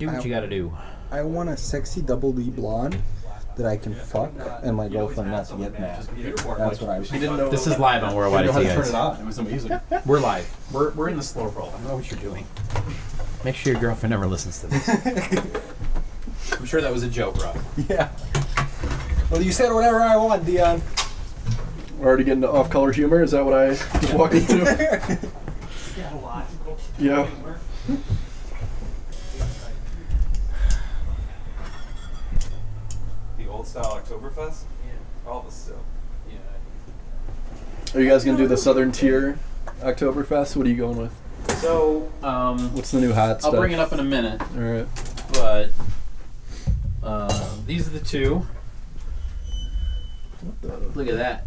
Do 0.00 0.06
what 0.06 0.16
I- 0.16 0.20
you 0.22 0.30
got 0.30 0.40
to 0.40 0.48
do. 0.48 0.74
I 1.12 1.22
want 1.22 1.50
a 1.50 1.56
sexy 1.58 2.00
double 2.00 2.32
D 2.32 2.48
blonde 2.50 2.96
that 3.56 3.66
I 3.66 3.76
can 3.76 3.94
fuck 3.94 4.32
and 4.62 4.74
my 4.76 4.88
girlfriend 4.88 5.30
not 5.30 5.46
to 5.48 5.56
get 5.56 5.78
mad. 5.78 6.02
That's 6.04 6.80
what 6.80 6.88
I 6.88 6.98
was. 6.98 7.10
didn't 7.10 7.36
know. 7.36 7.50
This 7.50 7.66
is 7.66 7.78
live 7.78 8.02
on 8.02 8.14
Worldwide 8.14 8.44
I 8.44 8.46
didn't 8.46 8.54
know 8.56 8.62
how 8.62 8.68
to 8.68 8.74
turn 8.74 8.88
it 8.88 8.92
guys. 8.92 8.94
on. 8.94 9.20
It 9.20 9.26
was 9.26 9.38
amazing. 9.38 9.80
We're 10.06 10.20
live. 10.20 10.48
We're, 10.72 10.92
we're 10.92 11.08
in 11.10 11.16
the 11.18 11.22
slow 11.22 11.48
roll. 11.48 11.70
I 11.76 11.82
know 11.88 11.96
what 11.96 12.10
you're 12.10 12.20
doing. 12.20 12.46
Make 13.44 13.56
sure 13.56 13.72
your 13.74 13.80
girlfriend 13.82 14.10
never 14.12 14.26
listens 14.26 14.60
to 14.60 14.68
this. 14.68 14.88
I'm 16.58 16.64
sure 16.64 16.80
that 16.80 16.90
was 16.92 17.02
a 17.02 17.08
joke, 17.10 17.36
Rob. 17.42 17.58
Yeah. 17.88 18.08
Well, 19.30 19.42
you 19.42 19.52
said 19.52 19.70
whatever 19.72 20.00
I 20.00 20.16
want, 20.16 20.46
Dion. 20.46 20.80
We're 21.98 22.06
already 22.08 22.24
getting 22.24 22.40
to 22.42 22.50
off-color 22.50 22.92
humor. 22.92 23.22
Is 23.22 23.32
that 23.32 23.44
what 23.44 23.52
I 23.54 23.68
just 23.74 24.14
walked 24.14 24.34
into? 24.34 25.18
yeah. 26.98 27.28
The 33.38 33.46
old 33.48 33.66
style 33.66 34.00
Oktoberfest? 34.00 34.62
Yeah. 34.86 35.30
All 35.30 35.42
the 35.42 35.50
stuff. 35.50 35.76
Are 37.92 37.99
you 37.99 37.99
guys 38.10 38.24
gonna 38.24 38.36
do 38.36 38.48
the 38.48 38.56
Southern 38.56 38.90
Tier 38.90 39.38
Oktoberfest? 39.82 40.56
What 40.56 40.66
are 40.66 40.68
you 40.68 40.74
going 40.76 40.96
with? 40.96 41.12
So, 41.60 42.10
um, 42.24 42.74
What's 42.74 42.90
the 42.90 43.00
new 43.00 43.12
hot 43.12 43.30
I'll 43.30 43.38
stuff? 43.38 43.54
bring 43.54 43.70
it 43.72 43.78
up 43.78 43.92
in 43.92 44.00
a 44.00 44.04
minute, 44.04 44.40
All 44.40 44.60
right. 44.60 44.86
but 45.32 45.70
uh, 47.04 47.50
these 47.66 47.86
are 47.86 47.90
the 47.90 48.00
two. 48.00 48.44
What 50.40 50.62
the? 50.62 50.98
Look 50.98 51.06
at 51.08 51.16
that. 51.18 51.46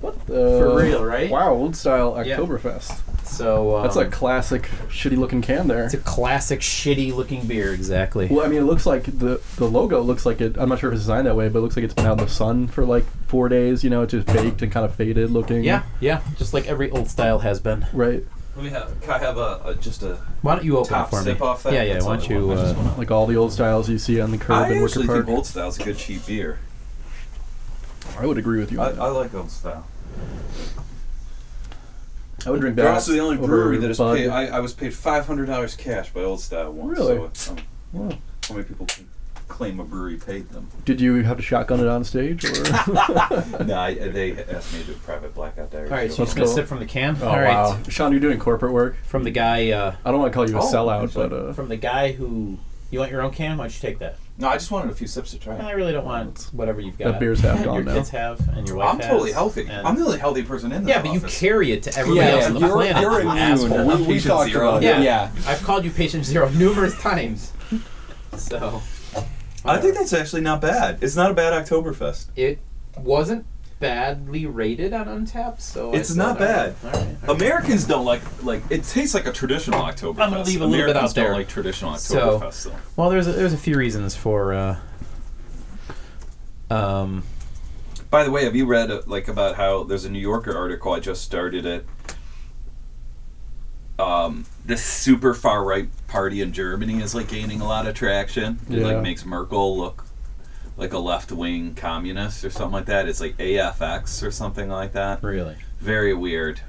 What 0.00 0.24
the? 0.26 0.34
For 0.60 0.76
real, 0.76 1.04
right? 1.04 1.30
Wow, 1.30 1.52
old 1.54 1.74
style 1.74 2.22
Yeah. 2.24 2.36
Oktoberfest. 2.36 3.00
So 3.26 3.76
um, 3.76 3.82
That's 3.82 3.96
a 3.96 4.04
classic, 4.04 4.68
shitty-looking 4.88 5.42
can 5.42 5.66
there. 5.66 5.84
it's 5.86 5.94
a 5.94 5.98
classic 5.98 6.60
shitty 6.60 7.12
looking 7.12 7.44
beer, 7.46 7.72
exactly. 7.72 8.28
Well, 8.28 8.44
I 8.44 8.48
mean, 8.48 8.60
it 8.60 8.64
looks 8.66 8.86
like 8.86 9.04
the 9.06 9.40
the 9.56 9.64
logo 9.64 10.00
looks 10.00 10.24
like 10.24 10.40
it. 10.40 10.56
I'm 10.58 10.68
not 10.68 10.78
sure 10.78 10.90
if 10.90 10.94
it's 10.94 11.02
designed 11.02 11.26
that 11.26 11.34
way, 11.34 11.48
but 11.48 11.58
it 11.58 11.62
looks 11.62 11.74
like 11.74 11.84
it's 11.84 11.94
been 11.94 12.06
out 12.06 12.18
in 12.20 12.24
the 12.24 12.30
sun 12.30 12.68
for 12.68 12.84
like 12.84 13.04
four 13.34 13.48
days. 13.48 13.82
You 13.82 13.90
know, 13.90 14.02
it's 14.02 14.12
just 14.12 14.28
baked 14.28 14.62
and 14.62 14.70
kind 14.70 14.86
of 14.86 14.94
faded 14.94 15.28
looking. 15.32 15.64
Yeah, 15.64 15.82
yeah, 15.98 16.20
just 16.36 16.54
like 16.54 16.68
every 16.68 16.88
old 16.92 17.08
style 17.10 17.40
has 17.40 17.58
been. 17.58 17.84
Right. 17.92 18.24
Let 18.54 18.64
me 18.64 18.70
have. 18.70 19.00
Can 19.00 19.10
I 19.10 19.18
have 19.18 19.36
a, 19.38 19.60
a 19.64 19.74
just 19.74 20.04
a? 20.04 20.18
Why 20.42 20.54
don't 20.54 20.64
you 20.64 20.76
open 20.78 20.90
Top 20.90 21.08
it 21.08 21.10
for 21.10 21.16
me? 21.16 21.24
sip 21.24 21.42
off 21.42 21.64
that? 21.64 21.72
Yeah, 21.72 21.82
yeah. 21.82 21.92
That's 21.94 22.04
Why 22.04 22.16
don't 22.18 22.30
I 22.30 22.34
you? 22.34 22.46
want. 22.46 22.60
I 22.60 22.62
just 22.62 22.76
Uh, 22.78 22.94
Like 22.96 23.10
all 23.10 23.26
the 23.26 23.34
old 23.36 23.52
styles 23.52 23.88
you 23.90 23.98
see 23.98 24.20
on 24.20 24.30
the 24.30 24.38
curb 24.38 24.52
I 24.52 24.68
in 24.68 24.74
Wicker 24.74 24.84
actually 24.86 25.06
Park. 25.08 25.26
think 25.26 25.36
Old 25.36 25.46
Style's 25.46 25.80
a 25.80 25.82
good 25.82 25.98
cheap 25.98 26.24
beer. 26.24 26.60
I 28.16 28.26
would 28.26 28.38
agree 28.38 28.60
with 28.60 28.70
you. 28.70 28.80
I. 28.80 28.90
I 28.90 29.08
like 29.08 29.34
Old 29.34 29.50
Style. 29.50 29.84
I 32.46 32.50
would 32.50 32.60
drink 32.60 32.76
that. 32.76 32.82
They're 32.82 32.92
also 32.92 33.10
the 33.12 33.18
only 33.20 33.38
brewery 33.38 33.78
that 33.78 33.90
is 33.90 33.98
paid. 33.98 34.28
I, 34.28 34.46
I 34.46 34.60
was 34.60 34.72
paid 34.72 34.94
five 34.94 35.26
hundred 35.26 35.46
dollars 35.46 35.74
cash 35.74 36.10
by 36.12 36.20
Old 36.22 36.40
Style 36.40 36.70
once. 36.72 36.96
Really? 36.98 37.28
So 37.32 37.52
um, 37.52 37.58
Wow. 37.92 38.18
how 38.48 38.54
many 38.54 38.66
people 38.68 38.86
can 38.86 39.08
claim 39.48 39.78
a 39.80 39.84
brewery 39.84 40.16
paid 40.16 40.48
them? 40.50 40.68
Did 40.84 41.00
you 41.00 41.22
have 41.22 41.36
to 41.36 41.42
shotgun 41.42 41.80
it 41.80 41.86
on 41.86 42.04
stage, 42.04 42.44
or? 42.44 42.62
no, 43.64 43.78
I, 43.78 43.94
they 43.94 44.32
asked 44.44 44.72
me 44.72 44.80
to 44.80 44.86
do 44.86 44.92
a 44.92 44.96
private 44.96 45.34
blackout 45.34 45.70
diary. 45.70 45.88
all 45.88 45.94
right, 45.96 46.10
so 46.10 46.16
show. 46.16 46.22
you're 46.22 46.26
just 46.26 46.36
gonna 46.36 46.48
sip 46.48 46.66
from 46.66 46.80
the 46.80 46.86
can. 46.86 47.16
oh 47.22 47.28
all 47.28 47.36
right, 47.40 47.48
wow, 47.54 47.78
Sean, 47.88 48.10
you're 48.12 48.20
doing 48.20 48.38
corporate 48.38 48.72
work. 48.72 48.96
from 49.06 49.24
the 49.24 49.30
guy. 49.30 49.70
Uh, 49.70 49.94
I 50.04 50.10
don't 50.10 50.20
want 50.20 50.32
to 50.32 50.34
call 50.36 50.48
you 50.48 50.56
a 50.56 50.60
Oh, 50.62 50.72
sellout, 50.72 51.04
actually. 51.04 51.28
but 51.28 51.36
uh, 51.48 51.52
from 51.52 51.68
the 51.68 51.76
guy 51.76 52.12
who. 52.12 52.58
You 52.90 53.00
want 53.00 53.10
your 53.10 53.22
own 53.22 53.32
can? 53.32 53.56
Why 53.56 53.64
don't 53.64 53.74
you 53.74 53.80
take 53.88 53.98
that? 53.98 54.18
No, 54.38 54.46
I 54.48 54.52
just 54.54 54.70
wanted 54.70 54.88
a 54.92 54.94
few 54.94 55.08
sips 55.08 55.32
to 55.32 55.38
try. 55.40 55.56
I 55.56 55.72
really 55.72 55.92
don't 55.92 56.04
want 56.04 56.48
whatever 56.52 56.80
you've 56.80 56.96
got. 56.96 57.12
that 57.12 57.18
beer's 57.18 57.40
half 57.40 57.56
your 57.56 57.64
gone 57.64 57.84
now. 57.86 57.94
kids 57.94 58.10
have 58.10 58.46
and 58.50 58.68
your 58.68 58.76
wife 58.76 58.88
I'm 58.94 59.00
has. 59.00 59.08
totally 59.10 59.32
healthy. 59.32 59.68
I'm 59.68 59.96
the 59.96 60.04
only 60.04 60.18
healthy 60.20 60.44
person 60.44 60.70
in 60.70 60.84
this 60.84 60.94
yeah, 60.94 61.02
but 61.02 61.12
you 61.12 61.20
carry 61.22 61.72
it 61.72 61.82
to 61.84 61.98
everybody 61.98 62.28
else 62.30 62.44
on 62.46 62.54
the 62.54 62.60
you're, 62.60 62.72
planet. 62.72 63.02
you're 63.02 63.20
an 63.20 63.26
asshole. 63.36 63.86
We, 63.88 63.94
we 63.96 64.04
Patient 64.14 64.24
talked 64.26 64.50
zero. 64.52 64.68
about 64.68 64.82
Yeah. 64.82 65.00
it. 65.00 65.02
Yeah. 65.02 65.30
I've 65.46 65.62
called 65.64 65.84
you 65.84 65.90
patient 65.90 66.24
zero 66.24 66.48
numerous 66.54 66.96
times. 67.00 67.52
So 68.36 68.80
I 69.64 69.78
think 69.78 69.94
that's 69.94 70.12
actually 70.12 70.42
not 70.42 70.60
bad. 70.60 70.98
It's 71.02 71.16
not 71.16 71.30
a 71.30 71.34
bad 71.34 71.52
Oktoberfest. 71.66 72.26
it 72.36 72.58
wasn't 72.98 73.46
badly 73.80 74.46
rated 74.46 74.92
on 74.92 75.06
Untappd, 75.06 75.60
so 75.60 75.92
I 75.92 75.96
It's 75.96 76.08
said, 76.10 76.16
not 76.18 76.40
all 76.40 76.46
right, 76.46 76.72
bad. 76.72 76.74
all 76.84 76.90
right, 76.90 76.98
all 77.28 77.34
right. 77.34 77.42
Americans 77.42 77.84
don't 77.86 78.04
like 78.04 78.22
like 78.44 78.62
it 78.70 78.84
tastes 78.84 79.14
like 79.14 79.26
a 79.26 79.32
traditional 79.32 79.80
Oktoberfest. 79.80 80.20
I'm 80.20 80.30
gonna 80.30 80.44
leave 80.44 80.60
a 80.60 80.66
little 80.66 80.86
bit 80.86 80.90
Americans 80.96 81.10
out 81.10 81.14
there. 81.14 81.24
Don't 81.28 81.36
like 81.36 81.48
traditional 81.48 81.96
So- 81.96 82.38
Oktoberfest 82.40 82.64
though. 82.64 82.76
Well, 82.96 83.10
there's 83.10 83.26
a, 83.26 83.32
there's 83.32 83.52
a 83.52 83.58
few 83.58 83.76
reasons 83.76 84.14
for. 84.14 84.52
Uh, 84.54 84.76
um, 86.70 87.24
By 88.10 88.24
the 88.24 88.30
way, 88.30 88.44
have 88.44 88.54
you 88.56 88.66
read 88.66 88.90
uh, 88.90 89.02
like 89.06 89.28
about 89.28 89.56
how 89.56 89.82
there's 89.84 90.04
a 90.04 90.10
New 90.10 90.18
Yorker 90.20 90.56
article 90.56 90.92
I 90.92 91.00
just 91.00 91.22
started 91.22 91.66
it. 91.66 91.86
Um, 93.98 94.44
this 94.64 94.82
super 94.84 95.34
far 95.34 95.62
right 95.64 95.88
party 96.06 96.40
in 96.40 96.52
Germany 96.52 97.00
is 97.02 97.14
like 97.14 97.28
gaining 97.28 97.60
a 97.60 97.66
lot 97.68 97.86
of 97.86 97.94
traction. 97.94 98.58
It 98.70 98.78
Yeah. 98.78 98.86
like 98.86 99.02
makes 99.02 99.24
Merkel 99.24 99.76
look 99.76 100.06
like 100.76 100.92
a 100.92 100.98
left 100.98 101.30
wing 101.30 101.74
communist 101.74 102.44
or 102.44 102.50
something 102.50 102.72
like 102.72 102.86
that. 102.86 103.06
It's 103.08 103.20
like 103.20 103.36
AFX 103.38 104.22
or 104.26 104.30
something 104.30 104.68
like 104.68 104.92
that. 104.92 105.22
really, 105.22 105.56
very 105.80 106.14
weird. 106.14 106.60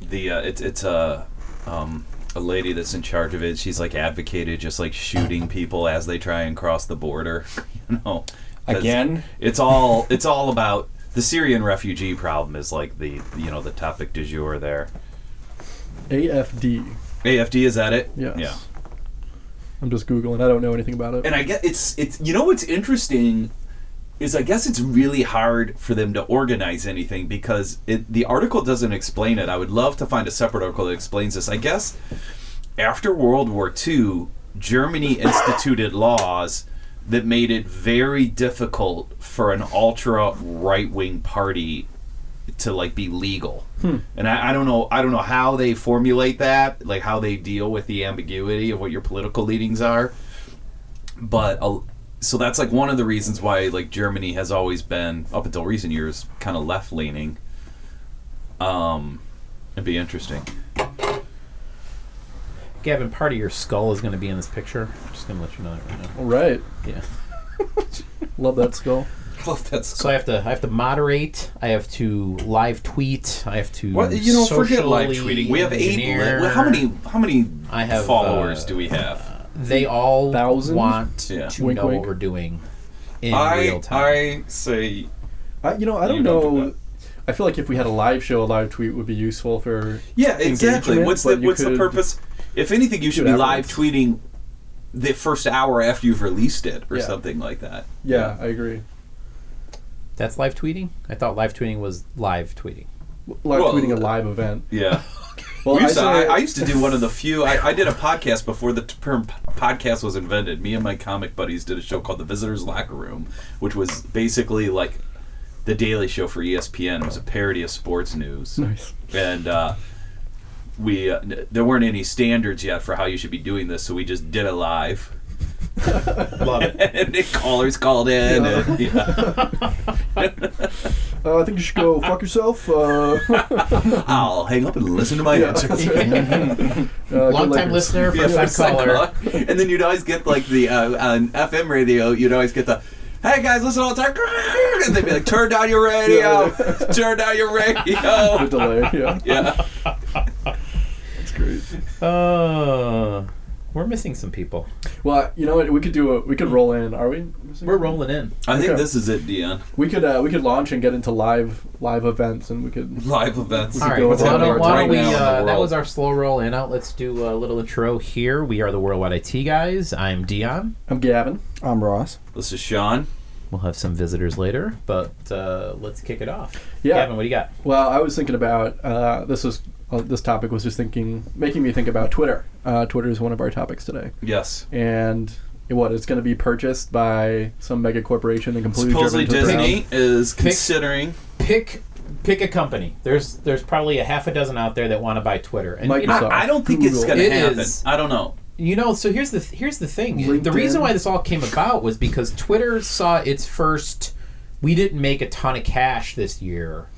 The 0.00 0.30
uh, 0.30 0.40
it's 0.40 0.60
it's 0.60 0.84
a 0.84 1.26
um, 1.66 2.06
a 2.34 2.40
lady 2.40 2.72
that's 2.72 2.94
in 2.94 3.02
charge 3.02 3.34
of 3.34 3.42
it. 3.42 3.58
She's 3.58 3.80
like 3.80 3.94
advocated 3.94 4.60
just 4.60 4.78
like 4.78 4.92
shooting 4.92 5.48
people 5.48 5.88
as 5.88 6.06
they 6.06 6.18
try 6.18 6.42
and 6.42 6.56
cross 6.56 6.86
the 6.86 6.96
border. 6.96 7.44
you 7.90 8.00
know, 8.04 8.24
Again. 8.66 9.22
It's 9.40 9.58
all 9.58 10.06
it's 10.10 10.24
all 10.24 10.50
about 10.50 10.88
the 11.14 11.22
Syrian 11.22 11.62
refugee 11.62 12.14
problem 12.14 12.56
is 12.56 12.72
like 12.72 12.98
the 12.98 13.20
you 13.36 13.50
know 13.50 13.62
the 13.62 13.70
topic 13.72 14.12
du 14.12 14.24
jour 14.24 14.58
there. 14.58 14.88
AFD. 16.08 16.94
AFD 17.24 17.66
is 17.66 17.74
that 17.74 17.92
it? 17.92 18.10
Yes. 18.16 18.38
Yeah. 18.38 18.54
I'm 19.82 19.90
just 19.90 20.06
googling. 20.06 20.42
I 20.42 20.48
don't 20.48 20.62
know 20.62 20.72
anything 20.72 20.94
about 20.94 21.14
it. 21.14 21.26
And 21.26 21.34
I 21.34 21.42
get 21.42 21.64
it's 21.64 21.98
it's 21.98 22.20
you 22.20 22.32
know 22.32 22.44
what's 22.44 22.64
interesting 22.64 23.50
is 24.18 24.34
I 24.34 24.42
guess 24.42 24.66
it's 24.66 24.80
really 24.80 25.22
hard 25.22 25.78
for 25.78 25.94
them 25.94 26.14
to 26.14 26.22
organize 26.22 26.86
anything 26.86 27.26
because 27.26 27.78
it, 27.86 28.10
the 28.10 28.24
article 28.24 28.62
doesn't 28.62 28.92
explain 28.92 29.38
it. 29.38 29.48
I 29.48 29.56
would 29.56 29.70
love 29.70 29.96
to 29.98 30.06
find 30.06 30.26
a 30.26 30.30
separate 30.30 30.62
article 30.62 30.86
that 30.86 30.92
explains 30.92 31.34
this. 31.34 31.48
I 31.48 31.58
guess 31.58 31.96
after 32.78 33.14
World 33.14 33.50
War 33.50 33.72
II, 33.86 34.28
Germany 34.58 35.14
instituted 35.14 35.92
laws 35.92 36.64
that 37.08 37.26
made 37.26 37.50
it 37.50 37.66
very 37.66 38.26
difficult 38.26 39.12
for 39.22 39.52
an 39.52 39.62
ultra 39.72 40.32
right 40.32 40.90
wing 40.90 41.20
party 41.20 41.86
to 42.58 42.72
like 42.72 42.94
be 42.94 43.08
legal. 43.08 43.66
And 44.16 44.28
I, 44.28 44.50
I 44.50 44.52
don't 44.52 44.66
know 44.66 44.88
I 44.90 45.02
don't 45.02 45.12
know 45.12 45.18
how 45.18 45.56
they 45.56 45.74
formulate 45.74 46.38
that, 46.38 46.84
like 46.86 47.02
how 47.02 47.20
they 47.20 47.36
deal 47.36 47.70
with 47.70 47.86
the 47.86 48.04
ambiguity 48.04 48.70
of 48.70 48.80
what 48.80 48.90
your 48.90 49.00
political 49.00 49.44
leanings 49.44 49.80
are 49.80 50.12
but 51.16 51.58
uh, 51.62 51.80
so 52.20 52.38
that's 52.38 52.58
like 52.58 52.70
one 52.70 52.90
of 52.90 52.96
the 52.96 53.04
reasons 53.04 53.40
why 53.40 53.68
like 53.68 53.90
Germany 53.90 54.34
has 54.34 54.52
always 54.52 54.82
been 54.82 55.26
up 55.32 55.46
until 55.46 55.64
recent 55.64 55.92
years 55.92 56.26
kind 56.40 56.56
of 56.56 56.64
left 56.64 56.92
leaning. 56.92 57.38
Um, 58.60 59.20
it'd 59.74 59.84
be 59.84 59.96
interesting. 59.96 60.42
Gavin, 62.82 63.10
part 63.10 63.32
of 63.32 63.38
your 63.38 63.50
skull 63.50 63.92
is 63.92 64.00
going 64.00 64.12
to 64.12 64.18
be 64.18 64.28
in 64.28 64.36
this 64.36 64.46
picture. 64.46 64.88
I'm 65.04 65.12
just 65.12 65.26
going 65.26 65.40
to 65.40 65.46
let 65.46 65.58
you 65.58 65.64
know 65.64 65.74
that 65.74 65.84
right 65.86 66.00
now. 66.00 66.08
All 66.18 66.24
right. 66.24 66.60
Yeah. 66.86 67.02
Love 68.38 68.56
that 68.56 68.74
skull. 68.74 69.06
Love 69.46 69.70
that. 69.70 69.84
So 69.84 70.08
I 70.08 70.12
have 70.14 70.24
to 70.26 70.38
I 70.38 70.50
have 70.50 70.60
to 70.62 70.66
moderate. 70.66 71.50
I 71.62 71.68
have 71.68 71.88
to 71.92 72.36
live 72.38 72.82
tweet. 72.82 73.44
I 73.46 73.56
have 73.58 73.70
to. 73.74 73.92
What 73.92 74.12
you 74.12 74.32
know? 74.32 74.46
Forget 74.46 74.86
live 74.86 75.10
tweeting. 75.10 75.48
We 75.48 75.60
have 75.60 75.72
eight. 75.72 75.92
engineer. 75.92 76.48
How 76.50 76.64
many? 76.64 76.92
How 77.10 77.18
many 77.18 77.46
I 77.70 77.84
have, 77.84 78.04
followers 78.06 78.64
uh, 78.64 78.68
do 78.68 78.76
we 78.76 78.88
have? 78.88 79.46
They 79.54 79.86
all 79.86 80.32
Thousand? 80.32 80.76
want 80.76 81.28
Yeah. 81.30 81.48
to 81.48 81.64
Wink, 81.64 81.76
know 81.78 81.86
wink. 81.86 82.00
what 82.00 82.08
we're 82.08 82.14
doing 82.14 82.60
in 83.22 83.32
I 83.34 83.60
real 83.62 83.80
time. 83.80 83.98
I 84.04 84.44
say 84.48 85.06
I, 85.64 85.74
you 85.76 85.86
know, 85.86 85.96
I 85.96 86.08
don't 86.08 86.18
You 86.18 86.22
don't 86.24 86.54
do 86.54 86.60
know. 86.66 86.74
I 87.28 87.32
feel 87.32 87.46
like 87.46 87.58
if 87.58 87.68
we 87.68 87.76
had 87.76 87.86
a 87.86 87.90
live 87.90 88.22
show, 88.22 88.42
a 88.42 88.44
live 88.44 88.70
tweet 88.70 88.94
would 88.94 89.06
be 89.06 89.14
useful 89.14 89.60
for. 89.60 90.00
yeah 90.14 90.38
exactly. 90.38 91.02
What's 91.02 91.22
the 91.22 91.36
What's 91.38 91.62
the 91.62 91.76
purpose? 91.76 92.20
If 92.54 92.72
anything, 92.72 93.02
you 93.02 93.10
should 93.10 93.24
be 93.24 93.32
live 93.32 93.66
tweeting 93.66 94.18
the 94.94 95.12
first 95.12 95.46
hour 95.46 95.82
after 95.82 96.06
you've 96.06 96.22
released 96.22 96.64
it 96.66 96.84
or 96.90 96.96
Yeah. 96.98 97.04
something 97.04 97.38
like 97.38 97.60
that. 97.60 97.84
Yeah, 98.04 98.36
I 98.40 98.46
agree. 98.46 98.82
That's 100.16 100.38
live 100.38 100.54
tweeting. 100.54 100.88
I 101.08 101.14
thought 101.14 101.36
live 101.36 101.54
tweeting 101.54 101.80
was 101.80 102.04
live 102.16 102.54
tweeting. 102.54 102.86
Live 103.26 103.60
Well, 103.60 103.72
tweeting 103.72 103.92
a 103.92 103.96
uh, 103.96 104.00
live 104.00 104.26
event. 104.26 104.64
Yeah. 104.70 105.02
Well, 105.66 105.74
We 105.76 105.82
used 105.82 105.98
I, 105.98 106.22
to, 106.22 106.30
I, 106.30 106.34
I 106.34 106.38
used 106.38 106.54
to 106.58 106.64
do 106.64 106.80
one 106.80 106.92
of 106.94 107.00
the 107.00 107.08
few. 107.08 107.42
I, 107.42 107.66
I 107.70 107.72
did 107.72 107.88
a 107.88 107.92
podcast 107.92 108.44
before 108.44 108.72
the 108.72 108.82
term 108.82 109.26
podcast 109.48 110.04
was 110.04 110.14
invented. 110.14 110.62
Me 110.62 110.74
and 110.74 110.84
my 110.84 110.94
comic 110.94 111.34
buddies 111.34 111.64
did 111.64 111.76
a 111.76 111.82
show 111.82 112.00
called 112.00 112.20
The 112.20 112.24
Visitor's 112.24 112.62
Locker 112.62 112.94
Room, 112.94 113.26
which 113.58 113.74
was 113.74 114.02
basically 114.02 114.68
like 114.68 114.98
the 115.64 115.74
Daily 115.74 116.06
Show 116.06 116.28
for 116.28 116.40
ESPN. 116.40 117.00
It 117.02 117.06
was 117.06 117.16
a 117.16 117.20
parody 117.20 117.62
of 117.62 117.70
sports 117.70 118.14
news, 118.14 118.56
nice. 118.60 118.92
and 119.12 119.48
uh, 119.48 119.74
we 120.78 121.10
uh, 121.10 121.18
n- 121.18 121.48
there 121.50 121.64
weren't 121.64 121.84
any 121.84 122.04
standards 122.04 122.62
yet 122.62 122.80
for 122.80 122.94
how 122.94 123.06
you 123.06 123.16
should 123.18 123.32
be 123.32 123.38
doing 123.38 123.66
this, 123.66 123.82
so 123.82 123.92
we 123.92 124.04
just 124.04 124.30
did 124.30 124.46
it 124.46 124.52
live. 124.52 125.15
Love 125.86 126.62
it. 126.62 126.76
and 126.94 127.14
the 127.14 127.22
callers 127.32 127.76
called 127.76 128.08
in. 128.08 128.44
Yeah. 128.44 128.64
And, 128.66 128.80
yeah. 128.80 130.70
Uh, 131.24 131.40
I 131.40 131.44
think 131.44 131.58
you 131.58 131.64
should 131.64 131.74
go 131.76 132.00
fuck 132.00 132.22
yourself. 132.22 132.68
Uh, 132.68 133.18
I'll 134.06 134.44
hang 134.46 134.64
up 134.66 134.76
and 134.76 134.88
listen 134.88 135.18
to 135.18 135.24
my 135.24 135.36
Yeah, 135.36 135.48
answer. 135.48 135.68
that's 135.68 135.86
right. 135.86 136.88
Uh, 137.12 137.30
Long 137.30 137.52
time 137.52 137.70
listener, 137.72 138.12
first 138.12 138.34
time 138.34 138.44
first 138.46 138.56
time 138.56 138.74
caller. 138.76 138.94
caller. 138.94 139.12
And 139.32 139.58
then 139.60 139.68
you'd 139.68 139.82
always 139.82 140.04
get 140.04 140.26
like 140.26 140.46
the 140.46 140.68
uh, 140.68 141.08
on 141.14 141.28
FM 141.30 141.68
radio. 141.68 142.10
You'd 142.12 142.32
always 142.32 142.52
get 142.52 142.66
the. 142.66 142.80
Hey 143.22 143.42
guys, 143.42 143.64
listen 143.64 143.82
all 143.82 143.92
the 143.94 144.02
time. 144.02 144.14
And 144.86 144.94
they'd 144.94 145.04
be 145.04 145.10
like, 145.10 145.24
"Turn 145.26 145.48
down 145.50 145.68
your 145.68 145.84
radio. 145.84 146.48
Turn 146.92 147.18
down 147.18 147.36
your 147.36 147.48
The 147.48 147.54
radio." 147.54 148.46
delay. 148.46 148.90
Yeah, 148.92 149.18
Yeah. 149.24 149.66
that's 151.16 151.32
great. 151.32 151.62
Uh, 152.00 153.24
we're 153.76 153.86
missing 153.86 154.14
some 154.14 154.30
people. 154.30 154.66
Well, 155.04 155.30
you 155.36 155.44
know 155.46 155.56
what? 155.56 155.70
We 155.70 155.80
could 155.80 155.92
do 155.92 156.12
a. 156.12 156.20
We 156.20 156.34
could 156.34 156.48
roll 156.48 156.72
in. 156.72 156.94
Are 156.94 157.08
we? 157.10 157.26
We're 157.62 157.76
rolling 157.76 158.10
in. 158.10 158.32
I 158.48 158.56
think 158.58 158.70
Okay. 158.70 158.80
this 158.82 158.94
is 158.94 159.08
it, 159.08 159.26
Dion. 159.26 159.60
We 159.76 159.88
could. 159.88 160.02
Uh, 160.02 160.20
we 160.24 160.30
could 160.30 160.42
launch 160.42 160.72
and 160.72 160.80
get 160.80 160.94
into 160.94 161.10
live 161.10 161.64
live 161.80 162.04
events, 162.06 162.48
and 162.50 162.64
we 162.64 162.70
could. 162.70 163.04
Live 163.06 163.36
events. 163.38 163.80
All 163.80 163.88
right, 163.88 163.98
go 163.98 164.06
why 164.08 164.10
with 164.14 164.20
don't, 164.20 164.58
why 164.58 164.80
don't 164.80 164.88
we? 164.88 164.96
now 164.96 165.02
in 165.06 165.12
the 165.12 165.18
Uh, 165.18 165.34
that 165.36 165.44
world. 165.46 165.60
was 165.60 165.72
our 165.72 165.84
slow 165.84 166.10
roll 166.10 166.40
in 166.40 166.54
out. 166.54 166.70
Let's 166.70 166.92
do 166.92 167.28
a 167.28 167.34
little 167.34 167.58
intro 167.60 167.98
here. 167.98 168.42
We 168.42 168.62
are 168.62 168.72
the 168.72 168.80
Worldwide 168.80 169.12
IT 169.12 169.44
guys. 169.44 169.92
I'm 169.92 170.24
Dion. 170.24 170.76
I'm 170.88 170.98
Gavin. 170.98 171.40
I'm 171.62 171.84
Ross. 171.84 172.18
This 172.34 172.52
is 172.52 172.60
Sean. 172.60 173.06
We'll 173.50 173.60
have 173.60 173.76
some 173.76 173.94
visitors 173.94 174.36
later, 174.38 174.76
but 174.86 175.12
uh, 175.30 175.74
let's 175.78 176.00
kick 176.00 176.20
it 176.20 176.28
off. 176.28 176.54
Yeah. 176.82 176.94
Gavin, 176.94 177.16
what 177.16 177.22
do 177.22 177.28
you 177.28 177.34
got? 177.34 177.52
Well, 177.62 177.88
I 177.88 178.00
was 178.00 178.16
thinking 178.16 178.34
about 178.34 178.82
uh, 178.82 179.24
this 179.26 179.44
was 179.44 179.62
uh, 179.92 180.00
this 180.00 180.20
topic 180.20 180.50
was 180.50 180.64
just 180.64 180.76
thinking, 180.76 181.22
making 181.36 181.62
me 181.62 181.70
think 181.72 181.86
about 181.86 182.10
Twitter. 182.10 182.44
Uh, 182.66 182.84
Twitter 182.86 183.08
is 183.08 183.20
one 183.20 183.32
of 183.32 183.40
our 183.40 183.48
topics 183.50 183.84
today, 183.84 184.10
Yes. 184.20 184.66
and 184.72 185.32
what 185.68 185.92
it's 185.92 186.04
going 186.06 186.16
to 186.18 186.22
be 186.22 186.34
purchased 186.34 186.92
by 186.92 187.52
some 187.60 187.80
mega 187.80 188.02
corporation 188.02 188.54
and 188.56 188.64
completely 188.64 188.92
Supposedly 188.92 189.24
driven 189.24 189.46
to 189.50 189.56
the. 189.56 189.62
Disney 189.62 189.86
is 189.92 190.32
considering. 190.34 191.14
Pick 191.38 191.82
pick 192.22 192.40
a 192.40 192.48
company. 192.48 192.96
There's 193.04 193.36
there's 193.38 193.62
probably 193.62 193.98
a 193.98 194.04
half 194.04 194.26
a 194.26 194.34
dozen 194.34 194.56
out 194.58 194.74
there 194.74 194.88
that 194.88 195.00
want 195.00 195.16
to 195.16 195.20
buy 195.20 195.38
Twitter. 195.38 195.74
And 195.74 195.90
you 195.92 196.06
know, 196.06 196.26
I, 196.28 196.42
I 196.42 196.46
don't 196.46 196.66
think 196.66 196.82
it's 196.84 196.94
Google. 197.00 197.16
going 197.16 197.30
to 197.30 197.30
happen. 197.36 197.58
is. 197.60 197.82
I 197.86 197.96
don't 197.96 198.08
know. 198.10 198.34
You 198.58 198.74
know, 198.74 198.94
so 198.94 199.12
here's 199.12 199.30
the 199.30 199.40
here's 199.40 199.78
the 199.78 199.86
thing. 199.88 200.40
The 200.42 200.52
reason 200.52 200.80
why 200.80 200.92
this 200.92 201.06
all 201.06 201.18
came 201.20 201.44
about 201.44 201.82
was 201.82 201.96
because 201.98 202.32
Twitter 202.34 202.80
saw 202.82 203.18
its 203.18 203.46
first. 203.46 204.14
We 204.62 204.74
didn't 204.74 205.00
make 205.00 205.20
a 205.20 205.28
ton 205.28 205.54
of 205.56 205.64
cash 205.64 206.14
this 206.14 206.40
year. 206.40 206.88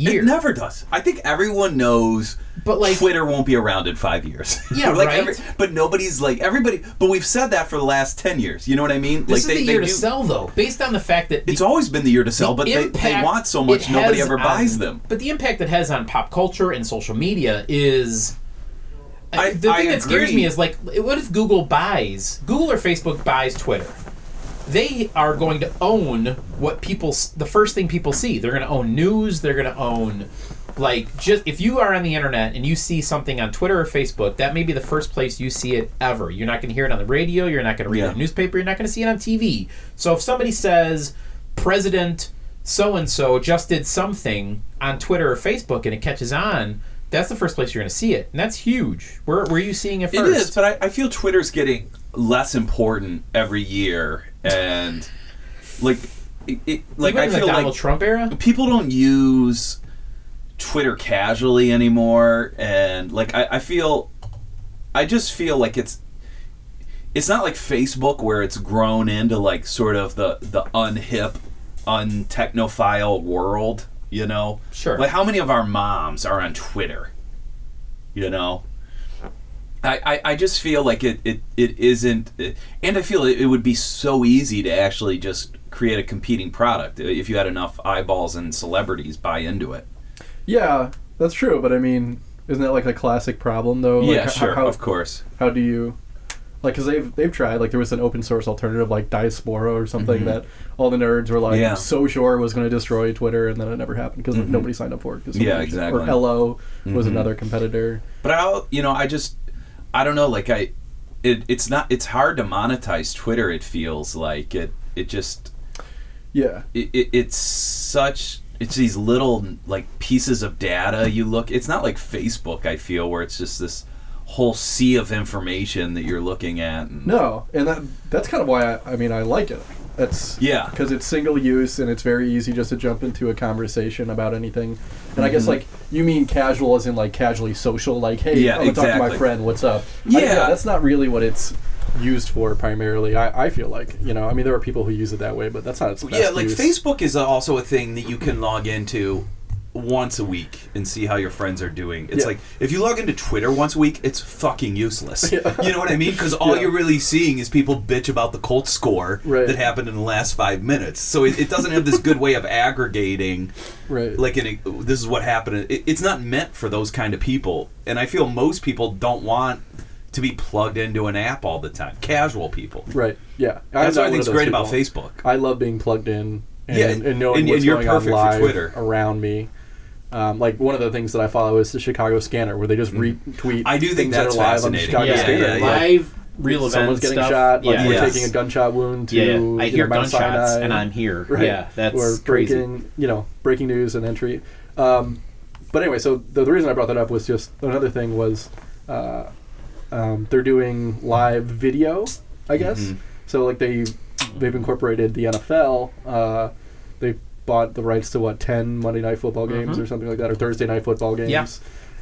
Year, 0.00 0.22
It 0.22 0.24
never 0.24 0.52
does. 0.52 0.86
I 0.90 1.00
think 1.00 1.20
everyone 1.24 1.76
knows 1.76 2.36
but 2.64 2.78
like 2.78 2.98
Twitter 2.98 3.24
won't 3.24 3.46
be 3.46 3.56
around 3.56 3.86
in 3.86 3.96
five 3.96 4.24
years. 4.24 4.58
Yeah, 4.74 4.90
like 4.90 5.08
right. 5.08 5.42
but 5.58 5.72
nobody's 5.72 6.20
like 6.20 6.38
everybody. 6.40 6.82
But 6.98 7.10
we've 7.10 7.24
said 7.24 7.48
that 7.48 7.68
for 7.68 7.76
the 7.76 7.84
last 7.84 8.18
ten 8.18 8.38
years. 8.38 8.66
You 8.68 8.76
know 8.76 8.82
what 8.82 8.92
I 8.92 8.98
mean? 8.98 9.24
this 9.26 9.46
like 9.46 9.56
is 9.56 9.66
the 9.66 9.72
year 9.72 9.80
to 9.80 9.88
sell, 9.88 10.22
though, 10.22 10.50
based 10.54 10.80
on 10.80 10.92
the 10.92 11.00
fact 11.00 11.30
that 11.30 11.44
It's 11.48 11.60
always 11.60 11.88
been 11.88 12.04
the 12.04 12.10
year 12.10 12.24
to 12.24 12.30
sell, 12.32 12.54
the 12.54 12.64
but 12.64 12.66
they, 12.66 12.88
they 12.88 13.22
want 13.22 13.46
so 13.46 13.64
much 13.64 13.90
nobody 13.90 14.20
ever 14.20 14.38
on- 14.38 14.44
buys 14.44 14.78
them. 14.78 15.00
But 15.08 15.18
the 15.18 15.30
impact 15.30 15.60
it 15.60 15.68
has 15.68 15.90
on 15.90 16.06
pop 16.06 16.30
culture 16.30 16.70
and 16.72 16.86
social 16.86 17.14
media 17.16 17.64
is. 17.68 18.36
I- 19.32 19.52
the 19.52 19.70
I 19.70 19.76
thing 19.78 19.90
that 19.90 20.02
scares 20.02 20.32
me 20.32 20.44
is 20.44 20.58
like, 20.58 20.76
what 20.76 21.18
if 21.18 21.30
Google 21.30 21.64
buys 21.64 22.40
Google 22.46 22.72
or 22.72 22.76
Facebook 22.76 23.22
buys 23.24 23.54
Twitter? 23.54 23.86
They 24.70 25.10
are 25.16 25.34
going 25.36 25.60
to 25.60 25.72
own 25.80 26.26
what 26.58 26.80
people. 26.80 27.14
The 27.36 27.46
first 27.46 27.74
thing 27.74 27.88
people 27.88 28.12
see, 28.12 28.38
they're 28.38 28.50
going 28.52 28.62
to 28.62 28.68
own 28.68 28.94
news. 28.94 29.40
They're 29.40 29.54
going 29.54 29.66
to 29.72 29.76
own, 29.76 30.28
like, 30.76 31.16
just 31.18 31.42
if 31.46 31.60
you 31.60 31.80
are 31.80 31.94
on 31.94 32.02
the 32.02 32.14
internet 32.14 32.54
and 32.54 32.64
you 32.64 32.76
see 32.76 33.00
something 33.00 33.40
on 33.40 33.50
Twitter 33.52 33.80
or 33.80 33.84
Facebook, 33.84 34.36
that 34.36 34.54
may 34.54 34.62
be 34.62 34.72
the 34.72 34.80
first 34.80 35.12
place 35.12 35.40
you 35.40 35.50
see 35.50 35.74
it 35.76 35.90
ever. 36.00 36.30
You're 36.30 36.46
not 36.46 36.60
going 36.60 36.68
to 36.68 36.74
hear 36.74 36.84
it 36.86 36.92
on 36.92 36.98
the 36.98 37.06
radio. 37.06 37.46
You're 37.46 37.62
not 37.62 37.76
going 37.76 37.86
to 37.86 37.90
read 37.90 38.00
it 38.00 38.02
in 38.04 38.08
Yeah. 38.10 38.12
the 38.14 38.18
newspaper. 38.20 38.58
You're 38.58 38.64
not 38.64 38.76
going 38.78 38.86
to 38.86 38.92
see 38.92 39.02
it 39.02 39.06
on 39.08 39.16
TV. 39.16 39.68
So 39.96 40.14
if 40.14 40.20
somebody 40.20 40.52
says 40.52 41.14
President 41.56 42.30
so 42.62 42.94
and 42.96 43.08
so 43.10 43.38
just 43.38 43.68
did 43.68 43.86
something 43.86 44.62
on 44.80 44.98
Twitter 44.98 45.32
or 45.32 45.36
Facebook 45.36 45.84
and 45.84 45.94
it 45.94 46.00
catches 46.02 46.32
on, 46.32 46.80
that's 47.10 47.28
the 47.28 47.34
first 47.34 47.56
place 47.56 47.74
you're 47.74 47.82
going 47.82 47.88
to 47.88 47.94
see 47.94 48.14
it, 48.14 48.28
and 48.30 48.38
that's 48.38 48.54
huge. 48.54 49.18
Where, 49.24 49.38
where 49.46 49.54
are 49.54 49.58
you 49.58 49.74
seeing 49.74 50.02
it 50.02 50.14
It 50.14 50.18
first? 50.18 50.40
is, 50.40 50.54
but 50.54 50.64
I, 50.80 50.86
I 50.86 50.88
feel 50.90 51.08
Twitter's 51.08 51.50
getting 51.50 51.90
less 52.12 52.54
important 52.54 53.24
every 53.34 53.62
year, 53.62 54.26
and 54.44 55.08
like, 55.80 55.98
it, 56.46 56.60
it, 56.66 56.82
like 56.96 57.16
I 57.16 57.28
feel 57.28 57.46
Donald 57.46 57.66
like 57.66 57.74
Trump 57.74 58.02
era. 58.02 58.34
people 58.38 58.66
don't 58.66 58.90
use 58.90 59.80
Twitter 60.58 60.96
casually 60.96 61.72
anymore, 61.72 62.54
and 62.58 63.12
like 63.12 63.34
I, 63.34 63.48
I 63.52 63.58
feel, 63.58 64.10
I 64.94 65.06
just 65.06 65.32
feel 65.34 65.56
like 65.58 65.76
it's. 65.76 66.00
It's 67.12 67.28
not 67.28 67.42
like 67.42 67.54
Facebook 67.54 68.22
where 68.22 68.40
it's 68.40 68.56
grown 68.56 69.08
into 69.08 69.36
like 69.36 69.66
sort 69.66 69.96
of 69.96 70.14
the 70.14 70.38
the 70.40 70.62
unhip, 70.74 71.34
untechnophile 71.86 73.22
world. 73.22 73.86
You 74.10 74.26
know, 74.26 74.60
Sure. 74.72 74.98
Like 74.98 75.10
how 75.10 75.24
many 75.24 75.38
of 75.38 75.50
our 75.50 75.64
moms 75.64 76.24
are 76.24 76.40
on 76.40 76.54
Twitter? 76.54 77.10
You 78.14 78.30
know, 78.30 78.64
I, 79.82 80.20
I, 80.24 80.36
just 80.36 80.60
feel 80.60 80.84
like 80.84 81.02
it, 81.04 81.20
it, 81.24 81.40
it 81.56 81.78
isn't, 81.78 82.32
and 82.82 82.98
I 82.98 83.02
feel 83.02 83.24
it, 83.24 83.40
it 83.40 83.46
would 83.46 83.62
be 83.62 83.74
so 83.74 84.24
easy 84.26 84.62
to 84.62 84.70
actually 84.70 85.16
just 85.18 85.56
create 85.70 85.98
a 85.98 86.02
competing 86.02 86.50
product 86.50 87.00
if 87.00 87.28
you 87.30 87.36
had 87.38 87.46
enough 87.46 87.80
eyeballs 87.84 88.36
and 88.36 88.54
celebrities 88.54 89.16
buy 89.16 89.38
into 89.38 89.72
it. 89.72 89.86
Yeah, 90.44 90.90
that's 91.16 91.32
true. 91.32 91.62
But 91.62 91.72
I 91.72 91.78
mean, 91.78 92.20
isn't 92.48 92.62
that 92.62 92.72
like 92.72 92.84
a 92.86 92.92
classic 92.92 93.38
problem 93.38 93.80
though? 93.80 94.00
Like, 94.00 94.16
yeah, 94.16 94.28
sure, 94.28 94.54
How, 94.54 94.66
of 94.66 94.78
course. 94.78 95.22
how 95.38 95.48
do 95.50 95.60
you 95.60 95.96
like 96.62 96.74
because 96.74 96.84
they've 96.84 97.14
they've 97.16 97.32
tried 97.32 97.56
like 97.56 97.70
there 97.70 97.80
was 97.80 97.92
an 97.92 98.00
open 98.00 98.22
source 98.22 98.46
alternative 98.46 98.90
like 98.90 99.08
diaspora 99.08 99.72
or 99.72 99.86
something 99.86 100.26
that 100.26 100.44
all 100.76 100.90
the 100.90 100.96
nerds 100.98 101.30
were 101.30 101.38
like 101.40 101.54
Mm-hmm. 101.54 101.62
Yeah. 101.62 101.74
so 101.74 102.06
sure 102.06 102.36
was 102.36 102.52
going 102.52 102.66
to 102.66 102.70
destroy 102.70 103.14
twitter 103.14 103.48
and 103.48 103.58
then 103.58 103.68
it 103.68 103.76
never 103.76 103.94
happened 103.94 104.24
because 104.24 104.36
nobody 104.36 104.74
signed 104.74 104.92
up 104.92 105.00
for 105.00 105.16
it 105.16 105.24
'cause 105.24 105.36
Mm-hmm. 105.36 105.44
Yeah, 105.46 105.60
exactly. 105.60 106.02
or 106.02 106.06
Ello 106.06 106.58
was 106.84 107.06
Mhm. 107.06 107.10
another 107.12 107.34
competitor 107.34 108.02
But 108.22 108.32
I, 108.32 108.60
you 108.70 108.82
know, 108.82 108.90
I 108.92 109.06
just, 109.06 109.36
I 109.92 110.04
don't 110.04 110.14
know, 110.14 110.28
like 110.28 110.50
I, 110.50 110.72
it, 111.22 111.44
it's 111.48 111.68
not, 111.68 111.90
it's 111.90 112.06
hard 112.06 112.36
to 112.38 112.44
monetize 112.44 113.14
Twitter. 113.14 113.50
It 113.50 113.64
feels 113.64 114.14
like 114.16 114.54
it, 114.54 114.72
it 114.96 115.08
just, 115.08 115.52
yeah 116.32 116.62
it, 116.74 116.90
it, 116.92 117.08
it's 117.12 117.36
such 117.36 118.40
it's 118.58 118.74
these 118.76 118.96
little 118.96 119.46
like 119.66 119.98
pieces 119.98 120.42
of 120.42 120.58
data 120.58 121.10
you 121.10 121.24
look 121.24 121.50
it's 121.50 121.68
not 121.68 121.82
like 121.82 121.96
facebook 121.96 122.64
i 122.66 122.76
feel 122.76 123.10
where 123.10 123.22
it's 123.22 123.38
just 123.38 123.58
this 123.58 123.84
whole 124.26 124.54
sea 124.54 124.94
of 124.94 125.10
information 125.10 125.94
that 125.94 126.04
you're 126.04 126.20
looking 126.20 126.60
at 126.60 126.88
and, 126.88 127.06
no 127.06 127.46
and 127.52 127.66
that 127.66 127.82
that's 128.10 128.28
kind 128.28 128.40
of 128.40 128.46
why 128.46 128.74
i, 128.74 128.92
I 128.92 128.96
mean 128.96 129.10
i 129.10 129.22
like 129.22 129.50
it 129.50 129.60
that's 129.96 130.40
yeah 130.40 130.68
because 130.70 130.90
it's 130.92 131.04
single 131.06 131.36
use 131.36 131.78
and 131.78 131.90
it's 131.90 132.02
very 132.02 132.30
easy 132.32 132.52
just 132.52 132.70
to 132.70 132.76
jump 132.76 133.02
into 133.02 133.28
a 133.30 133.34
conversation 133.34 134.08
about 134.10 134.34
anything 134.34 134.78
and 135.16 135.24
i 135.24 135.28
guess 135.28 135.44
Mhm. 135.44 135.48
like 135.48 135.66
you 135.90 136.04
mean 136.04 136.26
casual 136.26 136.74
as 136.76 136.86
in 136.86 136.94
like 136.96 137.12
casually 137.12 137.54
social 137.54 138.00
like 138.00 138.20
hey 138.20 138.38
Yeah, 138.40 138.56
i'm 138.58 138.60
gonna 138.60 138.72
talk 138.74 138.86
to 138.86 138.98
my 139.10 139.16
friend 139.18 139.44
what's 139.44 139.64
up 139.64 139.82
I- 140.06 140.20
Yeah. 140.20 140.34
that's 140.48 140.64
not 140.64 140.82
really 140.82 141.08
what 141.08 141.22
it's 141.22 141.52
used 142.00 142.28
for 142.28 142.54
primarily 142.54 143.16
I, 143.16 143.46
I 143.46 143.50
feel 143.50 143.68
like 143.68 143.96
you 144.02 144.14
know 144.14 144.28
i 144.28 144.32
mean 144.32 144.44
there 144.44 144.54
are 144.54 144.60
people 144.60 144.84
who 144.84 144.92
use 144.92 145.12
it 145.12 145.18
that 145.18 145.36
way 145.36 145.48
but 145.48 145.64
that's 145.64 145.80
not 145.80 145.90
its 145.90 146.04
best 146.04 146.22
yeah 146.22 146.30
like 146.30 146.44
use. 146.44 146.56
facebook 146.58 147.02
is 147.02 147.16
also 147.16 147.58
a 147.58 147.62
thing 147.62 147.94
that 147.96 148.02
you 148.08 148.16
can 148.16 148.40
log 148.40 148.66
into 148.68 149.26
once 149.72 150.18
a 150.18 150.24
week 150.24 150.68
and 150.74 150.86
see 150.86 151.06
how 151.06 151.14
your 151.14 151.30
friends 151.30 151.62
are 151.62 151.68
doing. 151.70 152.08
It's 152.10 152.22
Yeah. 152.22 152.26
like 152.26 152.38
if 152.58 152.72
you 152.72 152.82
log 152.82 152.98
into 152.98 153.12
twitter 153.12 153.52
once 153.52 153.76
a 153.76 153.78
week 153.78 154.00
it's 154.02 154.18
fucking 154.20 154.74
useless. 154.74 155.30
Yeah. 155.32 155.54
you 155.62 155.70
know 155.72 155.78
what 155.78 155.92
i 155.92 155.96
mean? 155.96 156.10
Because 156.10 156.34
all 156.34 156.56
Yeah. 156.56 156.62
you're 156.62 156.72
really 156.72 156.98
seeing 156.98 157.38
is 157.38 157.48
people 157.48 157.80
bitch 157.80 158.08
about 158.08 158.32
the 158.32 158.38
colts 158.40 158.72
score 158.72 159.20
Right. 159.24 159.46
that 159.46 159.54
happened 159.56 159.88
in 159.88 159.94
the 159.94 160.00
last 160.00 160.34
five 160.34 160.62
minutes. 160.64 161.00
So 161.00 161.24
it, 161.24 161.38
it 161.38 161.48
doesn't 161.48 161.70
have 161.70 161.84
this 161.84 161.98
good 161.98 162.18
way 162.18 162.34
of 162.34 162.44
aggregating 162.44 163.52
right. 163.88 164.18
like 164.18 164.36
an, 164.36 164.58
this 164.64 164.98
is 165.00 165.06
what 165.06 165.22
happened. 165.22 165.66
It, 165.70 165.84
it's 165.86 166.02
not 166.02 166.20
meant 166.20 166.54
for 166.54 166.68
those 166.68 166.90
kind 166.90 167.14
of 167.14 167.20
people. 167.20 167.70
And 167.86 167.98
i 167.98 168.06
feel 168.06 168.26
most 168.28 168.62
people 168.62 168.90
don't 168.92 169.22
want 169.22 169.62
to 170.12 170.20
be 170.20 170.32
plugged 170.32 170.78
into 170.78 171.06
an 171.06 171.14
app 171.14 171.44
all 171.44 171.60
the 171.60 171.70
time. 171.70 171.96
Casual 172.00 172.48
people. 172.48 172.84
Right. 172.92 173.16
Yeah. 173.36 173.60
That's 173.70 173.96
I'm 173.96 174.02
what 174.02 174.08
i 174.08 174.10
think 174.10 174.20
is 174.22 174.28
great 174.28 174.46
those 174.46 174.48
about 174.48 174.66
facebook. 174.66 175.12
I 175.24 175.36
love 175.36 175.60
being 175.60 175.78
plugged 175.78 176.08
in 176.08 176.42
and, 176.66 176.76
Yeah, 176.78 176.88
and 177.08 177.20
knowing 177.20 177.40
and- 177.42 177.48
what's 177.50 177.62
and 177.64 177.72
going 177.84 177.88
on 177.88 178.04
live 178.06 178.40
Twitter. 178.40 178.72
around 178.74 179.20
me. 179.20 179.48
Um, 180.12 180.38
like 180.40 180.58
one 180.58 180.74
of 180.74 180.80
the 180.80 180.90
things 180.90 181.12
that 181.12 181.20
I 181.20 181.28
follow 181.28 181.58
is 181.58 181.70
the 181.72 181.78
Chicago 181.80 182.18
Scanner, 182.18 182.56
where 182.58 182.66
they 182.66 182.76
just 182.76 182.92
retweet. 182.92 183.18
Mm. 183.36 183.62
I 183.66 183.78
do 183.78 183.86
think 183.88 184.12
things 184.12 184.16
that 184.16 184.26
are 184.26 184.30
live 184.32 184.64
on 184.64 184.72
the 184.72 184.78
fascinating. 184.78 184.86
Chicago 184.86 185.04
Yeah, 185.12 185.16
Scanner. 185.22 185.38
yeah, 185.46 185.56
yeah. 185.56 185.66
Like, 185.66 185.80
Live 185.80 186.14
real 186.38 186.60
event 186.60 186.72
someone's 186.72 187.00
getting 187.00 187.18
stuff. 187.18 187.30
shot. 187.30 187.64
Like 187.64 187.74
yeah, 187.78 187.86
we're 187.86 187.92
Yes. 187.92 188.12
taking 188.14 188.28
a 188.28 188.32
gunshot 188.32 188.72
wound 188.72 189.08
to 189.10 189.16
yeah, 189.16 189.24
yeah. 189.38 189.62
I 189.62 189.64
you 189.66 189.70
hear 189.72 189.86
Mount 189.86 190.10
gunshots 190.10 190.52
Sinai. 190.52 190.64
and 190.64 190.72
I'm 190.72 190.90
here. 190.90 191.24
Right. 191.28 191.44
Yeah, 191.44 191.68
that's 191.76 191.94
or 191.94 192.16
crazy. 192.24 192.54
breaking, 192.54 192.90
you 192.98 193.06
know, 193.06 193.26
breaking 193.42 193.66
news 193.68 193.94
and 193.94 194.04
entry. 194.06 194.40
Um, 194.76 195.20
but 195.70 195.82
anyway, 195.82 195.98
so 196.00 196.16
the, 196.32 196.44
the 196.44 196.50
reason 196.52 196.68
I 196.68 196.72
brought 196.72 196.88
that 196.88 196.96
up 196.96 197.10
was 197.10 197.26
just 197.26 197.50
another 197.62 197.90
thing 197.90 198.16
was 198.16 198.48
uh, 198.88 199.26
um, 199.92 200.26
they're 200.30 200.42
doing 200.42 200.98
live 201.06 201.44
video, 201.44 202.04
I 202.48 202.56
guess. 202.56 202.80
Mhm. 202.80 202.96
So 203.26 203.44
like 203.44 203.58
they 203.58 203.84
they've 204.36 204.54
incorporated 204.54 205.14
the 205.14 205.24
NFL. 205.26 205.90
Uh, 206.06 206.48
they 207.00 207.14
bought 207.46 207.74
the 207.74 207.82
rights 207.82 208.10
to 208.10 208.20
what 208.20 208.38
ten 208.40 208.78
Monday 208.78 209.00
Night 209.00 209.18
Football 209.18 209.46
games 209.46 209.76
Mhm. 209.78 209.82
or 209.82 209.86
something 209.86 210.08
like 210.08 210.18
that, 210.18 210.30
or 210.30 210.34
Thursday 210.34 210.66
Night 210.66 210.84
Football 210.84 211.16
games. 211.16 211.30
Yeah. 211.30 211.46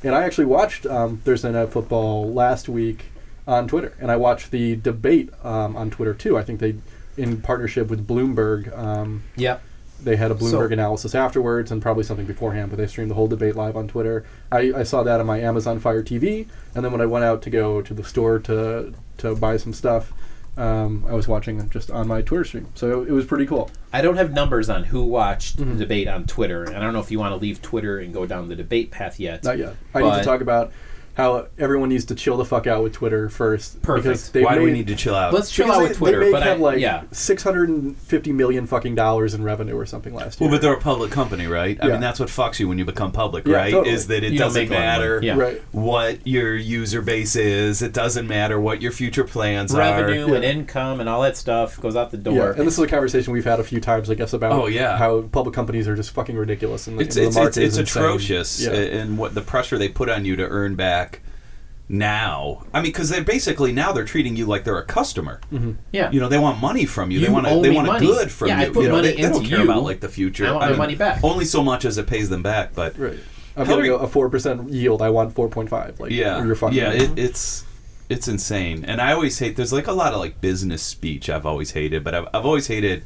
And 0.05 0.15
I 0.15 0.23
actually 0.25 0.45
watched 0.47 0.87
um, 0.87 1.19
Thursday 1.25 1.51
Night 1.53 1.71
Football 1.71 2.33
last 2.33 2.69
week 2.69 3.07
on 3.47 3.67
Twitter, 3.67 3.95
and 4.01 4.11
I 4.11 4.17
watched 4.17 4.51
the 4.51 4.77
debate 4.77 5.31
um, 5.45 5.77
on 5.77 5.91
Twitter 5.91 6.15
too. 6.15 6.37
I 6.39 6.43
think 6.45 6.61
they, 6.61 6.77
in 7.17 7.41
partnership 7.41 7.89
with 7.89 8.07
Bloomberg, 8.07 8.77
um, 8.79 9.23
Yep. 9.37 9.61
they 10.05 10.17
had 10.17 10.31
a 10.31 10.35
Bloomberg 10.35 10.51
So- 10.69 10.73
analysis 10.73 11.15
afterwards 11.15 11.73
and 11.73 11.81
probably 11.83 12.05
something 12.05 12.27
beforehand, 12.27 12.71
but 12.71 12.77
they 12.77 12.87
streamed 12.87 13.11
the 13.11 13.15
whole 13.17 13.27
debate 13.27 13.57
live 13.57 13.77
on 13.77 13.89
Twitter. 13.89 14.25
I, 14.53 14.73
I 14.77 14.83
saw 14.85 15.03
that 15.03 15.19
on 15.19 15.27
my 15.27 15.41
Amazon 15.41 15.81
Fire 15.81 16.03
TV, 16.03 16.47
and 16.75 16.85
then 16.85 16.93
when 16.93 17.01
I 17.01 17.07
went 17.07 17.25
out 17.25 17.43
to 17.43 17.51
go 17.51 17.81
to 17.83 17.95
the 17.95 18.05
store 18.05 18.39
to 18.41 18.93
to 19.19 19.35
buy 19.35 19.57
some 19.57 19.73
stuff, 19.73 20.13
um, 20.59 21.05
I 21.09 21.13
was 21.15 21.29
watching 21.29 21.69
just 21.71 21.91
on 21.91 22.09
my 22.09 22.21
Twitter 22.23 22.45
stream. 22.45 22.67
So 22.75 23.03
it 23.03 23.11
was 23.13 23.25
pretty 23.27 23.47
cool. 23.47 23.71
I 23.93 24.03
don't 24.03 24.17
have 24.17 24.33
numbers 24.33 24.69
on 24.69 24.85
who 24.85 25.05
watched 25.05 25.57
Mm-hmm. 25.59 25.73
the 25.75 25.79
debate 25.85 26.09
on 26.09 26.27
Twitter, 26.27 26.65
and 26.65 26.77
I 26.77 26.81
don't 26.81 26.93
know 26.93 27.01
if 27.01 27.11
you 27.11 27.19
want 27.19 27.33
to 27.33 27.37
leave 27.37 27.63
Twitter 27.63 27.99
and 27.99 28.13
go 28.13 28.27
down 28.27 28.49
the 28.49 28.57
debate 28.57 28.91
path 28.91 29.19
yet. 29.21 29.45
Not 29.45 29.59
yet. 29.59 29.77
I 29.95 30.01
need 30.03 30.19
to 30.19 30.25
talk 30.25 30.41
about 30.41 30.73
how 31.19 31.49
everyone 31.59 31.89
needs 31.89 32.05
to 32.07 32.15
chill 32.15 32.37
the 32.37 32.45
fuck 32.45 32.69
out 32.69 32.83
with 32.85 32.93
Twitter 32.93 33.29
first. 33.29 33.83
Perfect. 33.83 34.05
Because 34.05 34.31
they've 34.31 34.45
Why 34.45 34.55
do 34.55 34.63
we 34.63 34.71
need 34.71 34.87
to 34.87 34.95
chill 34.95 35.17
out? 35.17 35.35
Let's 35.35 35.51
chill 35.51 35.67
because 35.67 35.77
out 35.79 35.83
they, 35.83 35.89
with 35.89 35.99
Twitter, 35.99 36.21
they 36.21 36.27
may 36.27 36.33
but 36.33 36.43
have 36.45 36.59
I, 36.59 36.61
like 36.61 36.79
yeah, 36.79 37.03
six 37.11 37.43
hundred 37.43 37.69
and 37.71 37.97
fifty 37.99 38.31
million 38.33 38.67
fucking 38.69 38.95
dollars 38.95 39.35
in 39.35 39.43
revenue 39.43 39.75
or 39.77 39.85
something 39.85 40.15
last 40.15 40.41
year. 40.41 40.49
Well, 40.49 40.57
but 40.57 40.63
they're 40.63 40.75
a 40.75 40.81
public 40.81 41.11
company, 41.11 41.49
right? 41.49 41.77
I 41.83 41.87
Yeah. 41.87 41.93
mean, 41.95 42.01
that's 42.01 42.21
what 42.21 42.29
fucks 42.29 42.61
you 42.61 42.69
when 42.69 42.79
you 42.79 42.85
become 42.85 43.11
public, 43.11 43.47
Yeah, 43.49 43.57
right? 43.57 43.73
totally. 43.73 43.95
Is 43.95 44.07
that 44.07 44.23
it 44.23 44.33
You 44.33 44.39
doesn't 44.39 44.63
make 44.63 44.71
a 44.71 44.75
lot 44.75 44.79
of 44.79 44.85
money. 44.85 44.99
matter 44.99 45.21
Yeah. 45.25 45.37
Right. 45.37 45.63
what 45.73 46.25
your 46.25 46.55
user 46.55 47.03
base 47.03 47.35
is. 47.35 47.83
It 47.83 47.93
doesn't 47.93 48.29
matter 48.29 48.61
what 48.61 48.81
your 48.81 48.93
future 48.93 49.25
plans 49.25 49.73
revenue 49.75 50.05
are. 50.05 50.07
Revenue 50.21 50.35
and 50.37 50.45
income 50.45 51.01
and 51.01 51.09
all 51.09 51.23
that 51.23 51.37
stuff 51.37 51.81
goes 51.81 51.97
out 51.97 52.13
the 52.13 52.17
Yeah, 52.19 52.23
door. 52.39 52.51
and 52.53 52.65
this 52.65 52.75
is 52.75 52.81
a 52.81 52.87
conversation 52.87 53.33
we've 53.33 53.45
had 53.45 53.59
a 53.59 53.65
few 53.65 53.81
times, 53.81 54.09
I 54.09 54.15
guess, 54.15 54.33
about 54.35 54.53
Oh, 54.53 54.67
yeah. 54.69 54.97
how 54.97 55.23
public 55.23 55.53
companies 55.55 55.89
are 55.89 55.97
just 55.97 56.13
fucking 56.13 56.37
ridiculous. 56.37 56.87
And 56.87 56.97
the, 56.97 57.03
It's 57.03 57.17
and 57.17 57.25
the 57.25 57.29
it's 57.29 57.37
market 57.37 57.49
it's, 57.49 57.57
it's 57.59 57.73
is 57.75 57.79
insane. 57.81 58.03
atrocious, 58.05 58.61
Yeah. 58.61 58.71
and 58.73 59.19
what 59.19 59.35
the 59.35 59.41
pressure 59.41 59.79
they 59.79 59.89
put 59.89 60.09
on 60.09 60.25
you 60.25 60.37
to 60.37 60.47
earn 60.47 60.75
back 60.77 61.08
now. 61.89 62.65
I 62.73 62.79
mean, 62.83 62.93
because 62.93 63.09
they're 63.09 63.25
basically 63.25 63.73
now 63.73 63.93
they're 63.93 64.05
treating 64.05 64.37
you 64.37 64.47
like 64.47 64.65
they're 64.65 64.79
a 64.79 64.85
customer. 64.85 65.41
Mm-hmm. 65.53 65.73
yeah, 65.93 66.11
You 66.11 66.21
know, 66.21 66.29
they 66.29 66.39
want 66.39 66.61
money 66.61 66.85
from 66.87 67.11
you. 67.11 67.21
they 67.21 67.29
want 67.31 67.47
owe 67.47 67.63
they 67.63 67.71
want 67.71 67.87
money. 67.87 68.07
a 68.07 68.09
good 68.09 68.31
from 68.31 68.49
Yeah, 68.49 68.59
I 68.61 68.65
you. 68.67 68.73
put 68.73 68.83
you 68.83 68.89
know, 68.89 68.97
money 68.97 69.09
they, 69.09 69.17
they 69.17 69.23
don't 69.23 69.37
into 69.37 69.49
care 69.49 69.59
you. 69.59 69.65
about 69.65 69.83
like 69.83 70.01
the 70.01 70.09
future. 70.09 70.47
I 70.47 70.51
want 70.51 70.61
my 70.63 70.69
mean, 70.71 70.79
money 70.79 70.95
back. 70.95 71.25
Only 71.25 71.45
so 71.45 71.63
much 71.63 71.85
as 71.85 71.99
it 71.99 72.07
pays 72.07 72.29
them 72.29 72.43
back, 72.43 72.75
but 72.75 72.99
Right. 72.99 73.19
I'm 73.57 73.67
Hillary- 73.67 73.89
getting 73.89 74.05
a 74.05 74.09
four 74.09 74.29
percent 74.31 74.69
yield. 74.71 75.03
I 75.03 75.11
want 75.11 75.35
four 75.35 75.49
point 75.49 75.69
five. 75.69 75.99
Like, 75.99 76.13
yeah, 76.13 76.45
you're 76.45 76.55
fucking. 76.55 76.77
yeah, 76.79 76.93
it, 76.93 77.19
it's 77.19 77.65
it's 78.09 78.29
insane. 78.29 78.85
And 78.85 79.01
I 79.01 79.13
always 79.13 79.39
hate. 79.39 79.57
There's 79.57 79.73
like 79.73 79.87
a 79.89 79.93
lot 79.93 80.13
of 80.13 80.21
like 80.21 80.41
business 80.41 80.83
speech 80.83 81.29
I've 81.29 81.45
always 81.45 81.73
hated, 81.73 82.05
but 82.05 82.15
I've 82.15 82.29
I've 82.33 82.47
always 82.47 82.69
hated. 82.69 83.03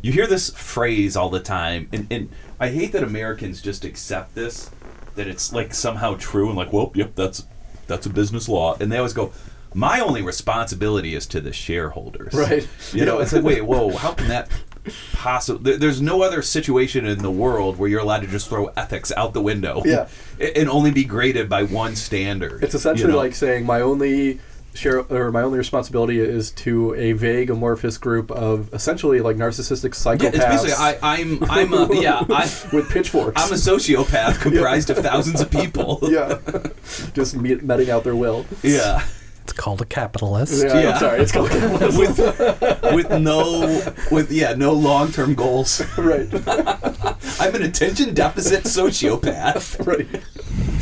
You 0.00 0.10
hear 0.10 0.26
this 0.26 0.50
phrase 0.50 1.14
all 1.14 1.28
the 1.28 1.40
time, 1.40 1.88
and 1.92 2.06
and 2.10 2.30
I 2.58 2.70
hate 2.70 2.92
that 2.92 3.02
Americans 3.02 3.60
just 3.60 3.84
accept 3.84 4.34
this, 4.34 4.70
that 5.14 5.26
it's 5.28 5.52
like 5.52 5.74
somehow 5.74 6.16
true 6.18 6.48
and 6.48 6.56
like, 6.56 6.72
well, 6.72 6.90
yep, 6.94 7.14
that's 7.14 7.44
that's 7.86 8.06
a 8.06 8.10
business 8.10 8.48
law, 8.48 8.76
and 8.80 8.90
they 8.90 8.96
always 8.98 9.12
go. 9.12 9.32
My 9.74 10.00
only 10.00 10.20
responsibility 10.20 11.14
is 11.14 11.26
to 11.28 11.40
the 11.40 11.50
shareholders. 11.50 12.34
Right. 12.34 12.68
You 12.92 13.06
know, 13.06 13.20
it's 13.20 13.32
like, 13.32 13.42
wait, 13.42 13.64
whoa, 13.64 13.96
how 13.96 14.12
can 14.12 14.28
that 14.28 14.50
possibly? 15.14 15.78
There's 15.78 16.02
no 16.02 16.22
other 16.22 16.42
situation 16.42 17.06
in 17.06 17.20
the 17.22 17.30
world 17.30 17.78
where 17.78 17.88
you're 17.88 18.00
allowed 18.00 18.20
to 18.20 18.26
just 18.26 18.50
throw 18.50 18.66
ethics 18.76 19.10
out 19.16 19.32
the 19.32 19.40
window. 19.40 19.82
Yeah. 19.84 20.08
And 20.56 20.68
only 20.68 20.90
be 20.90 21.04
graded 21.04 21.48
by 21.48 21.62
one 21.62 21.94
standard. 21.94 22.64
It's 22.64 22.74
essentially 22.74 23.06
you 23.06 23.12
know? 23.12 23.16
like 23.16 23.34
saying 23.34 23.64
my 23.64 23.80
only 23.80 24.40
share 24.74 25.00
or 25.00 25.30
my 25.30 25.42
only 25.42 25.58
responsibility 25.58 26.18
is 26.18 26.50
to 26.50 26.94
a 26.94 27.12
vague 27.12 27.50
amorphous 27.50 27.98
group 27.98 28.30
of 28.30 28.72
essentially 28.72 29.20
like 29.20 29.36
narcissistic 29.36 29.90
psychopaths. 29.90 30.22
Yeah, 30.34 30.52
it's 30.54 30.62
basically 30.62 30.72
I, 30.74 30.98
I'm 31.02 31.44
I'm 31.44 31.72
a 31.74 31.88
yeah 32.00 32.24
I 32.30 32.44
with 32.72 32.88
pitchforks. 32.90 33.40
I'm 33.42 33.52
a 33.52 33.56
sociopath 33.56 34.40
comprised 34.40 34.90
of 34.90 34.98
thousands 34.98 35.40
of 35.40 35.50
people. 35.50 35.98
yeah, 36.02 36.38
just 37.12 37.36
me- 37.36 37.56
meting 37.56 37.90
out 37.90 38.04
their 38.04 38.16
will. 38.16 38.46
Yeah. 38.62 39.06
It's 39.44 39.52
called 39.52 39.82
a 39.82 39.84
capitalist. 39.84 40.64
Yeah, 40.64 40.80
Yeah. 40.80 40.90
I'm 40.92 40.98
sorry, 41.00 41.20
it's 41.20 41.32
called 41.32 41.50
with 41.98 42.18
with 42.94 43.10
no 43.20 43.92
with 44.12 44.30
yeah 44.30 44.54
no 44.54 44.72
long 44.72 45.10
term 45.10 45.34
goals. 45.34 45.82
right, 45.98 46.28
I'm 47.40 47.54
an 47.56 47.62
attention 47.62 48.14
deficit 48.14 48.62
sociopath. 48.64 49.84
right. 49.84 50.06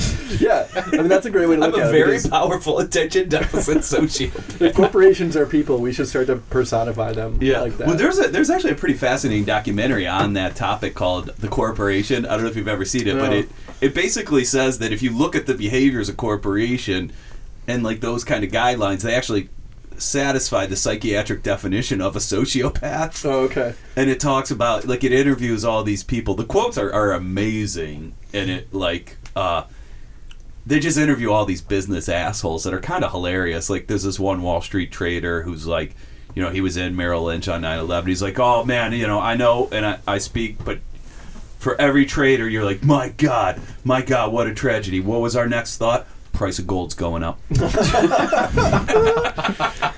Yeah, 0.40 0.69
I 0.75 0.97
mean 0.97 1.09
that's 1.09 1.26
a 1.26 1.30
great 1.30 1.49
way 1.49 1.57
to 1.57 1.61
look 1.61 1.75
at 1.75 1.78
it. 1.78 1.83
I'm 1.83 1.83
a 1.83 1.87
at 1.88 1.90
very 1.92 2.02
it. 2.14 2.23
because 2.23 2.28
powerful 2.28 2.78
attention 2.78 3.28
deficit 3.28 3.78
sociopath. 3.78 4.61
If 4.62 4.75
corporations 4.76 5.37
are 5.37 5.45
people, 5.45 5.78
we 5.78 5.92
should 5.92 6.07
start 6.07 6.28
to 6.28 6.37
personify 6.37 7.12
them 7.12 7.38
Yeah. 7.42 7.61
like 7.62 7.76
that. 7.78 7.88
Well, 7.88 7.97
there's 7.97 8.19
a 8.21 8.28
there's 8.28 8.49
actually 8.49 8.71
a 8.73 8.76
pretty 8.76 8.95
fascinating 8.95 9.45
documentary 9.45 10.07
on 10.07 10.35
that 10.35 10.54
topic 10.54 10.95
called 10.95 11.26
The 11.37 11.49
Corporation. 11.49 12.25
I 12.26 12.35
don't 12.35 12.45
know 12.45 12.50
if 12.50 12.57
you've 12.57 12.69
ever 12.69 12.85
seen 12.85 13.09
it, 13.09 13.19
but 13.19 13.33
it 13.33 13.49
it 13.80 13.92
basically 13.95 14.45
says 14.45 14.78
that 14.78 14.92
if 14.92 15.02
you 15.02 15.11
look 15.16 15.35
at 15.35 15.47
the 15.47 15.54
behaviors 15.54 16.09
of 16.09 16.16
corporation 16.16 17.12
and 17.66 17.83
like 17.83 18.00
those 18.00 18.23
kind 18.23 18.45
of 18.45 18.50
guidelines, 18.52 19.02
they 19.02 19.14
actually 19.14 19.49
satisfy 19.99 20.64
the 20.64 20.76
psychiatric 20.76 21.42
definition 21.42 22.00
of 22.00 22.16
a 22.16 22.21
sociopath. 22.21 23.25
oh, 23.26 23.40
okay. 23.40 23.75
And 23.97 24.09
it 24.09 24.21
talks 24.21 24.50
about 24.50 24.87
like 24.87 25.04
it 25.04 25.12
interviews 25.12 25.64
all 25.64 25.83
these 25.83 26.02
people. 26.04 26.35
The 26.35 26.45
quotes 26.45 26.78
are, 26.78 26.92
are 26.92 27.12
amazing 27.12 28.14
and 28.33 28.49
it 28.49 28.73
like 28.73 29.16
uh 29.37 29.64
they 30.66 30.78
just 30.78 30.98
interview 30.98 31.30
all 31.30 31.44
these 31.44 31.62
business 31.62 32.08
assholes 32.08 32.64
that 32.64 32.74
are 32.74 32.80
kind 32.80 33.04
of 33.04 33.10
hilarious. 33.10 33.70
Like 33.70 33.86
there's 33.86 34.02
this 34.02 34.18
one 34.20 34.42
Wall 34.42 34.60
Street 34.60 34.92
trader 34.92 35.42
who's 35.42 35.66
like, 35.66 35.94
you 36.34 36.42
know, 36.42 36.50
he 36.50 36.60
was 36.60 36.76
in 36.76 36.94
Merrill 36.96 37.24
Lynch 37.24 37.48
on 37.48 37.62
9/11. 37.62 38.06
He's 38.08 38.22
like, 38.22 38.38
"Oh 38.38 38.64
man, 38.64 38.92
you 38.92 39.06
know, 39.06 39.18
I 39.18 39.34
know 39.34 39.68
and 39.72 39.84
I, 39.84 39.98
I 40.06 40.18
speak, 40.18 40.64
but 40.64 40.80
for 41.58 41.78
every 41.78 42.06
trader, 42.06 42.48
you're 42.48 42.64
like, 42.64 42.82
my 42.82 43.10
God, 43.10 43.60
my 43.84 44.00
God, 44.00 44.32
what 44.32 44.46
a 44.46 44.54
tragedy. 44.54 44.98
What 44.98 45.20
was 45.20 45.36
our 45.36 45.46
next 45.46 45.76
thought? 45.76 46.06
Price 46.40 46.59
of 46.59 46.66
gold's 46.66 46.94
going 46.94 47.23
up. 47.23 47.38
That's 47.50 47.76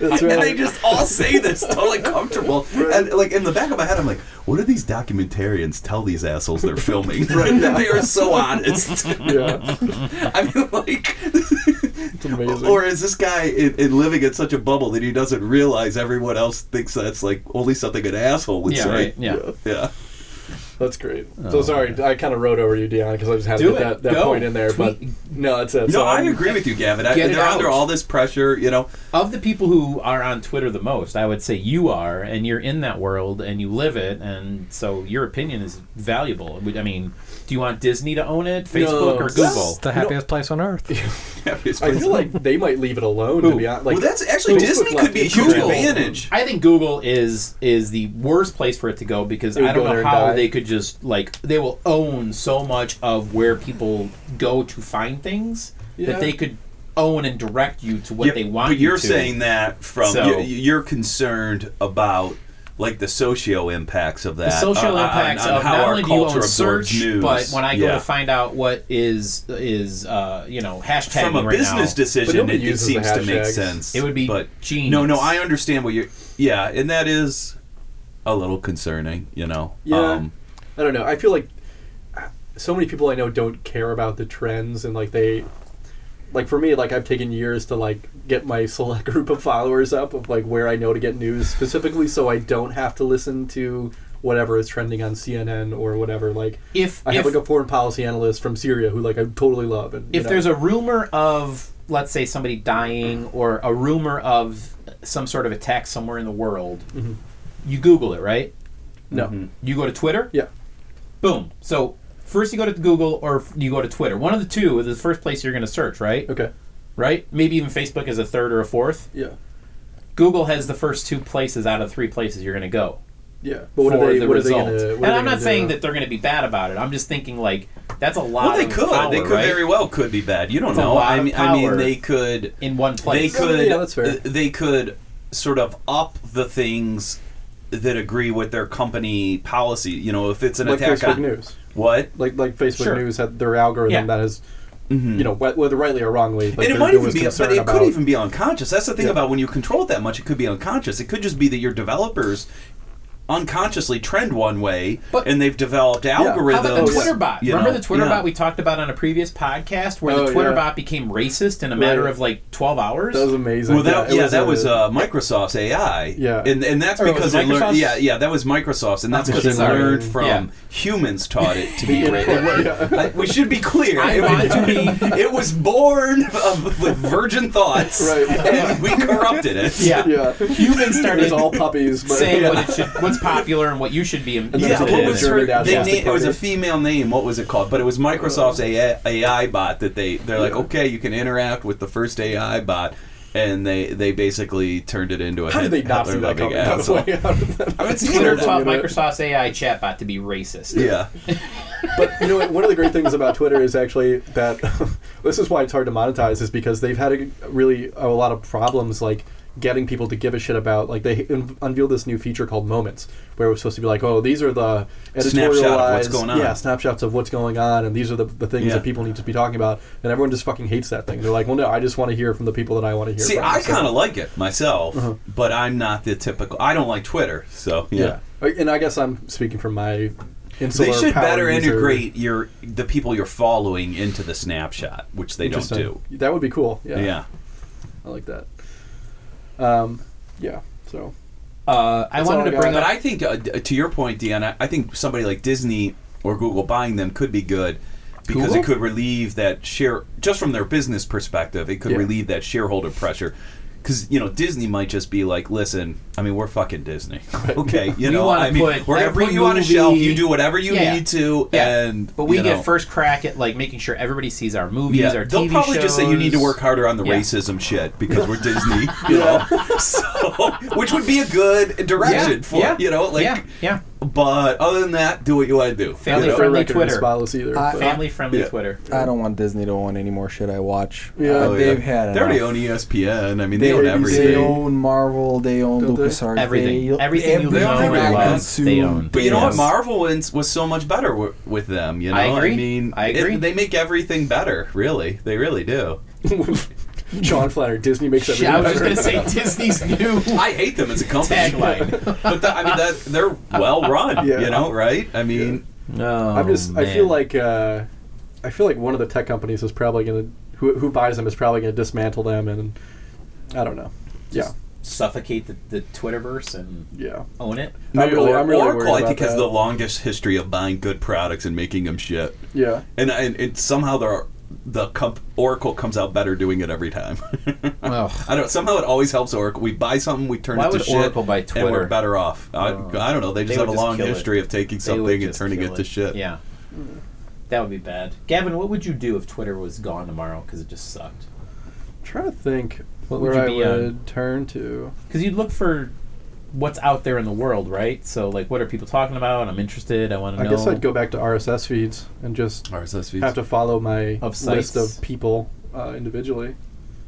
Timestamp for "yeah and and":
166.19-166.81, 322.55-323.37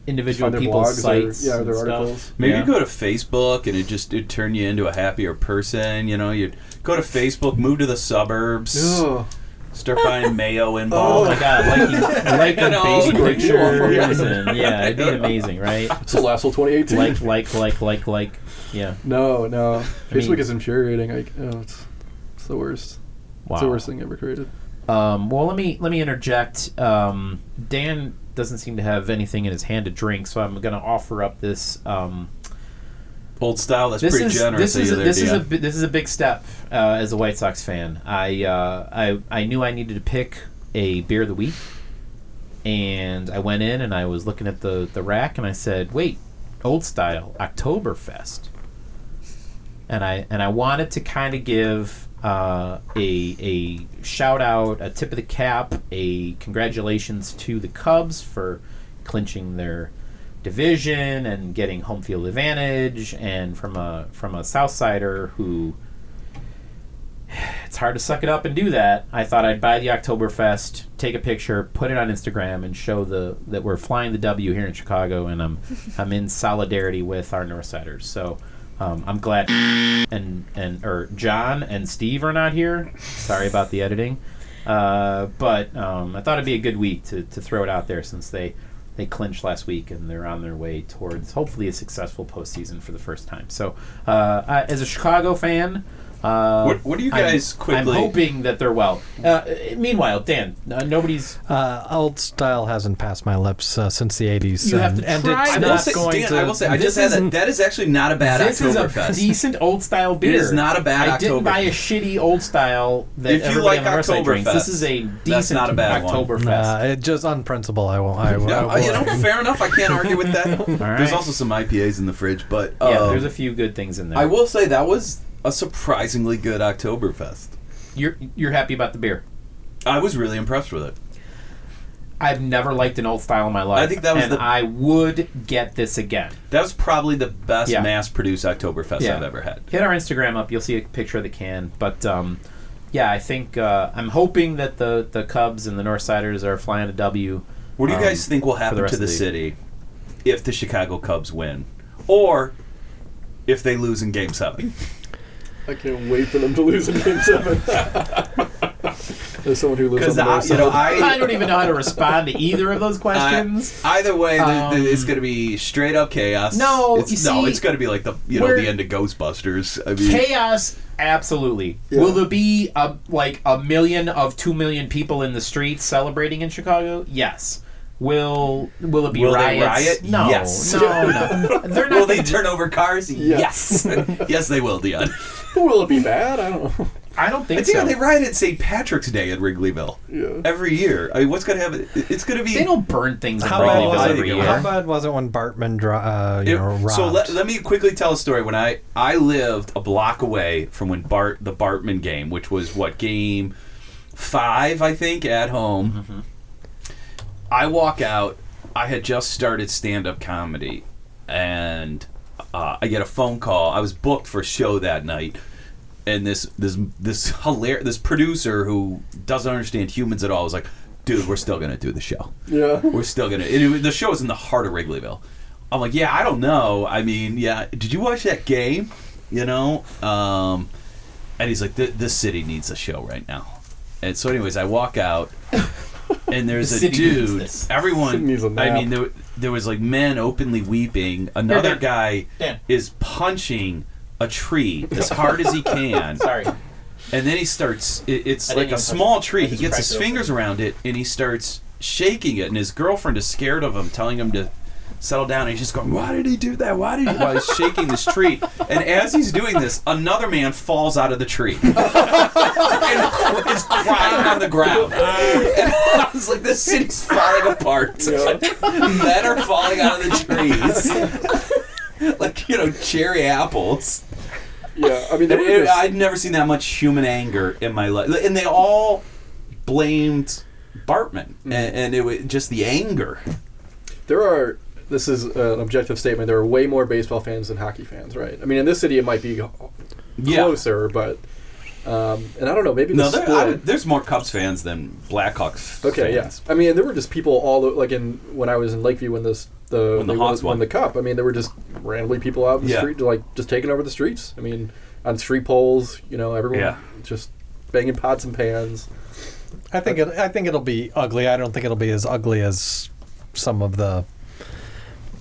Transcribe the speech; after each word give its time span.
individual 0.06 0.46
Find 0.50 0.54
their 0.54 0.60
people's 0.60 0.86
blogs 0.86 0.98
or- 0.98 1.00
sites. 1.00 1.46
yeah, 1.46 1.58
and 1.58 1.66
their 1.66 1.74
stuff. 1.74 1.88
articles. 1.88 2.32
Maybe 2.38 2.52
Yeah. 2.52 2.60
you 2.60 2.66
go 2.66 2.78
to 2.78 2.84
Facebook 2.84 3.66
and 3.66 3.76
it 3.76 3.86
just 3.86 4.12
it 4.14 4.28
turn 4.28 4.54
you 4.54 4.68
into 4.68 4.86
a 4.86 4.94
happier 4.94 5.34
person. 5.34 6.08
You 6.08 6.16
know, 6.18 6.30
you 6.30 6.52
go 6.82 6.96
to 6.96 7.02
Facebook, 7.02 7.56
move 7.56 7.78
to 7.80 7.86
the 7.86 7.96
suburbs, 7.96 9.00
Ugh. 9.00 9.26
Start 9.74 9.98
buying 10.04 10.34
mayo 10.44 10.76
in 10.78 10.92
Oh 10.92 11.24
bulk. 11.24 11.28
my 11.28 11.38
god, 11.40 11.66
liking, 11.66 12.00
liking 12.38 12.70
know, 12.70 12.82
baby 12.82 13.16
great 13.16 13.38
deal. 13.38 13.56
pictures 13.56 14.56
yeah, 14.56 14.84
it'd 14.86 14.96
be 14.96 15.08
amazing, 15.08 15.58
right? 15.58 15.88
It's 16.02 16.12
the 16.12 16.20
last 16.20 16.44
of 16.44 16.54
2018. 16.54 16.98
Like, 16.98 17.20
like, 17.20 17.54
like, 17.54 17.80
like, 17.82 18.06
like, 18.06 18.38
yeah. 18.72 18.94
no, 19.04 19.46
no. 19.46 19.74
I 19.76 19.82
Facebook 20.14 20.30
mean- 20.30 20.38
is 20.40 20.50
infuriating. 20.50 21.12
Like, 21.14 21.32
oh, 21.38 21.60
it's, 21.60 21.84
it's 22.34 22.46
the 22.46 22.56
worst. 22.56 22.98
Wow. 23.46 23.56
It's 23.56 23.62
the 23.62 23.68
worst 23.68 23.86
thing 23.86 24.00
ever 24.00 24.16
created. 24.16 24.48
Um, 24.88 25.30
well, 25.30 25.46
let 25.46 25.56
me 25.56 25.78
let 25.80 25.90
me 25.90 26.00
interject. 26.02 26.78
Um, 26.78 27.40
Dan 27.68 28.14
doesn't 28.34 28.58
seem 28.58 28.76
to 28.76 28.82
have 28.82 29.08
anything 29.10 29.44
in 29.46 29.52
his 29.52 29.62
hand 29.62 29.84
to 29.86 29.90
drink, 29.90 30.26
so 30.26 30.40
I'm 30.42 30.60
going 30.60 30.74
to 30.74 30.80
offer 30.80 31.22
up 31.22 31.40
this. 31.40 31.78
Um, 31.86 32.28
Old 33.40 33.58
style. 33.58 33.90
That's 33.90 34.00
this 34.00 34.12
pretty 34.12 34.26
is 34.26 34.34
generous 34.34 34.72
this 34.72 34.76
of 34.76 34.82
is 34.82 34.90
you 34.90 34.96
there, 34.96 35.04
this 35.04 35.20
is 35.20 35.32
a 35.32 35.38
this 35.40 35.76
is 35.76 35.82
a 35.82 35.88
big 35.88 36.08
step 36.08 36.44
uh, 36.70 36.96
as 36.98 37.12
a 37.12 37.16
White 37.16 37.36
Sox 37.36 37.62
fan. 37.62 38.00
I 38.04 38.44
uh, 38.44 38.88
I 38.90 39.18
I 39.30 39.44
knew 39.44 39.62
I 39.62 39.72
needed 39.72 39.94
to 39.94 40.00
pick 40.00 40.38
a 40.74 41.02
beer 41.02 41.22
of 41.22 41.28
the 41.28 41.34
week, 41.34 41.54
and 42.64 43.28
I 43.28 43.40
went 43.40 43.62
in 43.62 43.80
and 43.80 43.94
I 43.94 44.06
was 44.06 44.26
looking 44.26 44.46
at 44.46 44.60
the 44.60 44.88
the 44.90 45.02
rack 45.02 45.36
and 45.36 45.46
I 45.46 45.52
said, 45.52 45.92
"Wait, 45.92 46.18
old 46.62 46.84
style 46.84 47.34
Oktoberfest," 47.38 48.48
and 49.88 50.04
I 50.04 50.26
and 50.30 50.42
I 50.42 50.48
wanted 50.48 50.90
to 50.92 51.00
kind 51.00 51.34
of 51.34 51.44
give 51.44 52.08
uh, 52.22 52.78
a 52.96 53.36
a 53.38 54.02
shout 54.02 54.40
out, 54.40 54.80
a 54.80 54.88
tip 54.88 55.10
of 55.12 55.16
the 55.16 55.22
cap, 55.22 55.74
a 55.92 56.32
congratulations 56.34 57.32
to 57.34 57.60
the 57.60 57.68
Cubs 57.68 58.22
for 58.22 58.60
clinching 59.04 59.56
their 59.56 59.90
division 60.44 61.26
and 61.26 61.54
getting 61.54 61.80
home 61.80 62.02
field 62.02 62.26
advantage, 62.26 63.14
and 63.14 63.58
from 63.58 63.76
a 63.76 64.06
from 64.12 64.36
a 64.36 64.40
Southsider 64.40 65.30
who 65.30 65.74
it's 67.66 67.76
hard 67.76 67.94
to 67.94 67.98
suck 67.98 68.22
it 68.22 68.28
up 68.28 68.44
and 68.44 68.54
do 68.54 68.70
that. 68.70 69.06
I 69.12 69.24
thought 69.24 69.44
I'd 69.44 69.60
buy 69.60 69.80
the 69.80 69.88
Oktoberfest, 69.88 70.84
take 70.98 71.14
a 71.14 71.18
picture, 71.18 71.70
put 71.74 71.90
it 71.90 71.96
on 71.96 72.08
Instagram, 72.08 72.64
and 72.64 72.76
show 72.76 73.04
the 73.04 73.36
that 73.48 73.64
we're 73.64 73.76
flying 73.76 74.12
the 74.12 74.18
W 74.18 74.52
here 74.52 74.66
in 74.66 74.72
Chicago, 74.72 75.26
and 75.26 75.42
I'm 75.42 75.58
I'm 75.98 76.12
in 76.12 76.28
solidarity 76.28 77.02
with 77.02 77.32
our 77.32 77.44
Northsiders. 77.44 78.02
So 78.02 78.38
um, 78.80 79.04
I'm 79.06 79.18
glad 79.18 79.50
and 79.50 80.44
and 80.54 80.84
or 80.84 81.08
John 81.14 81.62
and 81.62 81.88
Steve 81.88 82.24
are 82.24 82.32
not 82.32 82.52
here. 82.52 82.92
Sorry 82.98 83.46
about 83.46 83.70
the 83.70 83.82
editing, 83.82 84.18
uh, 84.66 85.26
but 85.38 85.74
um, 85.76 86.16
I 86.16 86.20
thought 86.20 86.38
it'd 86.38 86.46
be 86.46 86.54
a 86.54 86.58
good 86.58 86.76
week 86.76 87.04
to, 87.04 87.22
to 87.22 87.40
throw 87.40 87.62
it 87.62 87.68
out 87.68 87.86
there 87.86 88.02
since 88.02 88.30
they 88.30 88.54
they 88.96 89.06
clinched 89.06 89.44
last 89.44 89.66
week 89.66 89.90
and 89.90 90.08
they're 90.08 90.26
on 90.26 90.42
their 90.42 90.56
way 90.56 90.82
towards 90.82 91.32
hopefully 91.32 91.68
a 91.68 91.72
successful 91.72 92.24
postseason 92.24 92.80
for 92.82 92.92
the 92.92 92.98
first 92.98 93.26
time. 93.26 93.48
So 93.50 93.74
uh, 94.06 94.42
I, 94.46 94.62
as 94.64 94.80
a 94.80 94.86
Chicago 94.86 95.34
fan. 95.34 95.84
Uh, 96.24 96.64
What- 96.64 96.84
what 96.84 96.98
do 96.98 97.04
you 97.04 97.12
I'm- 97.12 97.22
guys 97.32 97.52
quickly- 97.52 97.96
I'm 97.96 98.02
hoping 98.04 98.42
that 98.42 98.58
they're 98.58 98.72
well. 98.72 99.02
Uh, 99.22 99.42
meanwhile, 99.76 100.20
Dan, 100.20 100.56
uh, 100.72 100.82
nobody's. 100.84 101.38
Uh, 101.48 101.86
old 101.90 102.18
style 102.18 102.66
hasn't 102.66 102.96
passed 102.98 103.26
my 103.26 103.36
lips 103.36 103.76
uh, 103.76 103.90
since 103.90 104.16
the 104.16 104.26
80s. 104.28 104.70
You 104.72 104.78
have 104.78 104.92
and, 104.94 105.02
to 105.02 105.08
and 105.08 105.24
try 105.24 105.42
it's 105.42 105.52
I 105.52 105.58
will 105.58 105.68
not 105.68 105.80
say, 105.82 105.92
going 105.92 106.20
Dan, 106.20 106.28
to. 106.30 106.36
I 106.40 106.44
will 106.44 106.54
say, 106.54 106.66
I 106.66 106.76
just 106.78 106.96
had 106.96 107.10
that. 107.10 107.16
isn't- 107.16 107.30
That 107.30 107.48
is 107.48 107.60
actually 107.60 107.88
not 107.88 108.10
a 108.10 108.16
bad 108.16 108.40
this 108.40 108.60
is 108.62 108.74
a 108.74 108.84
Oktoberfest. 108.88 109.14
decent 109.16 109.56
old 109.60 109.82
style 109.82 110.14
beer. 110.14 110.32
is 110.34 110.50
not 110.52 110.78
a 110.78 110.80
bad 110.80 111.08
I 111.10 111.18
didn't 111.18 111.44
buy 111.44 111.60
a 111.60 111.70
shitty 111.70 112.18
old 112.18 112.42
style 112.42 113.06
that 113.18 113.32
If 113.34 113.42
you 113.42 113.46
everybody 113.48 113.66
like 113.66 113.78
on 113.80 113.84
the 113.84 113.90
north 113.90 114.06
side 114.06 114.24
drinks. 114.24 114.52
This 114.52 114.68
is 114.68 114.82
a 114.82 115.00
decent 115.02 115.24
that's 115.26 115.50
not 115.50 115.68
a 115.70 115.74
bad 115.74 116.02
one. 116.04 116.14
Oktoberfest. 116.14 116.80
Uh, 116.82 116.86
it 116.86 117.00
just 117.00 117.24
on 117.24 117.42
principle, 117.44 117.86
I 117.86 117.98
won't. 118.00 118.18
I, 118.18 118.36
No, 118.44 118.68
I 118.68 118.78
you 118.78 118.92
know, 118.92 119.04
fair 119.20 119.40
enough. 119.40 119.60
I 119.60 119.68
can't 119.68 119.92
argue 119.92 120.16
with 120.16 120.32
that. 120.32 120.58
right. 120.68 120.98
There's 120.98 121.12
also 121.12 121.32
some 121.32 121.50
IPAs 121.50 121.98
in 121.98 122.06
the 122.06 122.12
fridge, 122.12 122.44
but 122.48 122.74
yeah, 122.80 122.88
um, 122.88 123.08
there's 123.10 123.24
a 123.24 123.30
few 123.30 123.52
good 123.52 123.74
things 123.74 123.98
in 123.98 124.08
there. 124.08 124.18
I 124.18 124.24
will 124.24 124.46
say 124.46 124.66
that 124.66 124.86
was 124.86 125.18
a 125.44 125.52
surprisingly 125.52 126.36
good 126.36 126.60
Oktoberfest. 126.60 127.48
You're 127.94 128.16
you're 128.34 128.52
happy 128.52 128.74
about 128.74 128.92
the 128.92 128.98
beer. 128.98 129.22
I 129.86 129.98
was 129.98 130.16
really 130.16 130.36
impressed 130.38 130.72
with 130.72 130.82
it. 130.84 130.94
I've 132.20 132.40
never 132.40 132.72
liked 132.72 132.98
an 132.98 133.06
old 133.06 133.20
style 133.20 133.46
in 133.48 133.52
my 133.52 133.64
life. 133.64 133.80
I 133.80 133.86
think 133.86 134.02
that 134.02 134.14
was 134.14 134.24
and 134.24 134.32
the- 134.32 134.40
I 134.40 134.62
would 134.62 135.28
get 135.46 135.74
this 135.74 135.98
again. 135.98 136.32
That 136.50 136.62
was 136.62 136.72
probably 136.72 137.16
the 137.16 137.26
best 137.26 137.70
Yeah. 137.70 137.82
mass-produced 137.82 138.44
Oktoberfest 138.44 139.00
Yeah. 139.00 139.16
I've 139.16 139.22
ever 139.22 139.42
had. 139.42 139.60
Hit 139.70 139.82
our 139.82 139.90
Instagram 139.90 140.36
up. 140.36 140.50
You'll 140.50 140.60
see 140.60 140.76
a 140.76 140.82
picture 140.82 141.18
of 141.18 141.24
the 141.24 141.28
can. 141.28 141.72
But 141.78 142.06
um, 142.06 142.38
yeah, 142.92 143.10
I 143.10 143.18
think 143.18 143.58
uh, 143.58 143.90
I'm 143.94 144.08
hoping 144.10 144.56
that 144.56 144.78
the 144.78 145.06
the 145.10 145.24
Cubs 145.24 145.66
and 145.66 145.78
the 145.78 145.82
Northsiders 145.82 146.44
are 146.44 146.56
flying 146.56 146.88
a 146.88 146.92
W. 146.92 147.42
What 147.76 147.88
do 147.88 147.92
you 147.92 147.98
um, 147.98 148.04
guys 148.04 148.26
think 148.26 148.44
will 148.46 148.54
the 148.54 148.60
happen 148.60 148.80
rest 148.80 148.94
to 148.94 149.00
the 149.00 149.06
the 149.06 149.12
city 149.12 149.56
if 150.24 150.42
the 150.44 150.52
Chicago 150.52 150.98
Cubs 150.98 151.32
win, 151.32 151.64
or 152.06 152.52
if 153.46 153.62
they 153.62 153.76
lose 153.76 154.00
in 154.00 154.12
Game 154.12 154.32
Seven? 154.32 154.72
I 155.66 155.74
can't 155.74 156.10
wait 156.10 156.28
for 156.28 156.38
them 156.38 156.54
to 156.54 156.62
lose 156.62 156.88
in 156.88 157.00
Game 157.00 157.20
Seven. 157.20 157.60
There's 159.44 159.58
someone 159.58 159.76
who 159.78 159.90
lives 159.90 160.06
on 160.06 160.14
Because 160.14 160.16
the 160.16 160.24
north 160.24 160.50
you 160.50 160.56
know, 160.56 160.70
side. 160.70 161.02
I 161.02 161.06
I, 161.14 161.18
don't 161.18 161.30
even 161.30 161.48
know 161.48 161.58
how 161.58 161.66
to 161.66 161.74
respond 161.74 162.28
to 162.28 162.38
either 162.38 162.72
of 162.72 162.80
those 162.80 162.96
questions. 162.96 163.78
I- 163.84 163.98
either 163.98 164.16
way, 164.16 164.36
th- 164.38 164.46
th- 164.46 164.58
Um, 164.72 164.86
it's 164.86 165.04
going 165.04 165.16
to 165.16 165.20
be 165.22 165.58
straight 165.58 165.94
up 165.96 166.10
chaos. 166.10 166.56
No, 166.56 166.96
it's, 166.96 167.10
you 167.10 167.30
no, 167.30 167.42
see, 167.44 167.50
it's 167.50 167.60
going 167.60 167.74
to 167.74 167.78
be 167.78 167.86
like 167.86 168.04
the 168.04 168.14
you 168.26 168.40
know 168.40 168.46
we're- 168.46 168.62
the 168.62 168.68
end 168.68 168.80
of 168.80 168.86
Ghostbusters. 168.88 169.80
I 169.86 169.94
mean, 169.94 170.10
Chaos, 170.10 170.78
absolutely. 170.98 171.78
Yeah. 171.90 172.00
Will 172.00 172.12
there 172.12 172.24
be 172.24 172.70
a, 172.74 172.96
like 173.08 173.42
a 173.44 173.58
million 173.58 174.08
of 174.08 174.34
two 174.36 174.54
million 174.54 174.88
people 174.88 175.22
in 175.22 175.34
the 175.34 175.42
streets 175.42 175.84
celebrating 175.84 176.40
in 176.40 176.48
Chicago? 176.48 177.04
Yes. 177.08 177.60
Will 178.00 178.70
Will 178.80 179.06
it 179.06 179.12
be 179.12 179.20
Will 179.20 179.32
they 179.32 179.60
riots? 179.60 179.66
riot? 179.86 180.02
No, 180.04 180.28
Yes. 180.28 180.72
no, 180.74 180.80
no. 180.80 181.58
They're 181.64 181.88
not. 181.88 181.98
will 182.00 182.06
they 182.06 182.16
gonna 182.16 182.28
turn 182.28 182.46
over 182.46 182.68
cars? 182.68 183.10
Yes, 183.10 183.86
yes, 184.28 184.48
they 184.48 184.60
will, 184.60 184.78
Dion. 184.80 185.10
Will 185.54 185.82
it 185.82 185.88
be 185.88 186.02
bad? 186.02 186.40
I 186.40 186.50
don't 186.50 186.78
know. 186.78 186.88
I 187.16 187.30
don't 187.30 187.46
think 187.46 187.64
Dion, 187.64 187.82
so. 187.86 187.92
they 187.92 187.94
riot 187.94 188.24
at 188.24 188.34
St. 188.34 188.58
Patrick's 188.58 189.06
Day 189.12 189.30
at 189.30 189.38
Wrigleyville 189.38 189.98
Yeah. 190.08 190.40
every 190.44 190.74
year. 190.74 191.12
I 191.14 191.20
mean, 191.20 191.30
what's 191.30 191.44
going 191.44 191.56
to 191.60 191.64
happen? 191.64 191.88
It's 192.10 192.24
going 192.24 192.38
to 192.38 192.44
be. 192.44 192.54
They 192.54 192.64
don't 192.64 192.88
burn 192.88 193.18
things 193.18 193.44
in 193.44 193.48
How 193.48 193.60
bad, 193.60 193.76
Wrigleyville 193.76 193.88
was 193.90 194.00
I 194.00 194.08
every 194.10 194.30
think 194.30 194.40
it, 194.42 194.44
it 194.44 194.48
how 194.48 194.62
bad 194.64 194.84
was 194.88 195.04
it 195.04 195.12
when 195.12 195.30
Bartman, 195.30 195.76
dro- 195.76 195.96
uh, 195.96 196.42
you 196.44 196.54
It- 196.54 196.58
know, 196.58 196.74
robbed? 196.78 196.90
so 196.90 197.06
let, 197.06 197.28
let 197.32 197.46
me 197.46 197.58
quickly 197.60 197.92
tell 197.92 198.14
a 198.14 198.16
story. 198.16 198.42
When 198.42 198.56
I 198.56 198.80
I 198.96 199.14
lived 199.14 199.70
a 199.76 199.80
block 199.80 200.22
away 200.22 200.66
from 200.72 200.88
when 200.88 201.02
Bart 201.02 201.38
the 201.40 201.52
Bartman 201.52 202.02
game, 202.02 202.30
which 202.30 202.50
was 202.50 202.74
what 202.74 202.98
game 202.98 203.54
five 204.16 204.82
I 204.82 204.92
think 204.96 205.24
at 205.24 205.50
home. 205.50 206.24
I 207.50 207.66
walk 207.66 208.00
out. 208.00 208.36
I 208.76 208.86
had 208.88 209.04
just 209.04 209.30
started 209.30 209.70
stand 209.70 210.06
up 210.06 210.20
comedy, 210.20 210.84
and 211.28 212.04
uh, 212.52 212.76
I 212.82 212.88
get 212.88 213.00
a 213.02 213.04
phone 213.06 213.38
call. 213.40 213.70
I 213.70 213.80
was 213.80 213.92
booked 213.92 214.26
for 214.26 214.40
a 214.40 214.44
show 214.44 214.78
that 214.80 215.04
night. 215.04 215.36
And 216.06 216.26
this 216.26 216.42
this 216.58 216.76
this 217.00 217.28
hilarious 217.42 217.84
this 217.84 217.98
producer 217.98 218.64
who 218.66 219.02
doesn't 219.24 219.50
understand 219.50 219.90
humans 219.90 220.22
at 220.22 220.30
all 220.30 220.44
was 220.44 220.52
like, 220.52 220.66
"Dude, 221.06 221.26
we're 221.26 221.36
still 221.36 221.58
gonna 221.58 221.78
do 221.78 221.92
the 221.92 222.00
show." 222.00 222.32
Yeah. 222.46 222.80
We're 222.82 223.04
still 223.04 223.30
gonna. 223.30 223.44
It, 223.44 223.62
it- 223.62 223.82
the 223.82 223.90
show 223.92 224.12
is 224.12 224.20
in 224.20 224.26
the 224.26 224.34
heart 224.34 224.66
of 224.66 224.72
Wrigleyville. 224.72 225.20
I'm 225.72 225.80
like, 225.80 225.94
yeah, 225.94 226.12
I 226.14 226.22
don't 226.22 226.40
know. 226.40 226.86
I 226.86 227.02
mean, 227.02 227.38
yeah. 227.38 227.66
Did 227.70 227.92
you 227.92 228.00
watch 228.00 228.22
that 228.24 228.44
game? 228.44 228.90
You 229.30 229.44
know. 229.46 229.82
Um, 230.02 230.68
and 231.38 231.48
he's 231.48 231.62
like, 231.62 231.74
this 231.74 232.14
city 232.14 232.42
needs 232.44 232.70
a 232.70 232.76
show 232.76 233.02
right 233.02 233.26
now. 233.26 233.46
And 234.02 234.16
so, 234.16 234.28
anyways, 234.28 234.56
I 234.58 234.64
walk 234.64 234.96
out, 234.98 235.30
and 236.28 236.48
there's 236.48 236.70
The 236.80 236.86
a 236.86 236.90
dude. 236.90 237.50
Everyone. 237.70 238.26
Needs 238.26 238.42
a 238.44 238.48
I 238.48 238.50
nap. 238.50 238.74
mean, 238.74 238.90
there 238.90 239.10
there 239.36 239.52
was 239.52 239.66
like 239.66 239.80
men 239.80 240.18
openly 240.18 240.62
weeping. 240.62 241.30
Another 241.34 241.70
Dan. 241.70 241.78
guy 241.78 242.26
Dan. 242.38 242.60
is 242.68 242.90
punching 243.00 243.84
a 244.20 244.28
tree 244.28 244.86
as 244.92 245.08
hard 245.10 245.40
as 245.40 245.52
he 245.52 245.62
can. 245.76 246.16
Sorry. 246.16 246.44
And 247.12 247.26
then 247.26 247.36
he 247.36 247.44
starts. 247.44 248.02
It, 248.06 248.26
it's 248.26 248.50
I 248.50 248.54
like 248.54 248.72
a 248.72 248.78
small 248.78 249.18
it. 249.18 249.24
tree. 249.24 249.46
He 249.46 249.56
gets 249.56 249.76
his 249.76 249.90
it 249.92 249.96
open. 249.96 250.06
fingers 250.06 250.30
around 250.30 250.60
it, 250.60 250.74
and 250.84 250.96
he 250.96 251.04
starts 251.04 251.60
shaking 251.80 252.36
it. 252.38 252.48
And 252.48 252.56
his 252.56 252.70
girlfriend 252.70 253.18
is 253.18 253.26
scared 253.26 253.62
of 253.64 253.76
him, 253.76 253.90
telling 253.90 254.18
him 254.18 254.32
to 254.32 254.50
settle 255.04 255.26
down. 255.26 255.42
And 255.42 255.50
he's 255.50 255.60
just 255.60 255.74
going, 255.74 255.90
"Why 255.92 256.12
did 256.12 256.26
he 256.26 256.36
do 256.36 256.56
that? 256.56 256.76
Why 256.78 256.96
did 256.96 257.08
he?" 257.08 257.16
While 257.16 257.34
he's 257.34 257.46
shaking 257.46 257.88
this 257.88 258.04
tree. 258.04 258.40
And 258.68 258.82
as 258.84 259.12
he's 259.12 259.30
doing 259.32 259.58
this, 259.58 259.82
another 259.86 260.28
man 260.28 260.52
falls 260.52 260.96
out 260.96 261.12
of 261.12 261.18
the 261.18 261.24
tree 261.26 261.58
and 261.62 261.76
is 261.76 263.62
crying 263.64 264.26
on 264.26 264.38
the 264.38 264.48
ground. 264.50 264.92
And 264.94 265.72
I 265.72 266.10
was 266.12 266.28
like, 266.28 266.42
"This 266.42 266.62
city's 266.62 267.04
falling 267.04 267.52
apart. 267.52 268.04
Men 268.06 269.26
are 269.26 269.40
falling 269.42 269.80
out 269.80 270.00
of 270.04 270.10
the 270.10 270.16
trees." 270.24 270.90
Like 272.18 272.48
you 272.48 272.56
know, 272.56 272.70
cherry 272.70 273.22
apples. 273.24 274.04
Yeah. 274.76 275.06
I 275.12 275.16
mean, 275.16 275.30
It- 275.30 275.68
I'd 275.68 275.94
never 275.94 276.16
seen 276.16 276.32
that 276.32 276.46
much 276.46 276.66
human 276.66 277.04
anger 277.04 277.56
in 277.60 277.72
my 277.72 277.88
life, 277.88 278.10
and 278.24 278.36
they 278.36 278.44
all 278.44 279.04
blamed 279.66 280.42
Bartman, 280.86 281.28
mm-hmm. 281.28 281.52
and, 281.52 281.74
and 281.76 281.94
it 281.94 282.04
was 282.04 282.24
just 282.24 282.50
the 282.50 282.64
anger. 282.64 283.20
there 284.08 284.22
are. 284.22 284.58
This 284.94 285.08
is 285.08 285.24
an 285.24 285.58
objective 285.58 285.98
statement. 285.98 286.28
There 286.28 286.38
are 286.38 286.46
way 286.46 286.68
more 286.68 286.86
baseball 286.86 287.18
fans 287.18 287.48
than 287.48 287.56
hockey 287.56 287.84
fans, 287.84 288.16
right? 288.16 288.38
I 288.40 288.44
mean, 288.44 288.58
in 288.58 288.64
this 288.64 288.78
city, 288.78 288.96
it 288.96 289.04
might 289.04 289.22
be 289.22 289.40
closer, 290.24 290.88
but 290.88 291.18
um, 291.84 292.24
and 292.40 292.48
I 292.48 292.54
don't 292.54 292.62
know. 292.62 292.72
Maybe 292.72 292.94
No, 292.94 293.10
there, 293.10 293.22
split. 293.22 293.36
I 293.36 293.52
there's 293.54 293.84
more 293.84 294.00
Cubs 294.00 294.30
fans 294.30 294.62
than 294.62 294.96
Blackhawks. 295.10 295.84
Okay, 295.84 296.14
yes. 296.14 296.40
yeah. 296.46 296.52
I 296.52 296.54
mean, 296.54 296.76
there 296.76 296.84
were 296.84 296.94
just 296.94 297.10
people 297.10 297.32
all 297.32 297.68
like 297.72 297.90
in 297.90 298.20
when 298.32 298.48
I 298.48 298.56
was 298.56 298.72
in 298.72 298.84
Lakeview 298.84 299.10
when 299.10 299.24
this 299.24 299.48
the 299.68 299.96
When 299.98 300.06
the 300.06 300.14
Hawks 300.16 300.42
won, 300.44 300.52
won. 300.52 300.58
the 300.60 300.66
cup. 300.68 300.96
I 300.96 301.00
mean, 301.00 301.16
there 301.16 301.24
were 301.24 301.32
just 301.32 301.50
randomly 301.82 302.20
people 302.20 302.46
out 302.46 302.60
in 302.60 302.66
the 302.68 302.72
Yeah. 302.74 302.78
street, 302.78 303.00
like 303.00 303.22
just 303.34 303.48
taking 303.48 303.68
over 303.70 303.82
the 303.82 303.90
streets. 303.90 304.32
I 304.38 304.42
mean, 304.42 304.70
on 305.04 305.18
street 305.18 305.44
poles, 305.44 306.00
you 306.08 306.16
know, 306.16 306.34
everyone 306.34 306.60
Yeah. 306.60 306.76
just 307.02 307.30
banging 307.72 307.96
pots 307.96 308.24
and 308.24 308.32
pans. 308.32 308.88
I 309.72 309.80
think 309.80 309.98
it, 309.98 310.06
I 310.08 310.28
think 310.28 310.46
it'll 310.46 310.60
be 310.60 310.92
ugly. 310.94 311.26
I 311.26 311.36
don't 311.36 311.52
think 311.52 311.64
it'll 311.64 311.76
be 311.76 311.90
as 311.90 312.06
ugly 312.06 312.40
as 312.40 312.88
some 313.34 313.60
of 313.60 313.76
the 313.76 314.04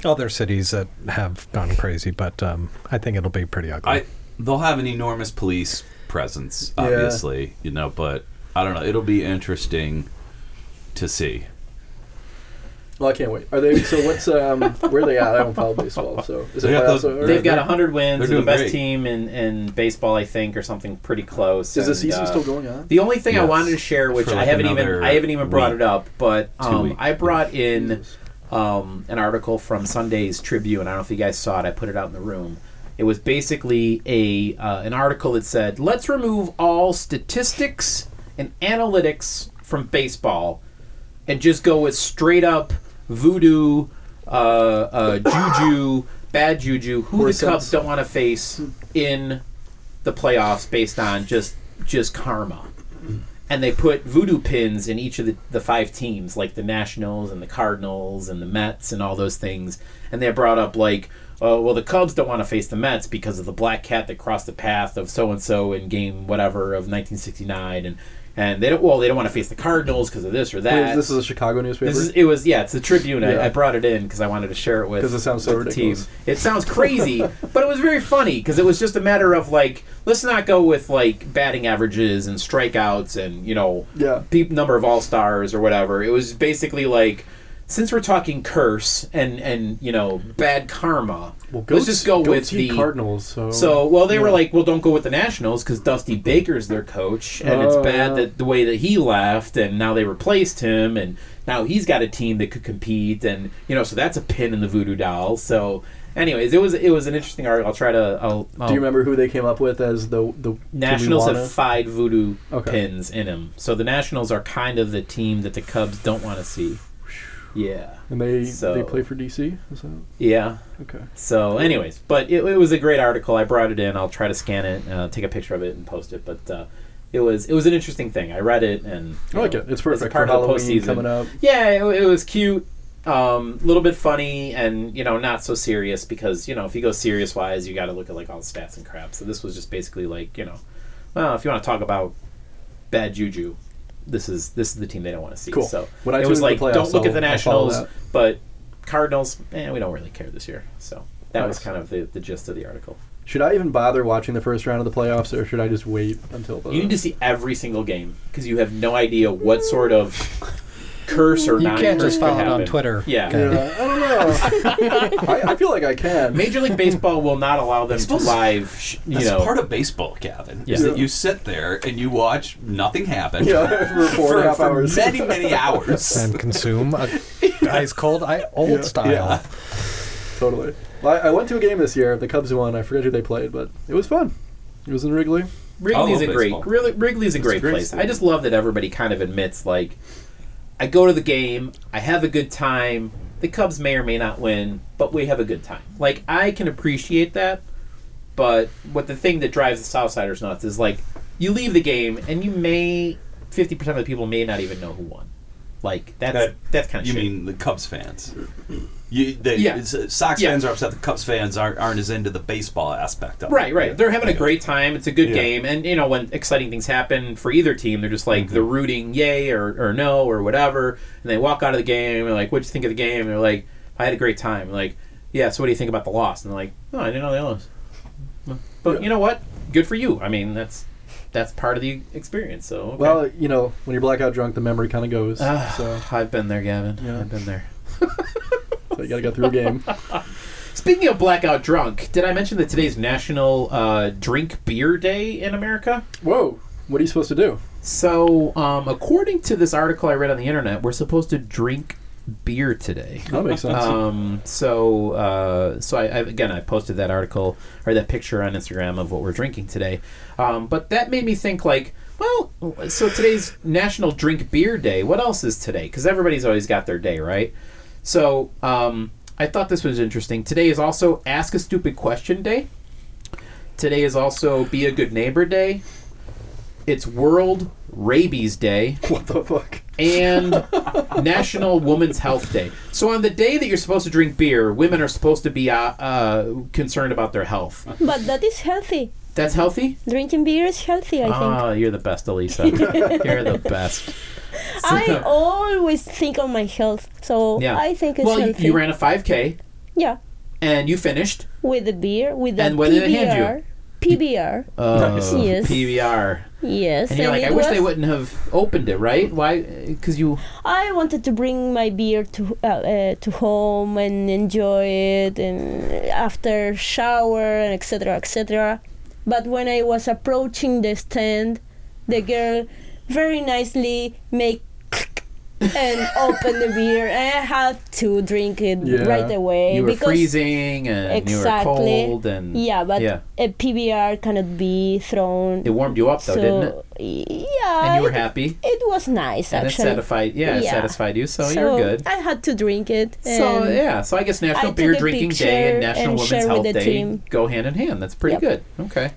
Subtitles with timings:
[0.05, 3.91] other cities that have gone crazy, but um, I think it'll be pretty ugly.
[3.91, 4.05] I
[4.39, 6.83] they'll have an enormous police presence, Yeah.
[6.85, 8.83] obviously, you know, but I don't know.
[8.83, 10.09] It'll be interesting
[10.95, 11.45] to see.
[12.99, 13.47] Well, I can't wait.
[13.51, 13.79] Are they?
[13.79, 14.61] So what's um?
[14.61, 15.27] Where are they at?
[15.35, 17.25] I don't follow baseball, so is it They got playoffs the- already?
[17.33, 18.19] They've got they're- 100 wins.
[18.19, 18.71] they're They're the best great.
[18.71, 21.75] team in, in baseball, I think, or something pretty close.
[21.75, 22.87] Is the season uh, still going on?
[22.87, 25.49] The only thing I wanted to share, which For I haven't even I haven't even
[25.49, 25.81] brought week.
[25.81, 26.95] it up, but um.
[26.99, 28.17] I brought in Jesus.
[28.53, 30.81] Um, an article from Sunday's Tribune.
[30.81, 31.65] I don't know if you guys saw it.
[31.65, 32.57] I put it out in the room.
[32.99, 39.49] It was basically a uh, an article that said, "Let's remove all statistics and analytics
[39.63, 40.61] from baseball,
[41.27, 42.73] and just go with straight up
[43.09, 43.87] voodoo,
[44.27, 48.61] uh, uh, juju, bad juju, who the Cubs don't want to face
[48.93, 49.41] in
[50.03, 52.67] the playoffs based on just just karma.
[53.53, 57.29] And they put voodoo pins in each of the, the five teams, like the Nationals
[57.29, 59.77] and the Cardinals and the Mets and all those things.
[60.11, 63.05] And they brought up like, oh well, the Cubs don't want to face the Mets
[63.05, 66.25] because of the black cat that crossed the path of so and so in game
[66.25, 67.95] whatever of 1969, and
[68.35, 70.61] and they don't well they don't want to face the Cardinals because of this or
[70.61, 70.95] that.
[70.95, 71.91] this is a Chicago newspaper.
[71.91, 73.21] This is, it was yeah, it's the Tribune.
[73.21, 73.29] Yeah.
[73.33, 75.43] I, I brought it in because I wanted to share it with 'Cause it sounds
[75.43, 76.05] so ridiculous.
[76.05, 76.15] team.
[76.25, 77.19] It sounds crazy,
[77.53, 80.45] but it was very funny because it was just a matter of like let's not
[80.45, 84.23] go with like batting averages and strikeouts and you know Yeah.
[84.49, 86.03] number of all stars or whatever.
[86.03, 87.25] It was basically like
[87.67, 92.49] since we're talking curse and and you know bad karma, well, let's just go with
[92.49, 93.25] the Cardinals.
[93.25, 96.67] So, so, well, they were like, well, don't go with the Nationals because Dusty Baker's
[96.67, 98.13] their coach, and it's Oh, bad yeah.
[98.15, 102.01] that the way that he left, and now they replaced him, and now he's got
[102.01, 104.95] a team that could compete, and you know, so that's a pin in the voodoo
[104.95, 105.37] doll.
[105.37, 105.83] So,
[106.15, 107.67] anyways, it was it was an interesting article.
[107.69, 108.19] I'll try to.
[108.21, 111.51] I'll, I'll do you remember who they came up with as the the Nationals have
[111.51, 112.71] five voodoo Okay.
[112.71, 116.23] pins in them, so the Nationals are kind of the team that the Cubs don't
[116.23, 116.77] want to see.
[117.55, 119.57] Yeah, and they So- they play for DC.
[119.71, 120.57] Is that yeah.
[120.81, 120.99] okay?
[121.15, 123.35] So, anyways, but it, it was a great article.
[123.35, 123.95] I brought it in.
[123.95, 126.25] I'll try to scan it, uh, take a picture of it, and post it.
[126.25, 126.65] But uh,
[127.11, 128.31] it was it was an interesting thing.
[128.31, 129.67] I read it, and I like you it.
[129.67, 130.85] know, It's as a part for of the Halloween postseason.
[130.85, 131.27] coming up.
[131.41, 132.65] Yeah, it, it was cute.
[133.05, 136.73] Um, a little bit funny, and you know, not so serious because you know, if
[136.73, 139.13] you go serious wise, you got to look at like all the stats and crap.
[139.13, 140.55] So this was just basically like you know,
[141.13, 142.13] well, if you want to talk about
[142.89, 143.57] bad juju,
[144.07, 145.51] this is this is the team they don't want to see.
[145.51, 145.63] Cool.
[145.63, 147.89] So When I it was like, playoffs, don't look at the I'll- I'll follow Nationals,
[148.11, 148.39] but
[148.85, 150.63] Cardinals, eh, we don't really care this year.
[150.79, 152.97] So that was kind of the, the gist of the article.
[153.25, 155.85] Should I even bother watching the first round of the playoffs, or should I just
[155.87, 156.71] wait until the?
[156.71, 160.13] You need to see every single game because you have no idea what sort of
[161.07, 161.77] curse or not.
[161.79, 162.65] You can't just follow it on.
[162.65, 163.03] Twitter.
[163.05, 163.27] Yeah.
[163.27, 163.51] Okay.
[163.53, 165.33] Yeah, I don't know.
[165.33, 166.35] I, I feel like I can.
[166.35, 169.43] Major League Baseball will not allow them to live, sh- you That's know.
[169.43, 170.63] part of baseball, Gavin.
[170.65, 170.75] Yeah.
[170.75, 173.67] Is that you sit there and you watch nothing happen Yeah,
[174.09, 174.95] for four and a half for hours.
[174.95, 176.15] many, many hours.
[176.15, 177.07] and consume a
[177.63, 178.81] ice cold, I, old Yeah.
[178.81, 179.11] style.
[179.11, 179.41] Yeah.
[180.39, 180.73] Totally.
[181.01, 182.17] Well, I, I went to a game this year.
[182.17, 182.75] The Cubs won.
[182.75, 184.33] I forget who they played, but it was fun.
[184.87, 185.43] It was in Wrigley.
[185.79, 187.93] Wrigley's I oh, a love great really, Wrigley's a It's a great, great place.
[187.93, 189.97] I just love that everybody kind of admits like
[190.79, 193.11] I go to the game, I have a good time.
[193.41, 195.81] The Cubs may or may not win, but we have a good time.
[195.99, 197.61] Like I can appreciate that,
[198.35, 200.99] but what the thing that drives the Southsiders nuts is like
[201.39, 203.17] you leave the game and you may
[203.51, 205.29] fifty percent of the people may not even know who won.
[205.83, 207.23] Like that's That- that's kind of You shit.
[207.31, 208.33] mean the Cubs fans?
[209.13, 209.79] You, the, Yeah.
[209.83, 210.49] Sox Yeah.
[210.49, 210.89] fans are upset.
[210.91, 213.53] The Cubs fans aren't, aren't as into the baseball aspect of it.
[213.53, 213.95] Right, right.
[213.95, 214.95] They're having a great time.
[214.95, 215.35] It's a good Yeah.
[215.35, 218.53] game, and you know when exciting things happen for either team, they're just like Mm-hmm.
[218.55, 222.21] they're rooting yay or, or no or whatever, and they walk out of the game
[222.21, 223.67] and they're like, "What'd you think of the game?" And they're like,
[223.99, 224.97] "I had a great time." like,
[225.31, 225.49] yeah.
[225.49, 226.43] So what do you think about the loss?
[226.43, 227.69] And they're like, "Oh, I didn't know they lost."
[228.81, 228.99] But Yeah.
[229.01, 229.41] you know what?
[229.71, 230.19] Good for you.
[230.21, 230.85] I mean, that's
[231.33, 232.65] that's part of the experience.
[232.65, 232.97] So okay.
[232.97, 235.39] Well, you know, when you're blackout drunk, the memory kind of goes.
[235.39, 236.97] Ah, so, I've been there, Gavin.
[237.03, 237.19] Yeah.
[237.19, 237.65] I've been there.
[239.07, 239.83] so you got to go through a game.
[240.73, 245.53] Speaking of blackout drunk, did I mention that today's National uh, Drink Beer Day in
[245.53, 246.03] America?
[246.21, 246.59] Whoa!
[246.87, 247.59] What are you supposed to do?
[247.81, 251.97] So, um, according to this article I read on the internet, we're supposed to drink
[252.45, 253.21] beer today.
[253.29, 253.83] That makes sense.
[253.83, 258.53] Um, so, uh, so I, I again I posted that article or that picture on
[258.53, 260.01] Instagram of what we're drinking today.
[260.37, 262.51] Um, but that made me think like, well,
[262.87, 265.03] so today's National Drink Beer Day.
[265.03, 265.83] What else is today?
[265.83, 267.53] Because everybody's always got their day, right?
[268.03, 270.43] So, um, I thought this was interesting.
[270.43, 272.67] Today is also Ask a Stupid Question Day.
[273.77, 275.81] Today is also Be a Good Neighbor Day.
[276.85, 279.81] It's World Rabies Day what the fuck?
[279.97, 280.51] and
[281.23, 282.71] National Women's Health Day.
[282.91, 285.69] So on the day that you're supposed to drink beer, women are supposed to be
[285.69, 287.85] uh, uh, concerned about their health.
[288.01, 289.11] But that is healthy.
[289.35, 289.97] That's healthy.
[290.07, 291.35] Drinking beer is healthy, I think.
[291.35, 292.67] Ah, you're the best, Elisa.
[293.25, 294.13] you're the best.
[294.83, 297.77] I always think of my health, so Yeah.
[297.77, 298.63] I think it's Well, you, healthy.
[298.63, 299.57] you ran a 5K
[299.95, 300.17] yeah,
[300.61, 301.47] and you finished.
[301.61, 303.45] with the beer, with the And what did it hand you?
[303.45, 303.63] PBR.
[304.03, 305.67] PBR, Oh, Yes.
[305.67, 306.39] PBR.
[306.61, 307.09] yes.
[307.11, 309.31] And you're like, I wish they wouldn't have opened it, right?
[309.31, 309.61] Why?
[309.61, 310.37] Because you.
[310.65, 315.87] I wanted to bring my beer to uh, uh, to home and enjoy it, and
[316.11, 318.15] after shower and etc.
[318.17, 318.81] etc.
[319.25, 321.61] But when I was approaching the stand,
[322.05, 322.65] the girl
[323.09, 324.61] very nicely make
[325.61, 329.03] and open the beer, and I had to drink it Yeah.
[329.07, 331.31] right away You were because freezing and Exactly.
[331.31, 331.63] you were
[332.19, 335.61] cold and yeah, but yeah, a PBR cannot be thrown.
[335.63, 336.63] it warmed you up though, so didn't
[336.99, 337.47] it?
[337.63, 339.85] yeah, And you were it, happy, it was nice and it actually.
[339.87, 340.35] satisfied.
[340.35, 342.03] Yeah, it satisfied you, so, so you're good.
[342.05, 343.15] I had to drink it.
[343.23, 346.63] So yeah, so I guess National I Beer Drinking Day and National and Women's Health
[346.73, 347.23] Day team.
[347.29, 348.01] go hand in hand.
[348.01, 348.41] That's pretty Yep.
[348.41, 348.63] good.
[348.87, 349.11] Okay.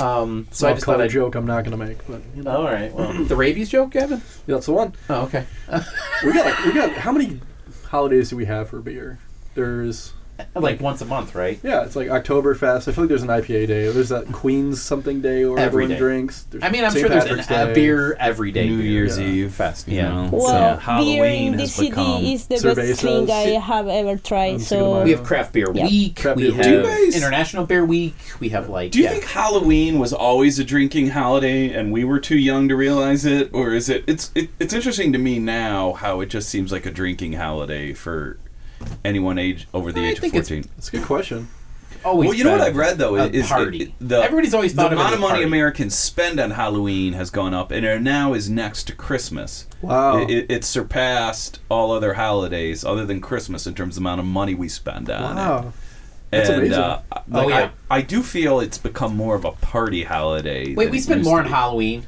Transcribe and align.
Um, 0.00 0.46
So 0.50 0.68
I 0.68 0.72
just 0.74 0.84
thought 0.86 1.00
a 1.00 1.04
I'd 1.04 1.10
joke 1.10 1.34
I'm 1.34 1.46
not 1.46 1.64
going 1.64 1.78
to 1.78 1.84
make, 1.84 2.06
but 2.06 2.20
you 2.36 2.42
know. 2.42 2.56
All 2.58 2.64
right. 2.64 2.92
Well, 2.92 3.24
the 3.24 3.36
rabies 3.36 3.68
joke, 3.68 3.90
Gavin. 3.90 4.22
that's 4.46 4.66
the 4.66 4.72
one. 4.72 4.94
Oh, 5.08 5.22
okay. 5.22 5.46
We 6.24 6.32
got 6.32 6.46
like, 6.46 6.64
we 6.64 6.72
got 6.72 6.92
how 6.92 7.12
many 7.12 7.40
holidays 7.86 8.30
do 8.30 8.36
we 8.36 8.44
have 8.46 8.70
for 8.70 8.80
beer? 8.80 9.18
There's 9.54 10.12
Like 10.54 10.80
once 10.80 11.00
a 11.00 11.04
month, 11.04 11.34
right? 11.34 11.58
yeah, 11.62 11.84
it's 11.84 11.96
like 11.96 12.08
Oktoberfest. 12.08 12.88
I 12.88 12.92
feel 12.92 13.04
like 13.04 13.08
there's 13.08 13.22
an 13.22 13.28
IPA 13.28 13.66
day. 13.66 13.88
There's 13.90 14.08
that 14.10 14.26
Queen's 14.32 14.80
something 14.80 15.20
day 15.20 15.44
where 15.44 15.58
Every 15.58 15.84
everyone 15.84 15.88
day. 15.90 15.98
drinks. 15.98 16.42
There's 16.44 16.62
I 16.64 16.70
mean, 16.70 16.84
I'm 16.84 16.90
St. 16.90 17.00
sure 17.00 17.08
there's 17.08 17.48
an, 17.50 17.70
a 17.70 17.74
beer 17.74 18.14
every 18.14 18.52
day. 18.52 18.68
New. 18.68 18.76
Year's 18.78 19.18
Yeah. 19.18 19.26
Eve, 19.26 19.54
Fest, 19.54 19.88
you 19.88 19.96
yeah. 19.96 20.08
know. 20.08 20.30
Well, 20.32 20.46
so 20.46 20.52
beer 20.52 20.72
in 20.72 20.78
Halloween 20.80 21.52
this 21.52 21.60
has 21.62 21.74
city 21.74 21.88
become. 21.90 22.24
is 22.24 22.46
the 22.46 22.54
Cervezas. 22.56 22.76
best 22.76 23.00
thing 23.02 23.30
I 23.30 23.40
have 23.60 23.88
ever 23.88 24.16
tried. 24.16 24.54
Um, 24.54 24.58
So 24.60 25.02
We 25.02 25.10
have 25.10 25.24
craft 25.24 25.52
beer 25.52 25.66
Yeah. 25.74 25.84
week. 25.86 26.20
Craft 26.20 26.36
we 26.36 26.42
beer 26.44 26.52
have 26.52 26.66
week. 26.66 26.74
Do 26.74 26.76
you 26.80 26.82
guys- 27.06 27.16
international 27.16 27.66
beer 27.66 27.84
week. 27.84 28.14
We 28.40 28.48
have 28.50 28.68
like. 28.68 28.92
Do 28.92 28.98
you 28.98 29.04
yeah. 29.04 29.10
think 29.10 29.24
Halloween 29.24 29.98
was 29.98 30.12
always 30.12 30.58
a 30.58 30.64
drinking 30.64 31.10
holiday 31.10 31.72
and 31.72 31.92
we 31.92 32.04
were 32.04 32.20
too 32.20 32.38
young 32.38 32.68
to 32.68 32.76
realize 32.76 33.24
it, 33.24 33.50
or 33.52 33.72
is 33.74 33.88
it? 33.88 34.04
It's 34.06 34.30
it, 34.34 34.50
it's 34.60 34.72
interesting 34.72 35.12
to 35.12 35.18
me 35.18 35.38
now 35.38 35.92
how 35.94 36.20
it 36.20 36.26
just 36.26 36.48
seems 36.48 36.70
like 36.72 36.86
a 36.86 36.90
drinking 36.90 37.34
holiday 37.34 37.92
for 37.92 38.38
anyone 39.04 39.38
age 39.38 39.68
over 39.74 39.92
the 39.92 40.00
I 40.00 40.04
age 40.08 40.14
of 40.16 40.20
think 40.20 40.34
it's- 40.34 40.48
fourteen. 40.48 40.70
That's 40.76 40.88
a 40.88 40.90
good 40.92 41.04
question. 41.04 41.48
always? 42.04 42.28
Well, 42.28 42.36
you 42.38 42.44
know 42.44 42.52
what 42.52 42.58
been 42.58 42.68
I've 42.68 42.76
read 42.76 42.98
though 42.98 43.16
a 43.16 43.26
is 43.28 43.48
party. 43.48 43.82
it- 43.82 43.92
the 44.00 44.22
Everybody's 44.22 44.54
always 44.54 44.72
thought 44.72 44.82
the 44.82 44.86
of 44.88 44.92
it 44.92 44.94
amount 44.96 45.08
as 45.08 45.14
of 45.14 45.20
money 45.20 45.32
party. 45.32 45.44
Americans 45.44 45.94
spend 45.94 46.38
on 46.40 46.52
Halloween 46.52 47.12
has 47.14 47.30
gone 47.30 47.54
up, 47.54 47.70
and 47.70 47.84
it 47.84 48.00
now 48.02 48.34
is 48.34 48.48
next 48.48 48.84
to 48.84 48.94
Christmas. 48.94 49.66
Wow. 49.82 50.18
It, 50.18 50.30
it, 50.30 50.50
it 50.50 50.64
surpassed 50.64 51.60
all 51.68 51.92
other 51.92 52.14
holidays 52.14 52.84
other 52.84 53.04
than 53.04 53.20
Christmas 53.20 53.66
in 53.66 53.74
terms 53.74 53.96
of 53.96 54.02
the 54.02 54.08
amount 54.08 54.20
of 54.20 54.26
money 54.26 54.54
we 54.54 54.68
spend 54.68 55.10
on 55.10 55.22
it. 55.22 55.40
Wow. 55.40 55.72
That's 56.30 56.48
and, 56.50 56.58
amazing. 56.58 56.78
Uh, 56.82 57.02
Oh, 57.30 57.38
like, 57.40 57.48
yeah. 57.50 57.70
I, 57.90 57.98
I 57.98 58.02
do 58.02 58.22
feel 58.22 58.60
it's 58.60 58.78
become 58.78 59.14
more 59.16 59.34
of 59.34 59.44
a 59.44 59.52
party 59.52 60.04
holiday. 60.04 60.74
Wait, 60.74 60.84
than 60.86 60.92
we 60.92 60.98
it 60.98 61.02
spend 61.02 61.18
used 61.20 61.28
more 61.28 61.38
to 61.38 61.42
on 61.44 61.48
be. 61.48 61.52
Halloween. 61.54 62.06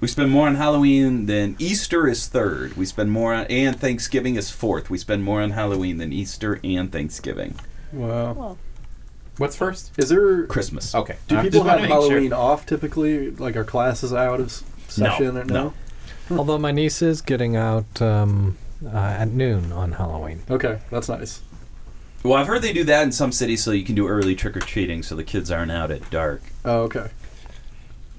We 0.00 0.08
spend 0.08 0.30
more 0.30 0.46
on 0.46 0.54
Halloween 0.54 1.26
than 1.26 1.56
Easter 1.58 2.08
is 2.08 2.26
third. 2.26 2.76
We 2.76 2.86
spend 2.86 3.10
more 3.12 3.34
on 3.34 3.44
and 3.46 3.78
Thanksgiving 3.78 4.36
is 4.36 4.50
fourth. 4.50 4.88
We 4.88 4.96
spend 4.98 5.22
more 5.24 5.42
on 5.42 5.50
Halloween 5.50 5.98
than 5.98 6.12
Easter 6.12 6.58
and 6.64 6.90
Thanksgiving. 6.90 7.54
Wow. 7.92 8.32
Well, 8.32 8.58
What's 9.36 9.56
first? 9.56 9.92
Is 9.98 10.08
there? 10.10 10.46
Christmas. 10.46 10.94
Okay. 10.94 11.16
Do 11.28 11.36
I 11.38 11.42
people 11.42 11.60
just 11.60 11.66
wanted 11.66 11.80
have 11.80 11.88
to 11.88 11.94
make 11.94 12.02
sure. 12.02 12.10
Halloween 12.10 12.32
off 12.32 12.66
typically? 12.66 13.30
Like 13.30 13.56
are 13.56 13.64
classes 13.64 14.12
out 14.12 14.40
of 14.40 14.46
s- 14.46 14.64
session 14.88 15.36
or 15.36 15.44
no? 15.44 15.72
Although 16.30 16.58
my 16.58 16.72
niece 16.72 17.00
is 17.02 17.20
getting 17.22 17.56
out 17.56 18.00
um, 18.02 18.56
uh, 18.84 18.96
at 18.96 19.28
noon 19.28 19.72
on 19.72 19.92
Halloween. 19.92 20.42
Okay, 20.50 20.78
that's 20.90 21.08
nice. 21.08 21.40
Well, 22.22 22.34
I've 22.34 22.46
heard 22.48 22.60
they 22.62 22.72
do 22.74 22.84
that 22.84 23.02
in 23.02 23.12
some 23.12 23.32
cities 23.32 23.64
so 23.64 23.70
you 23.70 23.82
can 23.84 23.94
do 23.94 24.06
early 24.06 24.34
trick 24.34 24.56
or 24.56 24.60
treating, 24.60 25.02
so 25.02 25.16
the 25.16 25.24
kids 25.24 25.50
aren't 25.50 25.72
out 25.72 25.90
at 25.90 26.10
dark 26.10 26.42
Oh, 26.64 26.82
okay. 26.82 27.08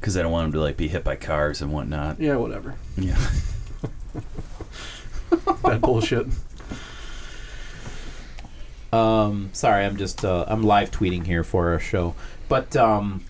Because 0.02 0.18
I 0.18 0.24
don't 0.24 0.32
want 0.32 0.46
them 0.46 0.54
to 0.54 0.62
like 0.62 0.78
be 0.78 0.88
hit 0.88 1.04
by 1.04 1.16
cars 1.16 1.62
and 1.62 1.72
whatnot. 1.72 2.20
Yeah, 2.20 2.36
whatever. 2.38 2.76
Yeah. 2.98 3.18
That 5.64 5.80
bullshit. 5.80 6.28
Um, 8.92 9.50
sorry, 9.54 9.86
I'm 9.86 9.96
just 9.96 10.26
uh, 10.26 10.44
I'm 10.50 10.64
live 10.64 10.92
tweeting 10.92 11.26
here 11.26 11.46
for 11.46 11.70
our 11.70 11.80
show, 11.80 12.16
but 12.50 12.76
um, 12.76 13.24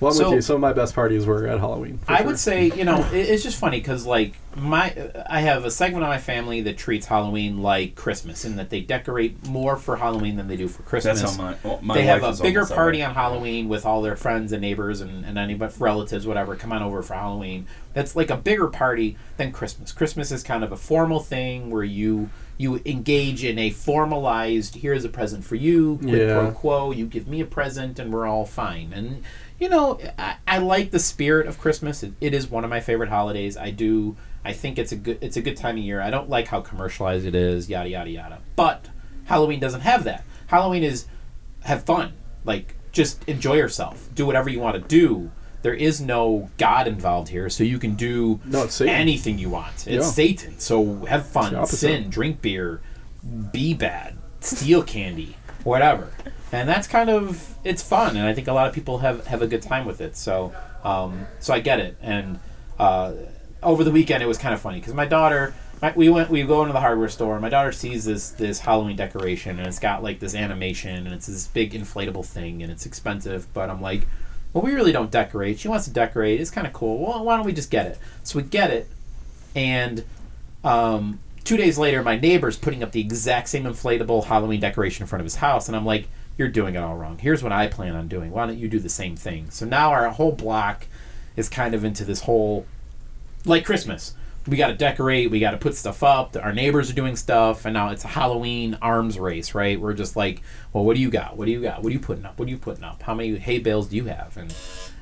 Well, 0.00 0.12
I'm 0.12 0.16
So- 0.16 0.24
with 0.26 0.34
you. 0.36 0.40
Some 0.42 0.54
of 0.56 0.60
my 0.60 0.72
best 0.72 0.94
parties 0.94 1.26
were 1.26 1.46
at 1.46 1.58
Halloween. 1.58 1.98
I 2.08 2.18
sure. 2.18 2.26
would 2.26 2.38
say 2.38 2.66
you 2.70 2.84
know 2.84 2.98
it, 3.12 3.28
it's 3.28 3.42
just 3.42 3.58
funny 3.58 3.78
because 3.78 4.06
like 4.06 4.34
my 4.56 4.92
I 5.28 5.40
have 5.40 5.64
a 5.64 5.70
segment 5.70 6.02
of 6.04 6.08
my 6.08 6.18
family 6.18 6.60
that 6.62 6.76
treats 6.78 7.06
Halloween 7.06 7.62
like 7.62 7.94
Christmas 7.94 8.44
in 8.44 8.56
that 8.56 8.70
they 8.70 8.80
decorate 8.80 9.46
more 9.46 9.76
for 9.76 9.96
Halloween 9.96 10.36
than 10.36 10.48
they 10.48 10.56
do 10.56 10.68
for 10.68 10.82
Christmas. 10.82 11.20
That's 11.20 11.36
how 11.36 11.42
my, 11.42 11.56
well, 11.62 11.78
my 11.82 11.94
they 11.94 12.02
have 12.04 12.22
a 12.22 12.42
bigger 12.42 12.64
party 12.66 13.02
on 13.02 13.14
Halloween 13.14 13.68
with 13.68 13.84
all 13.86 14.02
their 14.02 14.16
friends 14.16 14.52
and 14.52 14.60
neighbors 14.62 15.00
and, 15.00 15.24
and 15.24 15.38
any 15.38 15.54
but 15.54 15.78
relatives, 15.80 16.26
whatever, 16.26 16.56
come 16.56 16.72
on 16.72 16.82
over 16.82 17.02
for 17.02 17.14
Halloween. 17.14 17.66
That's 17.94 18.14
like 18.16 18.30
a 18.30 18.36
bigger 18.36 18.68
party 18.68 19.16
than 19.36 19.52
Christmas. 19.52 19.92
Christmas 19.92 20.30
is 20.32 20.42
kind 20.42 20.62
of 20.64 20.72
a 20.72 20.76
formal 20.76 21.20
thing 21.20 21.70
where 21.70 21.84
you 21.84 22.30
you 22.56 22.80
engage 22.84 23.44
in 23.44 23.56
a 23.56 23.70
formalized 23.70 24.76
here's 24.76 25.04
a 25.04 25.08
present 25.08 25.44
for 25.44 25.54
you, 25.54 25.98
quid 26.02 26.28
Yeah. 26.28 26.38
pro 26.40 26.50
quo, 26.50 26.90
you 26.90 27.06
give 27.06 27.28
me 27.28 27.40
a 27.40 27.44
present 27.44 27.98
and 28.00 28.12
we're 28.12 28.26
all 28.26 28.44
fine. 28.44 28.92
And 28.92 29.22
you 29.58 29.68
know, 29.68 29.98
I, 30.18 30.36
I 30.46 30.58
like 30.58 30.90
the 30.90 30.98
spirit 30.98 31.46
of 31.46 31.58
Christmas. 31.58 32.02
It, 32.02 32.12
it 32.20 32.34
is 32.34 32.48
one 32.50 32.64
of 32.64 32.70
my 32.70 32.80
favorite 32.80 33.08
holidays. 33.08 33.56
I 33.56 33.70
do 33.70 34.16
I 34.44 34.52
think 34.52 34.78
it's 34.78 34.92
a 34.92 34.96
good 34.96 35.18
it's 35.20 35.36
a 35.36 35.42
good 35.42 35.56
time 35.56 35.76
of 35.76 35.82
year. 35.82 36.00
I 36.00 36.10
don't 36.10 36.28
like 36.28 36.48
how 36.48 36.60
commercialized 36.60 37.26
it 37.26 37.34
is, 37.34 37.68
yada 37.68 37.88
yada 37.88 38.10
yada. 38.10 38.38
But 38.56 38.88
Halloween 39.24 39.60
doesn't 39.60 39.82
have 39.82 40.04
that. 40.04 40.24
Halloween 40.46 40.82
is 40.82 41.06
have 41.64 41.84
fun. 41.84 42.14
Like 42.44 42.74
just 42.92 43.28
enjoy 43.28 43.54
yourself. 43.56 44.08
Do 44.14 44.26
whatever 44.26 44.48
you 44.48 44.60
want 44.60 44.80
to 44.80 44.88
do. 44.88 45.30
There 45.62 45.74
is 45.74 46.00
no 46.00 46.50
God 46.56 46.86
involved 46.86 47.28
here, 47.28 47.50
so 47.50 47.64
you 47.64 47.80
can 47.80 47.94
do 47.94 48.40
No, 48.44 48.68
anything 48.80 49.38
you 49.38 49.50
want. 49.50 49.74
It's 49.74 49.88
Yeah. 49.88 50.00
Satan. 50.02 50.58
So 50.60 51.04
have 51.06 51.26
fun, 51.26 51.66
sin, 51.66 52.10
drink 52.10 52.40
beer, 52.40 52.80
be 53.52 53.74
bad, 53.74 54.16
steal 54.40 54.84
candy, 54.84 55.36
whatever. 55.64 56.10
And 56.50 56.68
that's 56.68 56.86
kind 56.86 57.10
of 57.10 57.54
it's 57.64 57.82
fun, 57.82 58.16
and 58.16 58.26
I 58.26 58.32
think 58.32 58.48
a 58.48 58.52
lot 58.52 58.66
of 58.66 58.74
people 58.74 58.98
have 58.98 59.26
have 59.26 59.42
a 59.42 59.46
good 59.46 59.62
time 59.62 59.84
with 59.84 60.00
it. 60.00 60.16
So 60.16 60.54
um, 60.82 61.26
so 61.40 61.52
I 61.52 61.60
get 61.60 61.80
it. 61.80 61.96
And 62.00 62.40
uh, 62.78 63.12
over 63.62 63.84
the 63.84 63.90
weekend, 63.90 64.22
it 64.22 64.26
was 64.26 64.38
kind 64.38 64.54
of 64.54 64.60
funny 64.60 64.78
because 64.80 64.94
my 64.94 65.06
daughter. 65.06 65.54
My, 65.80 65.92
we 65.94 66.08
went. 66.08 66.28
We 66.28 66.42
go 66.42 66.62
into 66.62 66.72
the 66.72 66.80
hardware 66.80 67.08
store. 67.08 67.34
and 67.34 67.42
My 67.42 67.50
daughter 67.50 67.70
sees 67.70 68.04
this 68.04 68.30
this 68.30 68.58
Halloween 68.58 68.96
decoration, 68.96 69.58
and 69.58 69.68
it's 69.68 69.78
got 69.78 70.02
like 70.02 70.18
this 70.18 70.34
animation, 70.34 71.06
and 71.06 71.14
it's 71.14 71.26
this 71.26 71.46
big 71.46 71.72
inflatable 71.72 72.26
thing, 72.26 72.64
and 72.64 72.72
it's 72.72 72.84
expensive. 72.84 73.46
But 73.54 73.70
I'm 73.70 73.80
like, 73.80 74.08
well, 74.52 74.64
we 74.64 74.72
really 74.72 74.90
don't 74.90 75.10
decorate. 75.10 75.60
She 75.60 75.68
wants 75.68 75.84
to 75.84 75.92
decorate. 75.92 76.40
It's 76.40 76.50
kind 76.50 76.66
of 76.66 76.72
cool. 76.72 76.98
Well, 76.98 77.24
why 77.24 77.36
don't 77.36 77.46
we 77.46 77.52
just 77.52 77.70
get 77.70 77.86
it? 77.86 77.98
So 78.24 78.40
we 78.40 78.42
get 78.42 78.70
it, 78.70 78.88
and 79.54 80.04
um, 80.64 81.20
two 81.44 81.56
days 81.56 81.78
later, 81.78 82.02
my 82.02 82.16
neighbor's 82.18 82.56
putting 82.56 82.82
up 82.82 82.90
the 82.90 83.00
exact 83.00 83.48
same 83.48 83.62
inflatable 83.62 84.24
Halloween 84.24 84.58
decoration 84.58 85.04
in 85.04 85.06
front 85.06 85.20
of 85.20 85.26
his 85.26 85.36
house, 85.36 85.68
and 85.68 85.76
I'm 85.76 85.86
like, 85.86 86.08
"You're 86.38 86.48
doing 86.48 86.74
it 86.74 86.78
all 86.78 86.96
wrong. 86.96 87.18
Here's 87.18 87.42
what 87.42 87.52
I 87.52 87.66
plan 87.66 87.94
on 87.94 88.08
doing. 88.08 88.30
Why 88.30 88.46
don't 88.46 88.58
you 88.58 88.68
do 88.68 88.78
the 88.78 88.88
same 88.88 89.16
thing?" 89.16 89.50
So 89.50 89.66
now 89.66 89.90
our 89.90 90.08
whole 90.08 90.32
block 90.32 90.86
is 91.36 91.50
kind 91.50 91.74
of 91.74 91.84
into 91.84 92.04
this 92.04 92.22
whole 92.22 92.64
like 93.44 93.64
Christmas. 93.66 94.14
We 94.46 94.56
got 94.56 94.68
to 94.68 94.74
decorate. 94.74 95.30
We 95.30 95.40
got 95.40 95.50
to 95.50 95.58
put 95.58 95.74
stuff 95.74 96.02
up. 96.02 96.34
Our 96.34 96.54
neighbors 96.54 96.90
are 96.90 96.94
doing 96.94 97.16
stuff, 97.16 97.66
and 97.66 97.74
now 97.74 97.90
it's 97.90 98.04
a 98.04 98.08
Halloween 98.08 98.78
arms 98.80 99.18
race, 99.18 99.54
right? 99.54 99.78
We're 99.78 99.92
just 99.92 100.16
like, 100.16 100.40
well, 100.72 100.84
what 100.84 100.96
do 100.96 101.02
you 101.02 101.10
got? 101.10 101.36
What 101.36 101.44
do 101.44 101.50
you 101.50 101.60
got? 101.60 101.82
What 101.82 101.90
are 101.90 101.92
you 101.92 102.00
putting 102.00 102.24
up? 102.24 102.38
What 102.38 102.48
are 102.48 102.50
you 102.50 102.56
putting 102.56 102.82
up? 102.82 103.02
How 103.02 103.14
many 103.14 103.36
hay 103.36 103.58
bales 103.58 103.88
do 103.88 103.96
you 103.96 104.06
have? 104.06 104.38
And 104.38 104.54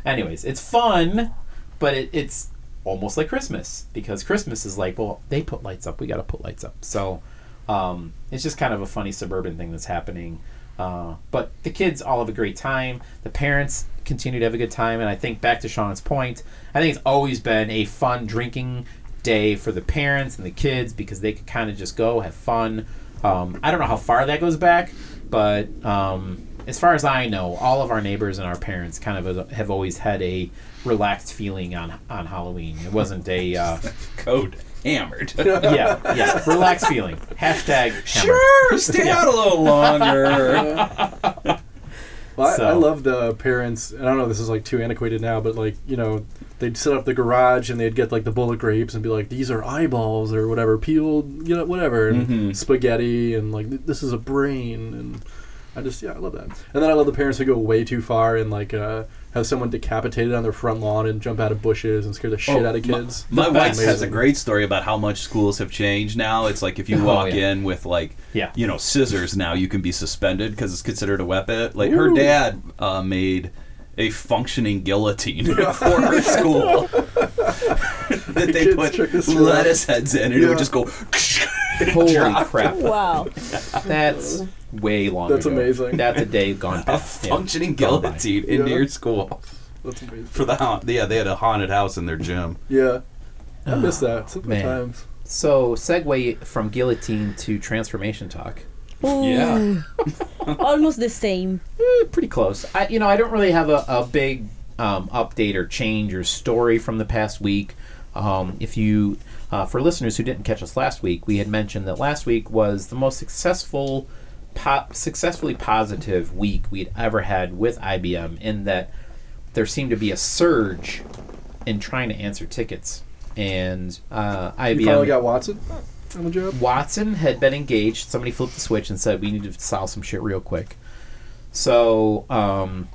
anyways, 0.05 0.45
it's 0.45 0.61
fun, 0.61 1.33
but 1.79 1.95
it, 1.95 2.11
it's 2.13 2.49
almost 2.85 3.17
like 3.17 3.29
Christmas 3.29 3.87
because 3.93 4.25
Christmas 4.25 4.67
is 4.67 4.79
like, 4.79 4.99
well, 4.99 5.21
they 5.29 5.43
put 5.43 5.63
lights 5.63 5.87
up. 5.87 6.01
We 6.01 6.07
got 6.07 6.17
to 6.17 6.23
put 6.23 6.43
lights 6.43 6.65
up. 6.65 6.77
So 6.81 7.23
um, 7.69 8.15
it's 8.31 8.43
just 8.43 8.59
kind 8.59 8.75
of 8.75 8.81
a 8.81 8.87
funny 8.87 9.13
suburban 9.13 9.57
thing 9.57 9.71
that's 9.71 9.87
happening. 9.87 10.41
Uh, 10.79 11.15
but 11.31 11.51
the 11.63 11.71
kids 11.71 12.03
all 12.03 12.21
have 12.21 12.29
a 12.29 12.33
great 12.33 12.57
time. 12.57 13.03
The 13.23 13.31
parents 13.31 13.87
continue 14.05 14.39
to 14.39 14.45
have 14.45 14.55
a 14.55 14.59
good 14.59 14.71
time. 14.71 15.01
And 15.01 15.09
I 15.09 15.17
think 15.17 15.41
back 15.41 15.61
to 15.61 15.69
Sean's 15.69 16.01
point, 16.01 16.43
I 16.75 16.81
think 16.81 16.95
it's 16.95 17.03
always 17.05 17.41
been 17.41 17.71
a 17.71 17.85
fun 17.85 18.27
drinking 18.27 18.87
day 19.23 19.57
for 19.57 19.73
the 19.73 19.81
parents 19.81 20.37
and 20.37 20.47
the 20.47 20.51
kids 20.51 20.93
because 20.93 21.21
they 21.21 21.33
could 21.33 21.47
kind 21.47 21.69
of 21.69 21.77
just 21.77 21.97
go 21.97 22.21
have 22.21 22.35
fun. 22.35 22.87
Um, 23.25 23.59
I 23.63 23.71
don't 23.71 23.81
know 23.81 23.87
how 23.87 23.97
far 23.97 24.25
that 24.27 24.41
goes 24.41 24.57
back, 24.57 24.93
but 25.29 25.69
um, 25.85 26.47
as 26.67 26.79
far 26.79 26.95
as 26.95 27.05
I 27.05 27.27
know, 27.27 27.55
all 27.57 27.83
of 27.83 27.91
our 27.91 28.01
neighbors 28.01 28.39
and 28.39 28.47
our 28.47 28.57
parents 28.57 28.99
kind 28.99 29.27
of 29.27 29.51
have 29.51 29.71
always 29.71 29.99
had 29.99 30.23
a 30.23 30.51
relaxed 30.85 31.33
feeling 31.33 31.75
on 31.75 31.99
on 32.09 32.27
Halloween. 32.27 32.79
It 32.85 32.93
wasn't 32.93 33.29
a 33.29 33.57
uh, 33.57 33.79
Code 34.17 34.57
hammered. 34.87 35.33
yeah 35.39 36.15
yeah 36.15 36.43
Relax 36.47 36.85
feeling. 36.87 37.17
Hashtag 37.39 37.91
hammered. 37.91 38.07
sure, 38.09 38.79
stay 38.79 39.09
out 39.11 39.27
a 39.27 39.31
little 39.31 39.63
longer. 39.63 40.53
Well, 42.37 42.61
I, 42.61 42.67
I 42.69 42.73
love 42.73 43.03
the 43.03 43.33
parents. 43.35 43.93
and 43.93 44.03
I 44.03 44.09
don't 44.11 44.19
know. 44.19 44.25
if 44.25 44.29
This 44.29 44.41
is 44.41 44.51
like 44.51 44.63
too 44.65 44.83
antiquated 44.83 45.23
now, 45.23 45.41
but 45.41 45.55
like 45.55 45.77
you 45.87 45.97
know, 45.97 46.27
they'd 46.59 46.77
set 46.77 46.93
up 46.93 47.07
the 47.07 47.15
garage 47.15 47.71
and 47.71 47.81
they'd 47.81 47.95
get 47.95 48.13
like 48.13 48.25
the 48.25 48.31
bullet 48.31 48.59
grapes 48.59 48.93
and 48.93 49.03
be 49.03 49.09
like, 49.09 49.31
"These 49.31 49.51
are 49.51 49.65
eyeballs 49.65 50.35
or 50.35 50.47
whatever, 50.47 50.77
peeled, 50.77 51.49
you 51.49 51.57
know, 51.57 51.65
whatever, 51.65 52.09
and 52.09 52.27
Mhm. 52.29 52.57
spaghetti 52.57 53.35
and 53.35 53.53
like 53.53 53.71
th- 53.71 53.83
this 53.87 54.03
is 54.03 54.13
a 54.13 54.19
brain." 54.19 54.93
And 54.93 55.25
I 55.75 55.81
just 55.81 56.03
yeah, 56.03 56.13
I 56.13 56.19
love 56.19 56.35
that. 56.35 56.49
And 56.75 56.83
then 56.83 56.91
I 56.91 56.93
love 56.93 57.07
the 57.07 57.13
parents 57.13 57.39
who 57.39 57.47
go 57.47 57.57
way 57.57 57.85
too 57.85 58.03
far 58.03 58.37
and 58.37 58.51
like 58.51 58.75
uh, 58.75 59.05
have 59.37 59.47
someone 59.47 59.71
decapitated 59.71 60.33
on 60.35 60.43
their 60.43 60.53
front 60.53 60.81
lawn 60.81 61.07
and 61.07 61.21
jump 61.21 61.39
out 61.39 61.53
of 61.53 61.61
bushes 61.63 62.07
and 62.07 62.15
scare 62.15 62.31
the 62.31 62.39
shit 62.39 62.57
Oh, 62.57 62.67
out 62.67 62.75
of 62.75 62.83
kids. 62.83 63.27
My 63.31 63.49
That's 63.51 63.79
wife 63.79 63.87
has 63.87 64.03
a 64.03 64.07
great 64.07 64.37
story 64.37 64.65
about 64.65 64.83
how 64.83 64.97
much 64.97 65.19
schools 65.21 65.59
have 65.59 65.71
changed 65.71 66.17
now. 66.17 66.47
It's 66.47 66.63
like 66.63 66.79
if 66.79 66.89
you 66.89 66.99
Oh, 67.03 67.05
walk 67.05 67.33
yeah. 67.33 67.51
in 67.51 67.63
with 67.63 67.85
like, 67.87 68.17
Yeah. 68.33 68.51
you 68.57 68.67
know, 68.67 68.79
scissors 68.79 69.37
now, 69.37 69.53
you 69.53 69.69
can 69.69 69.83
be 69.83 69.93
suspended 69.93 70.53
because 70.53 70.73
it's 70.73 70.83
considered 70.83 71.21
a 71.21 71.25
weapon. 71.25 71.71
Like 71.75 71.93
her 71.93 72.13
dad 72.15 72.63
uh, 72.79 73.03
made 73.03 73.51
a 73.99 74.11
functioning 74.11 74.83
guillotine 74.83 75.47
for 75.55 76.01
her 76.01 76.21
school 76.23 76.83
that 76.89 78.51
they 78.53 78.65
Kids 78.67 78.77
put 78.77 78.93
trick 78.95 79.13
the 79.13 79.23
school. 79.23 79.43
lettuce 79.43 79.85
heads 79.85 80.15
in, 80.15 80.33
and 80.33 80.43
it 80.43 80.49
would 80.49 80.59
just 80.59 80.73
go. 80.73 80.85
Holy 81.93 82.15
crap! 82.45 82.75
wow. 82.77 83.27
That's 83.85 84.43
way 84.73 85.09
long. 85.11 85.29
That's 85.29 85.47
ago. 85.47 85.55
amazing. 85.55 85.97
That's 85.97 86.21
a 86.21 86.27
day 86.27 86.55
gone 86.55 86.81
A 86.81 86.85
past. 86.85 87.25
Yeah. 87.25 87.31
functioning 87.31 87.75
Gone 87.75 88.01
by. 88.03 88.09
guillotine 88.11 88.45
into 88.45 88.69
Yeah. 88.71 88.77
your 88.77 88.89
school. 88.89 89.43
That's 89.85 90.03
amazing. 90.03 90.27
for 90.27 90.45
the 90.45 90.57
haunt. 90.57 90.89
Yeah, 90.89 91.05
they 91.07 91.17
had 91.17 91.27
a 91.27 91.37
haunted 91.37 91.71
house 91.71 91.97
in 91.97 92.07
their 92.07 92.17
gym. 92.17 92.57
Yeah, 92.69 93.01
I 93.67 93.75
miss 93.77 94.03
oh, 94.03 94.07
that 94.07 94.31
sometimes. 94.31 95.07
So, 95.25 95.75
segue 95.75 96.39
from 96.45 96.69
guillotine 96.71 97.35
to 97.39 97.59
transformation 97.59 98.29
talk. 98.29 98.63
Ooh, 99.05 99.25
Yeah. 99.25 99.83
almost 100.59 100.99
the 101.01 101.09
same. 101.09 101.61
Eh, 101.79 102.05
pretty 102.13 102.29
close. 102.29 102.65
I, 102.75 102.87
you 102.89 102.99
know, 102.99 103.09
I 103.09 103.17
don't 103.17 103.31
really 103.31 103.51
have 103.53 103.69
a, 103.69 103.85
a 103.89 104.05
big 104.07 104.45
um, 104.79 105.09
update 105.09 105.55
or 105.55 105.67
change 105.67 106.15
or 106.15 106.25
story 106.25 106.79
from 106.79 106.99
the 106.99 107.05
past 107.05 107.41
week. 107.41 107.75
Um, 108.15 108.57
if 108.61 108.77
you, 108.77 109.19
uh, 109.51 109.67
for 109.67 109.83
listeners 109.83 110.17
who 110.17 110.23
didn't 110.23 110.45
catch 110.45 110.63
us 110.63 110.77
last 110.77 111.03
week, 111.03 111.27
we 111.27 111.39
had 111.39 111.49
mentioned 111.49 111.87
that 111.87 111.99
last 111.99 112.27
week 112.27 112.51
was 112.51 112.87
the 112.87 112.95
most 112.97 113.19
successful, 113.19 114.07
po- 114.55 114.87
successfully 114.93 115.55
positive 115.55 116.35
week 116.35 116.65
we'd 116.71 116.91
ever 116.97 117.23
had 117.23 117.59
with 117.59 117.79
IBM. 117.81 118.41
In 118.41 118.65
that 118.65 118.91
there 119.53 119.67
seemed 119.67 119.91
to 119.91 119.97
be 119.97 120.11
a 120.11 120.17
surge 120.17 121.03
in 121.67 121.81
trying 121.81 122.09
to 122.09 122.15
answer 122.15 122.47
tickets, 122.47 123.03
and 123.37 123.99
uh, 124.11 124.53
IBM. 124.53 124.81
You 124.81 124.87
finally 124.87 125.07
got 125.09 125.23
Watson 125.23 125.61
on 126.15 126.25
the 126.25 126.31
job. 126.31 126.61
Watson 126.61 127.15
had 127.15 127.41
been 127.41 127.55
engaged. 127.55 128.09
Somebody 128.09 128.31
flipped 128.31 128.55
the 128.55 128.61
switch 128.61 128.91
and 128.91 129.01
said, 129.01 129.21
"We 129.21 129.33
need 129.33 129.45
to 129.45 129.53
solve 129.59 129.91
some 129.91 130.03
shit 130.03 130.23
real 130.23 130.41
quick." 130.41 130.77
So 131.53 132.27
um, 132.29 132.89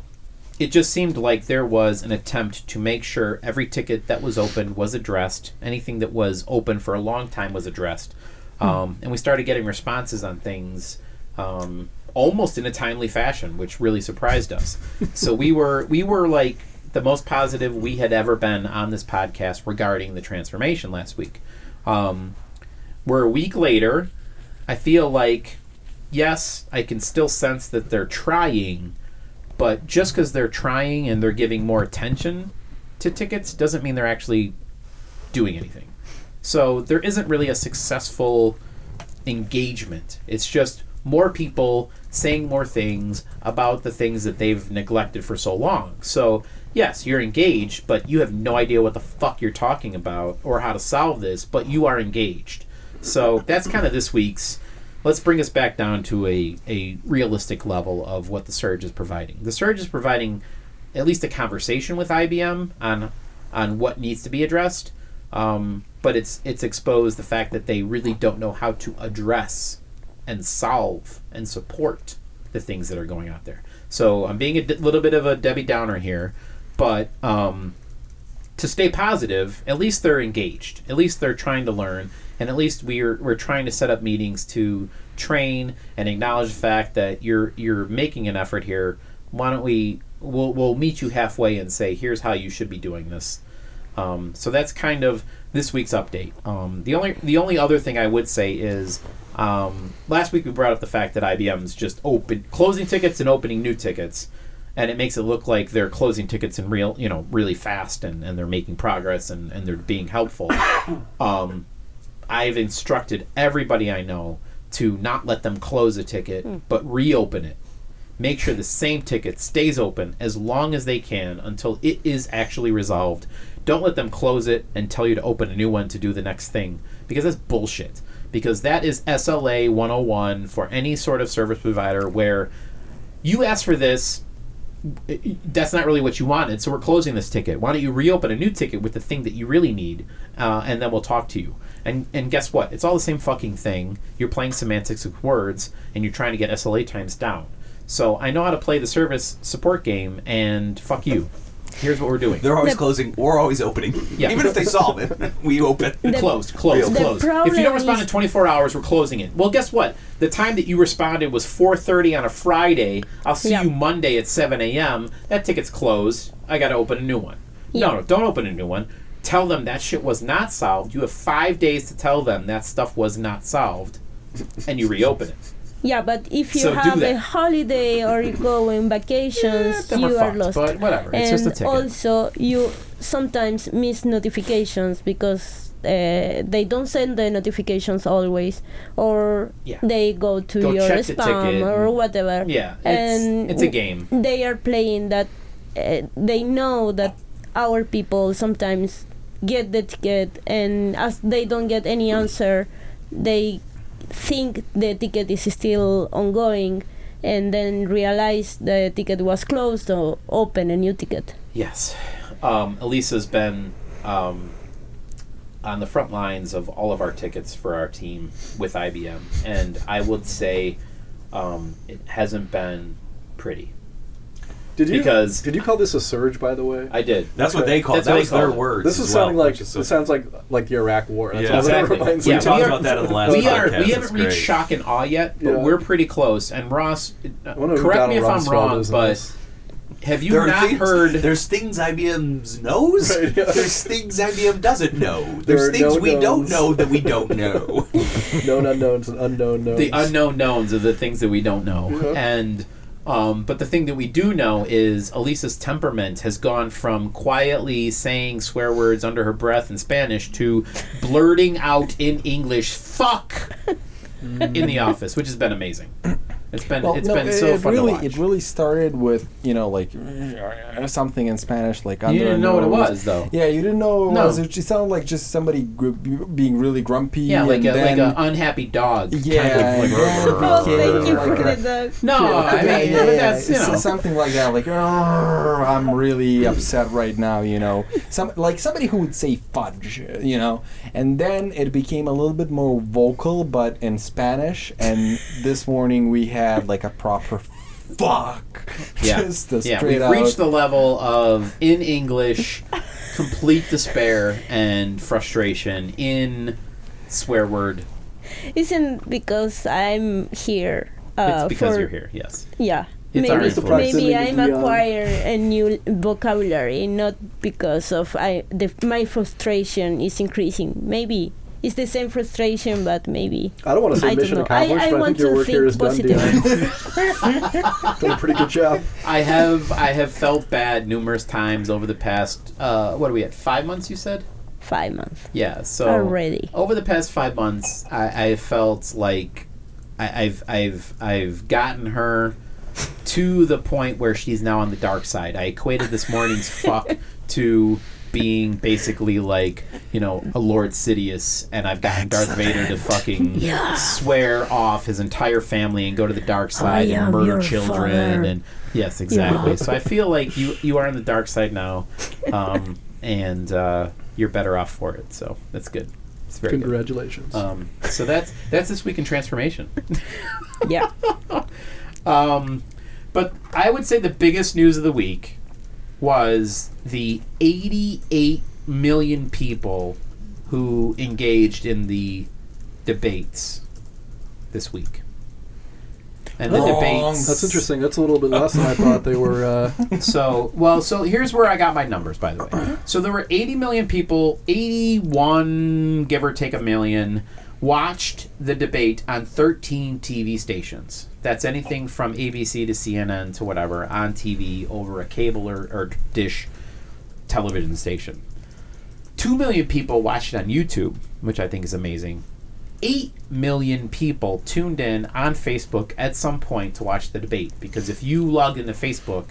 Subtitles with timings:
[0.59, 4.37] it just seemed like there was an attempt to make sure every ticket that was
[4.37, 5.53] opened was addressed.
[5.61, 8.13] Anything that was open for a long time was addressed,
[8.59, 10.99] um, and we started getting responses on things.
[11.37, 14.77] Um, almost in a timely fashion which really surprised us
[15.13, 16.57] so we were we were like
[16.91, 21.41] the most positive we had ever been on this podcast regarding the transformation last week
[21.85, 22.35] um,
[23.05, 24.09] we're a week later.
[24.67, 25.57] I feel like,
[26.11, 28.95] yes, I can still sense that they're trying,
[29.57, 32.51] but just because they're trying and they're giving more attention
[32.99, 34.53] to tickets doesn't mean they're actually
[35.33, 35.91] doing anything.
[36.41, 38.57] So there isn't really a successful
[39.25, 40.19] engagement.
[40.27, 45.55] It's just more people saying more things about the things that they've neglected for so
[45.55, 45.95] long.
[46.01, 46.43] So,
[46.73, 50.59] yes, you're engaged, but you have no idea what the fuck you're talking about or
[50.59, 52.65] how to solve this, but you are engaged.
[53.01, 54.59] So, that's kind of this week's.
[55.03, 58.91] Let's bring us back down to a, a realistic level of what the Surge is
[58.91, 59.39] providing.
[59.41, 60.43] The Surge is providing
[60.93, 63.11] at least a conversation with IBM on
[63.53, 64.91] on what needs to be addressed,
[65.33, 69.79] um, but it's it's exposed the fact that they really don't know how to address
[70.27, 72.15] and solve and support
[72.51, 73.63] the things that are going out there.
[73.89, 76.33] So I'm being a d- little bit of a Debbie Downer here,
[76.77, 77.75] but um,
[78.57, 80.81] to stay positive, at least they're engaged.
[80.89, 82.09] At least they're trying to learn,
[82.41, 86.59] and at least we're we're trying to set up meetings to train and acknowledge the
[86.59, 88.97] fact that you're you're making an effort here.
[89.29, 90.01] Why don't we?
[90.19, 93.41] We'll we'll meet you halfway and say here's how you should be doing this.
[93.95, 95.23] Um, so that's kind of
[95.53, 96.33] this week's update.
[96.47, 99.01] Um, the only the only other thing I would say is
[99.35, 103.29] um, last week we brought up the fact that IBM's just open closing tickets and
[103.29, 104.29] opening new tickets,
[104.75, 108.03] and it makes it look like they're closing tickets in real you know really fast
[108.03, 110.49] and, and they're making progress and, and they're being helpful.
[112.31, 114.39] I've instructed everybody I know
[114.71, 117.57] to not let them close a ticket but reopen it.
[118.17, 122.29] Make sure the same ticket stays open as long as they can until it is
[122.31, 123.27] actually resolved.
[123.65, 126.13] Don't let them close it and tell you to open a new one to do
[126.13, 128.01] the next thing because that's bullshit.
[128.31, 132.49] Because that is SLA 101 for any sort of service provider where
[133.21, 134.23] you ask for this,
[135.45, 137.59] that's not really what you wanted, so we're closing this ticket.
[137.59, 140.05] Why don't you reopen a new ticket with the thing that you really need,
[140.37, 141.55] uh, and then we'll talk to you.
[141.83, 142.71] And and guess what?
[142.73, 143.97] It's all the same fucking thing.
[144.17, 147.47] You're playing semantics with words, and you're trying to get SLA times down.
[147.87, 151.29] So I know how to play the service support game, and fuck you.
[151.75, 152.41] Here's what we're doing.
[152.41, 153.13] They're always The- closing.
[153.17, 153.93] We're always opening.
[154.17, 154.31] Yeah.
[154.31, 155.93] Even if they solve it, we open.
[156.15, 157.23] closed, closed, The closed.
[157.23, 159.33] If you problem don't respond in is- 24 hours, we're closing it.
[159.35, 159.95] Well, guess what?
[160.19, 163.03] The time that you responded was 4:30 on a Friday.
[163.25, 163.63] I'll see Yeah.
[163.63, 165.09] you Monday at 7 a.m.
[165.29, 166.33] That ticket's closed.
[166.47, 167.37] I got to open a new one.
[167.71, 167.87] Yeah.
[167.87, 168.87] No, no, don't open a new one.
[169.23, 170.93] Tell them that shit was not solved.
[170.93, 173.99] You have five days to tell them that stuff was not solved,
[174.67, 175.35] and you reopen it.
[175.83, 180.15] Yeah, but if you So have a holiday or you go on vacations, then you
[180.15, 180.55] are fucked, lost.
[180.55, 181.65] but whatever, it's and just a ticket.
[181.73, 182.69] also, you
[182.99, 188.61] sometimes miss notifications because uh, they don't send the notifications always,
[188.95, 189.79] or Yeah.
[189.81, 192.45] they go to Go your spam or whatever.
[192.47, 194.07] Yeah, it's And it's a game.
[194.11, 195.27] They are playing that.
[195.75, 197.15] Uh, they know that
[197.55, 199.07] our people sometimes
[199.45, 202.67] get the ticket, and as they don't get any answer,
[203.11, 203.59] they
[204.09, 206.83] think the ticket is still ongoing
[207.23, 211.35] and then realize the ticket was closed or open a new ticket.
[211.53, 211.95] Yes.
[212.41, 213.73] Um, Elisa's been
[214.03, 214.49] um,
[215.63, 219.77] on the front lines of all of our tickets for our team with IBM, and
[219.87, 220.77] I would say
[221.31, 222.95] um, it hasn't been
[223.37, 223.73] pretty.
[224.85, 226.39] Did you Because- did you call this a surge?
[226.39, 227.27] By the way, I did.
[227.35, 227.99] That's what they call it.
[228.03, 228.57] That's what That they was their called it.
[228.57, 228.83] words.
[228.85, 231.31] this is as well, sounding like which is it sounds like like the Iraq War.
[231.33, 231.49] That's Yeah.
[231.49, 231.99] what it Exactly.
[231.99, 232.39] reminds Yeah, me.
[232.39, 233.67] We talked are- about that in the last we are.
[233.67, 233.71] podcast.
[233.79, 234.33] We It's haven't reached great.
[234.37, 235.57] shock and awe yet, but Yeah.
[235.57, 236.51] we're pretty close.
[236.51, 237.13] And Ross,
[237.45, 239.33] uh, wonder who correct me Donald if I'm Rumsfeld wrong, is in but this.
[240.03, 241.11] have you There are not things, heard?
[241.13, 243.15] There's things IBM knows.
[243.17, 243.43] Right, yeah.
[243.45, 245.23] There's things IBM doesn't know.
[245.45, 246.49] There's are things no we don't knowns.
[246.51, 247.87] know that we don't know.
[248.45, 249.77] known unknowns and unknown knowns.
[249.77, 252.19] the unknown knowns are the things that we don't know Yeah.
[252.19, 252.65] and
[253.05, 257.89] Um, but the thing that we do know is Elisa's temperament has gone from quietly
[257.89, 260.65] saying swear words under her breath in Spanish to
[261.01, 263.57] blurting out in English "fuck"
[264.21, 265.89] in the office, which has been amazing.
[266.53, 268.03] It's been Well, it's no, been it, so it fun really to watch.
[268.03, 272.41] it really started with you know like uh, something in Spanish like under you didn't
[272.41, 273.29] know what it was though.
[273.31, 274.25] Yeah, you didn't know what it No.
[274.27, 274.37] was.
[274.37, 277.21] It just sounded like just somebody gr- being really grumpy.
[277.21, 279.13] Yeah, like and a like then, an unhappy dog.
[279.13, 279.97] yeah, kind of and like, it
[280.43, 282.03] Oh, thank you like for a- the dog.
[282.03, 283.31] no, I mean yeah, yeah, but yeah.
[283.31, 283.75] that's you know.
[283.77, 284.53] something like that.
[284.53, 287.41] Like, I'm really upset right now.
[287.41, 289.99] You know, some like somebody who would say fudge.
[290.21, 294.73] You know, and then it became a little bit more vocal, but in Spanish.
[294.79, 298.69] And this morning we had like a proper fuck.
[299.03, 299.77] Yeah, just a yeah.
[299.77, 300.11] straight We've out.
[300.11, 302.63] reached the level of in English,
[303.15, 306.57] complete despair and frustration in
[307.07, 307.83] swear word.
[308.55, 310.91] Isn't because I'm here.
[311.17, 312.09] Uh, It's because for, you're here.
[312.13, 312.47] Yes.
[312.57, 312.85] Yeah.
[313.13, 319.03] It's maybe maybe I'm to acquire a new vocabulary, not because of I the, my
[319.03, 320.79] frustration is increasing.
[320.79, 321.33] Maybe
[321.63, 324.41] it's the same frustration, but maybe I don't want to say I don't mission know.
[324.49, 326.95] I- accomplished, I but I want think your to work here think is done, positive.
[326.95, 327.95] Dion.
[327.99, 328.81] done a pretty good job.
[329.05, 333.23] I have I have felt bad numerous times over the past uh, what are we
[333.23, 333.89] at five months?
[333.89, 334.23] You said.
[334.59, 335.61] five months Yeah.
[335.63, 336.49] So already.
[336.53, 339.47] over the past five months, I, I felt like
[339.99, 342.35] I, I've I've I've gotten her
[343.05, 345.35] to the point where she's now on the dark side.
[345.35, 346.89] I equated this morning's fuck
[347.29, 347.79] to
[348.11, 353.35] being basically like you know a Lord Sidious, and I've gotten Darth Vader to fucking
[353.35, 353.75] Yeah.
[353.75, 357.91] swear off his entire family and go to the dark side am and murder children
[357.91, 358.23] father.
[358.23, 358.43] and
[358.73, 359.57] yes, exactly.
[359.57, 361.87] So I feel like you you are on the dark side now,
[362.31, 365.13] um, and uh, you're better off for it.
[365.13, 365.89] So that's good.
[366.27, 366.61] It's very good.
[366.61, 367.35] Congratulations.
[367.35, 369.69] Um, so that's that's this week in transformation.
[370.69, 370.91] Yeah.
[372.05, 372.63] Um,
[373.13, 375.37] but I would say the biggest news of the week
[376.01, 379.95] was the 88 million people
[380.49, 382.25] who engaged in the
[382.85, 383.61] debates
[384.51, 385.01] this week.
[386.39, 386.73] And the Wrong.
[386.73, 387.27] debates.
[387.27, 387.79] That's interesting.
[387.81, 389.45] That's a little bit less than I thought they were.
[389.45, 392.77] Uh, So, well, so here's where I got my numbers, by the way.
[392.85, 397.23] So there were 80 million people, 81, give or take a million,
[397.61, 401.07] watched the debate on 13 TV stations.
[401.21, 405.91] That's anything from ABC to CNN to whatever on TV over a cable or, or
[406.13, 406.47] dish
[407.27, 408.21] television station.
[409.17, 412.23] 2 million people watched it on YouTube, which I think is amazing.
[412.81, 417.89] 8 million people tuned in on Facebook at some point to watch the debate because
[417.89, 419.27] if you log into Facebook,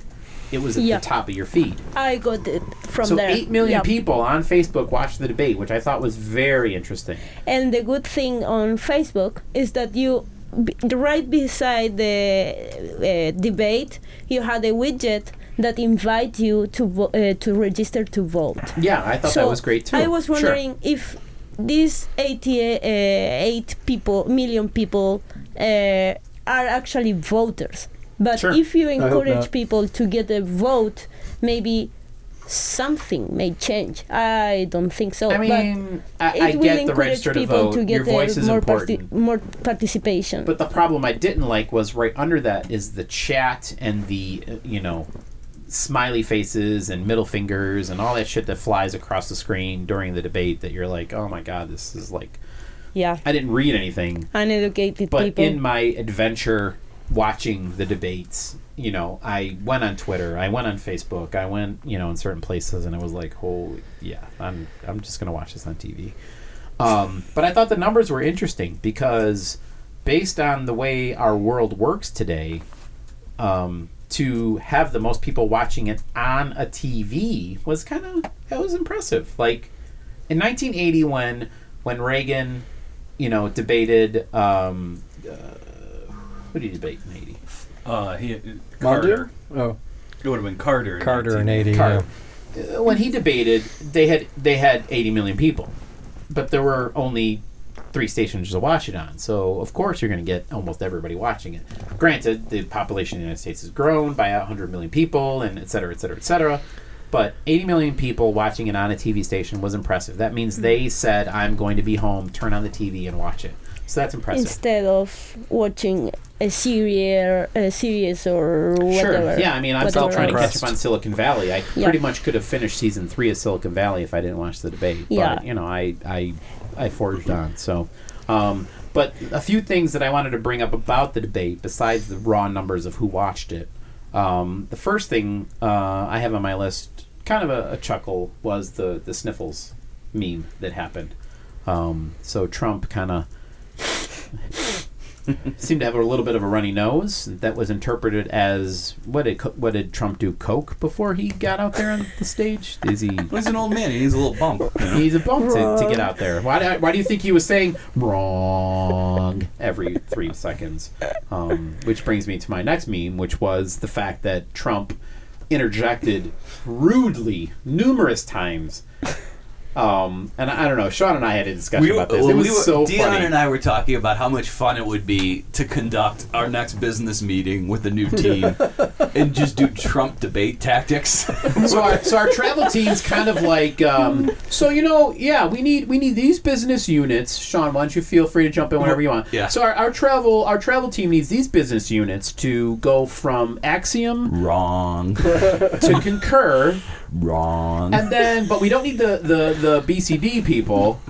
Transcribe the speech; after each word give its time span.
it 0.53 0.61
was 0.62 0.76
at 0.76 0.82
Yeah. 0.82 0.98
the 0.98 1.05
top 1.05 1.28
of 1.28 1.34
your 1.34 1.46
feed. 1.46 1.74
I 1.94 2.16
got 2.16 2.46
it 2.48 2.62
from 2.94 3.07
so 3.07 3.16
there. 3.16 3.30
8 3.30 3.51
million 3.51 3.78
Yeah. 3.78 3.82
people 3.94 4.14
on 4.20 4.42
Facebook 4.42 4.90
watched 4.90 5.18
the 5.18 5.28
debate, 5.28 5.57
which 5.59 5.70
I 5.70 5.80
thought 5.80 6.01
was 6.01 6.16
very 6.16 6.74
interesting. 6.74 7.18
And 7.46 7.72
the 7.74 7.82
good 7.82 8.05
thing 8.05 8.44
on 8.44 8.76
Facebook 8.78 9.34
is 9.55 9.72
that 9.72 9.94
you, 9.94 10.26
right 11.07 11.28
beside 11.30 11.96
the 11.96 12.16
uh, 13.34 13.40
debate, 13.40 13.98
you 14.28 14.42
had 14.42 14.64
a 14.64 14.72
widget 14.72 15.26
that 15.59 15.78
invite 15.78 16.38
you 16.38 16.66
to 16.68 16.86
vo- 16.86 17.11
uh, 17.14 17.34
to 17.44 17.55
register 17.55 18.03
to 18.05 18.22
vote. 18.22 18.59
Yeah, 18.80 19.03
I 19.05 19.16
thought 19.18 19.32
so 19.32 19.40
that 19.40 19.51
was 19.51 19.61
great 19.61 19.86
too. 19.86 19.96
I 19.96 20.07
was 20.07 20.24
Sure. 20.26 20.34
wondering 20.36 20.76
if 20.82 21.16
these 21.59 22.09
88 22.18 23.74
people, 23.86 24.24
million 24.28 24.68
people, 24.68 25.22
uh, 25.59 26.14
are 26.46 26.66
actually 26.78 27.12
voters. 27.12 27.88
But 28.21 28.39
Sure. 28.41 28.53
if 28.53 28.75
you 28.75 28.89
encourage 28.91 29.51
people 29.51 29.89
to 29.89 30.07
get 30.07 30.31
a 30.31 30.43
vote, 30.43 31.07
maybe 31.41 31.91
something 32.47 33.29
may 33.35 33.53
change. 33.53 34.03
I 34.11 34.66
don't 34.68 34.91
think 34.93 35.14
so. 35.14 35.31
I 35.31 35.39
but 35.39 35.41
mean, 35.49 36.03
I, 36.18 36.37
it 36.37 36.43
I 36.43 36.51
will 36.57 36.62
get 36.62 36.75
the 36.75 36.81
encourage 36.83 36.99
register 36.99 37.33
to 37.33 37.41
people 37.41 37.62
vote. 37.64 37.75
to 37.75 37.85
get 37.85 37.95
Your 37.97 38.05
voice 38.05 38.37
is 38.37 38.47
more, 38.49 38.61
parti- 38.61 39.01
more 39.11 39.39
participation. 39.39 40.45
But 40.45 40.59
the 40.59 40.66
problem 40.66 41.05
I 41.05 41.12
didn't 41.12 41.45
like 41.47 41.73
was 41.73 41.95
right 41.95 42.12
under 42.16 42.41
that 42.41 42.71
is 42.71 42.93
the 42.93 43.05
chat 43.05 43.75
and 43.79 44.07
the 44.09 44.45
you 44.64 44.81
know 44.81 45.07
smiley 45.68 46.23
faces 46.25 46.91
and 46.91 47.07
middle 47.07 47.25
fingers 47.25 47.89
and 47.91 48.01
all 48.01 48.14
that 48.16 48.27
shit 48.27 48.47
that 48.47 48.57
flies 48.59 48.93
across 48.95 49.29
the 49.29 49.37
screen 49.37 49.87
during 49.87 50.14
the 50.14 50.23
debate 50.23 50.61
that 50.61 50.73
you're 50.73 50.89
like, 50.89 51.12
"Oh 51.12 51.29
my 51.29 51.41
god, 51.43 51.71
this 51.71 51.95
is 51.95 52.11
like 52.11 52.39
yeah, 52.93 53.18
I 53.25 53.31
didn't 53.33 53.53
read 53.53 53.75
anything." 53.75 54.29
uneducated 54.35 55.09
But 55.11 55.25
people. 55.27 55.45
in 55.45 55.61
my 55.61 55.79
adventure 55.79 56.77
watching 57.11 57.76
the 57.76 57.84
debates, 57.84 58.56
you 58.76 58.90
know, 58.92 59.20
I 59.22 59.58
went 59.64 59.84
on 59.84 59.96
Twitter, 59.96 60.38
I 60.38 60.48
went 60.48 60.66
on 60.66 60.76
Facebook, 60.76 61.34
I 61.34 61.46
went, 61.46 61.80
you 61.84 61.98
know, 61.98 62.11
in 62.11 62.16
certain 62.16 62.40
places 62.40 62.86
and 62.86 62.94
it 62.94 63.00
was 63.00 63.12
like, 63.12 63.34
"Holy, 63.34 63.82
yeah, 64.00 64.24
I'm 64.38 64.68
I'm 64.86 65.00
just 65.00 65.18
to 65.20 65.32
watch 65.32 65.52
this 65.52 65.66
on 65.66 65.74
TV." 65.74 66.12
Um, 66.78 67.24
but 67.34 67.44
I 67.44 67.52
thought 67.52 67.68
the 67.68 67.76
numbers 67.76 68.11
were 68.11 68.22
interesting 68.22 68.78
because 68.80 69.58
based 70.04 70.40
on 70.40 70.64
the 70.64 70.72
way 70.72 71.14
our 71.14 71.36
world 71.36 71.78
works 71.78 72.11
today, 72.11 72.62
um, 73.38 73.90
to 74.11 74.56
have 74.56 74.92
the 74.92 75.00
most 75.00 75.22
people 75.22 75.48
watching 75.48 75.86
it 75.86 76.02
on 76.16 76.52
a 76.52 76.66
TV 76.66 77.64
was 77.66 77.84
kind 77.84 78.04
of 78.04 78.30
that 78.48 78.61
was 78.61 78.74
impressive. 78.74 79.38
Like 79.38 79.70
in 80.28 80.38
1980, 80.38 81.04
when 81.04 81.50
when 81.82 82.00
Reagan, 82.00 82.64
you 83.18 83.28
know, 83.28 83.48
debated. 83.48 84.32
Um, 84.34 85.02
uh, 85.30 85.54
who 86.53 86.59
did 86.61 86.68
he 86.70 86.74
debate 86.74 87.01
in 87.09 87.16
80? 87.16 87.36
Uh, 87.86 88.16
he, 88.16 88.34
Carter? 88.78 88.78
Carter. 88.78 89.30
Oh, 89.57 89.76
It 90.22 90.28
would 90.28 90.36
have 90.36 90.44
been 90.44 90.57
Carter. 90.57 90.98
in 90.98 91.03
Carter 91.05 91.38
in 91.38 91.46
1980. 91.46 91.70
eighty. 91.70 91.76
Carter. 91.78 92.05
Yeah. 92.57 92.78
Uh, 92.78 92.82
When 92.82 92.96
he 92.98 93.11
debated, 93.11 93.62
they 93.92 94.07
had 94.09 94.26
they 94.36 94.57
had 94.57 94.84
80 94.90 95.11
million 95.12 95.36
people, 95.36 95.70
but 96.28 96.51
there 96.51 96.62
were 96.62 96.92
only 96.94 97.42
three 97.92 98.07
stations 98.09 98.51
to 98.51 98.59
watch 98.61 98.88
it 98.88 98.94
on. 98.94 99.18
So 99.18 99.61
of 99.61 99.72
course 99.72 100.01
you're 100.03 100.09
going 100.09 100.24
to 100.24 100.26
get 100.26 100.46
almost 100.53 100.82
everybody 100.82 101.14
watching 101.14 101.55
it. 101.55 101.62
Granted, 101.98 102.51
the 102.51 102.62
population 102.64 103.16
of 103.16 103.20
the 103.20 103.24
United 103.24 103.40
States 103.40 103.62
has 103.62 103.70
grown 103.70 104.14
by 104.14 104.36
100 104.36 104.70
million 104.70 104.90
people, 104.90 105.42
and 105.42 105.59
et 105.59 105.68
cetera, 105.70 105.92
et 105.92 106.01
cetera, 106.01 106.16
et 106.16 106.24
cetera. 106.24 106.61
But 107.11 107.34
80 107.48 107.64
million 107.64 107.94
people 107.96 108.32
watching 108.32 108.68
it 108.68 108.76
on 108.76 108.92
a 108.92 108.94
TV 108.94 109.24
station 109.24 109.61
was 109.61 109.74
impressive. 109.74 110.18
That 110.18 110.32
means 110.34 110.59
they 110.61 110.88
said, 110.88 111.26
"I'm 111.26 111.57
going 111.57 111.76
to 111.76 111.82
be 111.82 111.96
home. 111.96 112.30
Turn 112.30 112.53
on 112.53 112.62
the 112.62 112.68
TV 112.70 113.09
and 113.09 113.18
watch 113.18 113.44
it." 113.44 113.55
So 113.91 114.01
that's 114.01 114.14
impressive. 114.14 114.43
instead 114.47 114.84
of 114.84 115.36
watching 115.49 116.12
a 116.41 116.49
series, 116.49 117.49
a 117.57 117.70
series 117.70 118.24
or 118.26 118.74
whatever. 118.74 118.93
Sure. 119.32 119.38
Yeah, 119.38 119.53
I 119.55 119.61
mean, 119.61 119.74
I'm 119.74 119.91
still 119.91 120.09
trying 120.09 120.28
to 120.28 120.34
catch 120.38 120.57
up 120.57 120.62
on 120.68 120.76
Silicon 120.76 121.12
Valley. 121.12 121.53
I 121.53 121.64
Yeah. 121.74 121.84
pretty 121.86 121.99
much 121.99 122.22
could 122.22 122.34
have 122.34 122.45
finished 122.45 122.76
season 122.78 123.09
three 123.09 123.30
of 123.30 123.36
Silicon 123.36 123.74
Valley 123.74 124.03
if 124.05 124.14
I 124.14 124.20
didn't 124.20 124.38
watch 124.38 124.61
the 124.61 124.70
debate. 124.70 125.07
Yeah. 125.09 125.34
But 125.34 125.45
you 125.45 125.55
know, 125.55 125.64
I 125.66 125.97
I 126.07 126.34
I 126.76 126.88
forged 126.88 127.28
on. 127.30 127.57
So, 127.57 127.88
Um, 128.28 128.68
but 128.93 129.12
a 129.32 129.41
few 129.41 129.61
things 129.61 129.93
that 129.93 130.03
I 130.05 130.11
wanted 130.11 130.30
to 130.30 130.38
bring 130.38 130.62
up 130.62 130.72
about 130.72 131.14
the 131.14 131.20
debate, 131.20 131.61
besides 131.61 132.07
the 132.07 132.16
raw 132.16 132.47
numbers 132.47 132.86
of 132.86 132.95
who 132.97 133.07
watched 133.07 133.51
it. 133.51 133.68
Um, 134.14 134.68
the 134.70 134.76
first 134.76 135.09
thing 135.09 135.49
uh, 135.61 136.07
I 136.09 136.20
have 136.20 136.32
on 136.32 136.43
my 136.43 136.55
list, 136.55 137.07
kind 137.24 137.43
of 137.43 137.51
a, 137.51 137.72
a 137.72 137.76
chuckle, 137.76 138.30
was 138.43 138.72
the 138.72 139.01
the 139.05 139.14
sniffles 139.14 139.74
meme 140.12 140.47
that 140.61 140.74
happened. 140.74 141.14
Um, 141.66 142.14
so 142.22 142.47
Trump 142.47 142.88
kind 142.88 143.11
of 143.11 143.26
seemed 145.59 145.81
to 145.81 145.85
have 145.85 145.95
a 145.95 146.03
little 146.03 146.24
bit 146.24 146.35
of 146.35 146.43
a 146.43 146.47
runny 146.47 146.72
nose. 146.72 147.26
That 147.26 147.55
was 147.55 147.70
interpreted 147.70 148.26
as 148.28 148.95
what 149.05 149.24
did 149.24 149.39
Co- 149.39 149.51
what 149.51 149.74
did 149.74 149.93
Trump 149.93 150.18
do? 150.18 150.33
Coke 150.33 150.78
before 150.81 151.14
he 151.14 151.28
got 151.28 151.61
out 151.61 151.74
there 151.74 151.91
on 151.91 152.07
the 152.18 152.24
stage? 152.24 152.78
Is 152.87 153.01
he? 153.01 153.11
He's 153.31 153.47
an 153.47 153.57
old 153.57 153.72
man. 153.72 153.91
He 153.91 154.01
needs 154.01 154.14
a 154.14 154.18
little 154.18 154.35
bump. 154.35 154.61
you 154.78 154.85
know? 154.87 154.97
He's 154.97 155.14
a 155.14 155.20
bump 155.20 155.47
to, 155.53 155.85
to 155.85 155.89
get 155.91 156.01
out 156.01 156.16
there. 156.16 156.41
Why, 156.43 156.59
do- 156.59 156.81
why 156.81 156.93
do 156.93 156.99
you 156.99 157.05
think 157.05 157.22
he 157.22 157.33
was 157.33 157.45
saying 157.47 157.76
wrong 157.95 159.49
every 159.59 159.97
three 160.09 160.33
seconds? 160.33 160.91
Um, 161.31 161.76
which 161.85 162.05
brings 162.05 162.26
me 162.26 162.39
to 162.39 162.51
my 162.51 162.62
next 162.62 162.87
meme, 162.89 163.16
which 163.16 163.41
was 163.41 163.78
the 163.78 163.89
fact 163.89 164.22
that 164.22 164.53
Trump 164.55 164.99
interjected 165.51 166.33
rudely 166.64 167.53
numerous 167.64 168.24
times. 168.24 168.83
Um, 169.77 170.33
and 170.37 170.51
I, 170.51 170.64
I 170.64 170.68
don't 170.68 170.77
know. 170.79 170.91
Sean 170.91 171.14
and 171.16 171.25
I 171.25 171.35
had 171.37 171.47
a 171.47 171.55
discussion 171.55 171.85
We, 171.89 171.93
about 171.93 172.09
this. 172.09 172.21
well, 172.23 172.31
It 172.31 172.35
was 172.35 172.49
we 172.49 172.51
were, 172.55 172.61
so 172.62 172.87
Dion 172.87 173.12
funny. 173.12 173.25
and 173.25 173.35
I 173.37 173.49
were 173.49 173.59
talking 173.59 173.95
about 173.95 174.16
how 174.16 174.29
much 174.29 174.49
fun 174.51 174.77
it 174.77 174.85
would 174.85 175.07
be 175.07 175.45
to 175.53 175.64
conduct 175.64 176.27
our 176.35 176.49
next 176.49 176.75
business 176.75 177.23
meeting 177.23 177.68
with 177.68 177.85
the 177.85 177.91
new 177.91 178.09
team 178.11 178.57
and 179.14 179.33
just 179.33 179.57
do 179.57 179.68
Trump 179.68 180.18
debate 180.18 180.59
tactics. 180.61 181.11
so 181.71 181.81
our 181.83 182.03
so 182.03 182.16
our 182.16 182.29
travel 182.31 182.66
team's 182.66 183.01
kind 183.01 183.29
of 183.29 183.43
like 183.43 183.81
um, 183.83 184.31
so 184.49 184.71
you 184.71 184.83
know 184.83 185.12
yeah 185.12 185.47
we 185.47 185.62
need 185.62 185.87
we 185.89 185.99
need 185.99 186.14
these 186.16 186.41
business 186.41 186.89
units 186.89 187.37
Sean 187.39 187.73
why 187.73 187.83
don't 187.83 187.95
you 187.95 188.03
feel 188.03 188.27
free 188.27 188.45
to 188.45 188.51
jump 188.51 188.73
in 188.73 188.81
whenever 188.81 189.01
you 189.01 189.09
want 189.11 189.33
Yeah. 189.33 189.47
so 189.49 189.62
our, 189.62 189.73
our 189.75 189.91
travel 189.93 190.45
our 190.45 190.59
travel 190.59 190.89
team 190.91 191.11
needs 191.11 191.29
these 191.29 191.47
business 191.49 191.91
units 191.91 192.33
to 192.33 192.77
go 192.79 193.07
from 193.07 193.61
axiom 193.62 194.43
Wrong. 194.45 195.14
to 195.14 195.99
concur 196.03 196.81
Wrong. 197.12 197.92
and 197.94 198.11
then 198.11 198.46
but 198.46 198.61
we 198.61 198.68
don't 198.68 198.82
need 198.84 198.98
the 198.98 199.18
the 199.22 199.56
the 199.61 199.80
BCD 199.82 200.44
people 200.44 201.00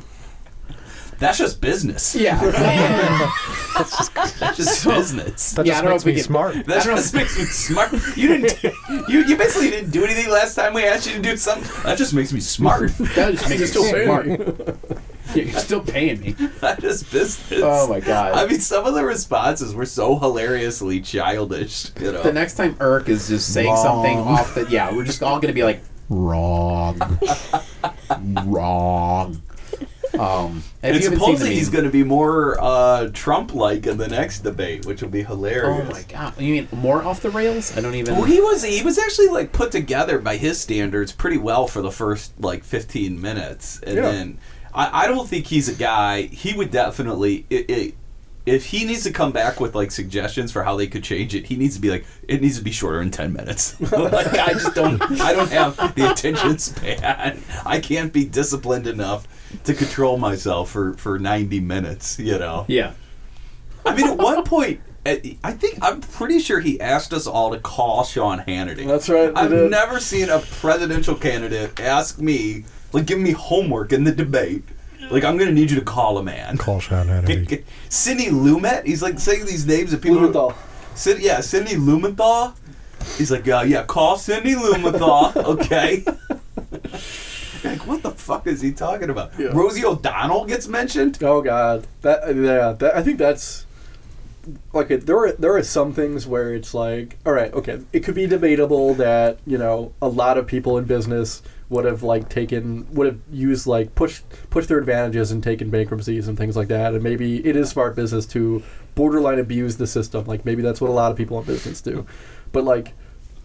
That's 1.19 1.37
just 1.39 1.61
business. 1.61 2.15
yeah 2.17 2.41
and- 2.43 3.31
That's 4.41 4.57
just 4.57 4.85
business. 4.87 5.53
That 5.53 5.65
Yeah, 5.67 5.73
I 5.79 5.83
just 5.83 5.83
don't 5.83 5.85
know 5.85 5.91
makes 5.93 6.03
if 6.03 6.07
we 6.07 6.13
me 6.13 6.17
can- 6.17 6.25
smart. 6.25 6.67
That 6.67 6.85
just 6.85 7.15
makes 7.15 7.39
me 7.39 7.45
smart. 7.69 7.93
You 8.17 8.29
didn't. 8.29 8.63
You 9.09 9.21
you 9.25 9.37
basically 9.37 9.71
didn't 9.71 9.91
do 9.91 10.05
anything 10.05 10.29
last 10.31 10.55
time 10.55 10.75
we 10.75 10.85
asked 10.85 11.07
you 11.07 11.15
to 11.15 11.21
do 11.23 11.37
something. 11.37 11.71
That 11.85 11.97
just 11.99 12.13
makes 12.15 12.33
me 12.33 12.41
smart. 12.41 12.93
that 12.99 13.33
just 13.33 13.49
makes 13.49 13.61
me 13.61 13.67
Still 13.67 13.85
paying 13.93 14.07
smart 14.07 14.27
me. 14.27 14.37
you're 15.35 15.61
still 15.61 15.81
paying 15.81 16.21
me 16.21 16.33
That's 16.61 16.83
just 16.83 17.13
business. 17.13 17.61
oh 17.63 17.87
my 17.89 18.01
god 18.01 18.33
I 18.33 18.47
mean, 18.47 18.59
some 18.59 18.85
of 18.85 18.95
the 18.95 19.05
responses 19.05 19.73
were 19.75 19.87
so 19.87 20.19
hilariously 20.19 21.01
childish. 21.01 21.93
You 22.01 22.13
know. 22.13 22.23
the 22.23 22.33
next 22.33 22.55
time 22.55 22.77
Irk 22.81 23.09
is 23.09 23.29
just 23.29 23.53
saying 23.55 23.77
something 23.77 24.19
off 24.19 24.55
the 24.57 24.67
yeah, 24.69 24.93
we're 24.93 25.05
just 25.05 25.23
all 25.23 25.39
gonna 25.39 25.53
be 25.55 25.63
like 25.65 25.81
wrong, 26.11 27.01
wrong. 28.47 29.43
Um, 30.19 30.65
and 30.83 30.97
you 30.97 31.03
haven't 31.05 31.19
supposedly 31.21 31.55
he's 31.55 31.69
going 31.71 31.85
to 31.85 31.91
be 31.91 32.03
more 32.03 32.59
uh, 32.61 33.09
Trump-like 33.15 33.87
in 33.87 33.97
the 33.97 34.09
next 34.09 34.41
debate, 34.41 34.85
which 34.85 35.03
will 35.03 35.09
be 35.09 35.23
hilarious. 35.23 35.65
Oh 35.65 35.73
hilarious. 35.85 36.07
my 36.09 36.13
god! 36.13 36.41
You 36.41 36.53
mean 36.55 36.69
more 36.73 37.03
off 37.05 37.21
the 37.21 37.31
rails? 37.31 37.77
I 37.77 37.81
don't 37.81 37.95
even. 37.95 38.15
Well, 38.17 38.25
he 38.25 38.41
was 38.41 38.63
he 38.65 38.83
was 38.83 38.99
actually 38.99 39.29
like 39.29 39.53
put 39.53 39.71
together 39.71 40.19
by 40.19 40.37
his 40.37 40.61
standards 40.61 41.13
pretty 41.13 41.39
well 41.39 41.69
for 41.69 41.81
the 41.81 41.93
first 41.93 42.33
like 42.41 42.65
15 42.65 43.21
minutes, 43.21 43.81
and 43.87 43.97
Yeah. 43.97 44.03
then 44.03 44.39
I, 44.75 45.05
I 45.05 45.07
don't 45.07 45.29
think 45.29 45.47
he's 45.47 45.69
a 45.69 45.75
guy. 45.75 46.23
He 46.23 46.55
would 46.55 46.73
definitely 46.73 47.47
it, 47.49 47.71
it, 47.71 47.95
if 48.51 48.67
he 48.67 48.85
needs 48.85 49.05
to 49.05 49.13
come 49.13 49.33
back 49.33 49.61
with 49.61 49.75
like 49.75 49.91
suggestions 49.91 50.51
for 50.51 50.65
how 50.65 50.77
they 50.77 50.87
could 50.87 51.05
change 51.05 51.35
it. 51.35 51.47
He 51.47 51.57
needs 51.57 51.77
to 51.77 51.81
be 51.81 51.91
like 51.91 52.05
it 52.27 52.41
needs 52.43 52.59
to 52.59 52.65
be 52.65 52.73
shorter 52.73 53.01
in 53.01 53.11
10 53.11 53.33
minutes. 53.33 53.81
like 53.93 54.35
I 54.35 54.53
just 54.53 54.75
don't 54.75 55.01
I 55.21 55.33
don't 55.33 55.51
have 55.51 55.77
the 55.95 56.11
attention 56.11 56.59
span. 56.59 57.41
I 57.65 57.81
can't 57.81 58.13
be 58.13 58.25
disciplined 58.25 58.87
enough 58.87 59.29
to 59.65 59.75
control 59.75 60.19
myself 60.19 60.71
for 60.71 60.95
for 60.95 61.19
90 61.19 61.61
minutes. 61.61 62.19
You 62.19 62.39
know. 62.39 62.65
yeah. 62.69 62.93
I 63.87 63.95
mean, 63.95 64.09
at 64.09 64.19
one 64.19 64.45
point, 64.45 64.81
eh, 65.07 65.35
I 65.43 65.53
think 65.53 65.79
I'm 65.81 66.01
pretty 66.01 66.39
sure 66.39 66.61
he 66.61 66.81
asked 66.81 67.13
us 67.13 67.27
all 67.27 67.51
to 67.53 67.59
call 67.59 68.05
Sean 68.05 68.41
Hannity. 68.41 68.87
That's 68.87 69.09
right, 69.09 69.33
I've 69.35 69.51
did. 69.51 69.71
never 69.71 70.01
seen 70.01 70.29
a 70.29 70.41
presidential 70.41 71.15
candidate 71.15 71.81
ask 71.81 72.19
me, 72.19 72.65
like, 72.93 73.07
give 73.07 73.19
me 73.19 73.31
homework 73.33 73.93
in 73.93 74.05
the 74.05 74.13
debate. 74.13 74.65
Like, 75.11 75.25
I'm 75.25 75.37
gonna 75.37 75.53
need 75.53 75.71
you 75.71 75.79
to 75.79 75.85
call 75.85 76.19
a 76.19 76.23
man. 76.23 76.57
Call 76.57 76.81
Sean 76.81 77.07
Hannity. 77.07 77.65
Sidney 77.89 78.27
Lumet. 78.27 78.85
He's 78.87 79.03
like 79.03 79.19
saying 79.19 79.45
these 79.45 79.67
names 79.67 79.93
of 79.93 80.01
people. 80.01 80.19
Blumenthal. 80.19 80.55
Sid, 80.95 81.21
yeah, 81.21 81.41
Sidney 81.41 81.77
Blumenthal. 81.77 82.55
He's 83.17 83.31
like, 83.31 83.49
uh, 83.49 83.65
yeah, 83.67 83.85
call 83.85 84.17
Sidney 84.19 84.55
Blumenthal, 84.55 85.33
okay? 85.37 86.05
like, 87.65 87.87
what 87.87 88.03
the 88.03 88.11
fuck 88.11 88.47
is 88.47 88.61
he 88.61 88.73
talking 88.73 89.11
about? 89.11 89.33
Yeah. 89.39 89.49
Rosie 89.53 89.85
O'Donnell 89.85 90.45
gets 90.45 90.69
mentioned. 90.69 91.19
Oh 91.23 91.41
God, 91.41 91.87
that 92.03 92.35
yeah, 92.37 92.73
that, 92.73 92.95
I 92.95 93.03
think 93.03 93.19
that's 93.19 93.67
like 94.73 94.91
it, 94.91 95.07
there 95.07 95.19
are 95.19 95.33
there 95.33 95.55
are 95.55 95.63
some 95.63 95.93
things 95.93 96.27
where 96.27 96.55
it's 96.55 96.75
like, 96.75 97.19
all 97.27 97.33
right, 97.33 97.53
okay, 97.53 97.81
it 97.93 98.01
could 98.01 98.15
be 98.15 98.27
debatable 98.27 98.95
that 98.95 99.39
you 99.47 99.59
know 99.59 99.93
a 100.01 100.09
lot 100.09 100.39
of 100.39 100.47
people 100.47 100.79
in 100.79 100.85
business 100.85 101.43
would 101.69 101.85
have 101.85 102.03
like 102.03 102.29
taken 102.29 102.93
would 102.93 103.07
have 103.07 103.21
used 103.31 103.67
like 103.67 103.95
push 103.95 104.23
push 104.51 104.67
their 104.67 104.79
advantages 104.79 105.31
and 105.31 105.43
taken 105.43 105.71
bankruptcies 105.71 106.29
and 106.29 106.37
things 106.39 106.57
like 106.57 106.69
that, 106.69 106.95
and 106.95 107.03
maybe 107.03 107.47
it 107.47 107.57
is 107.57 107.71
smart 107.71 107.95
business 107.95 108.27
to 108.27 108.63
borderline 108.95 109.39
abuse 109.39 109.77
the 109.77 109.87
system. 109.87 110.25
Like 110.25 110.45
maybe 110.45 110.63
that's 110.63 110.81
what 110.81 110.91
a 110.91 110.95
lot 110.95 111.11
of 111.11 111.17
people 111.17 111.39
in 111.39 111.45
business 111.45 111.81
do, 111.81 112.07
but 112.53 112.65
like 112.65 112.95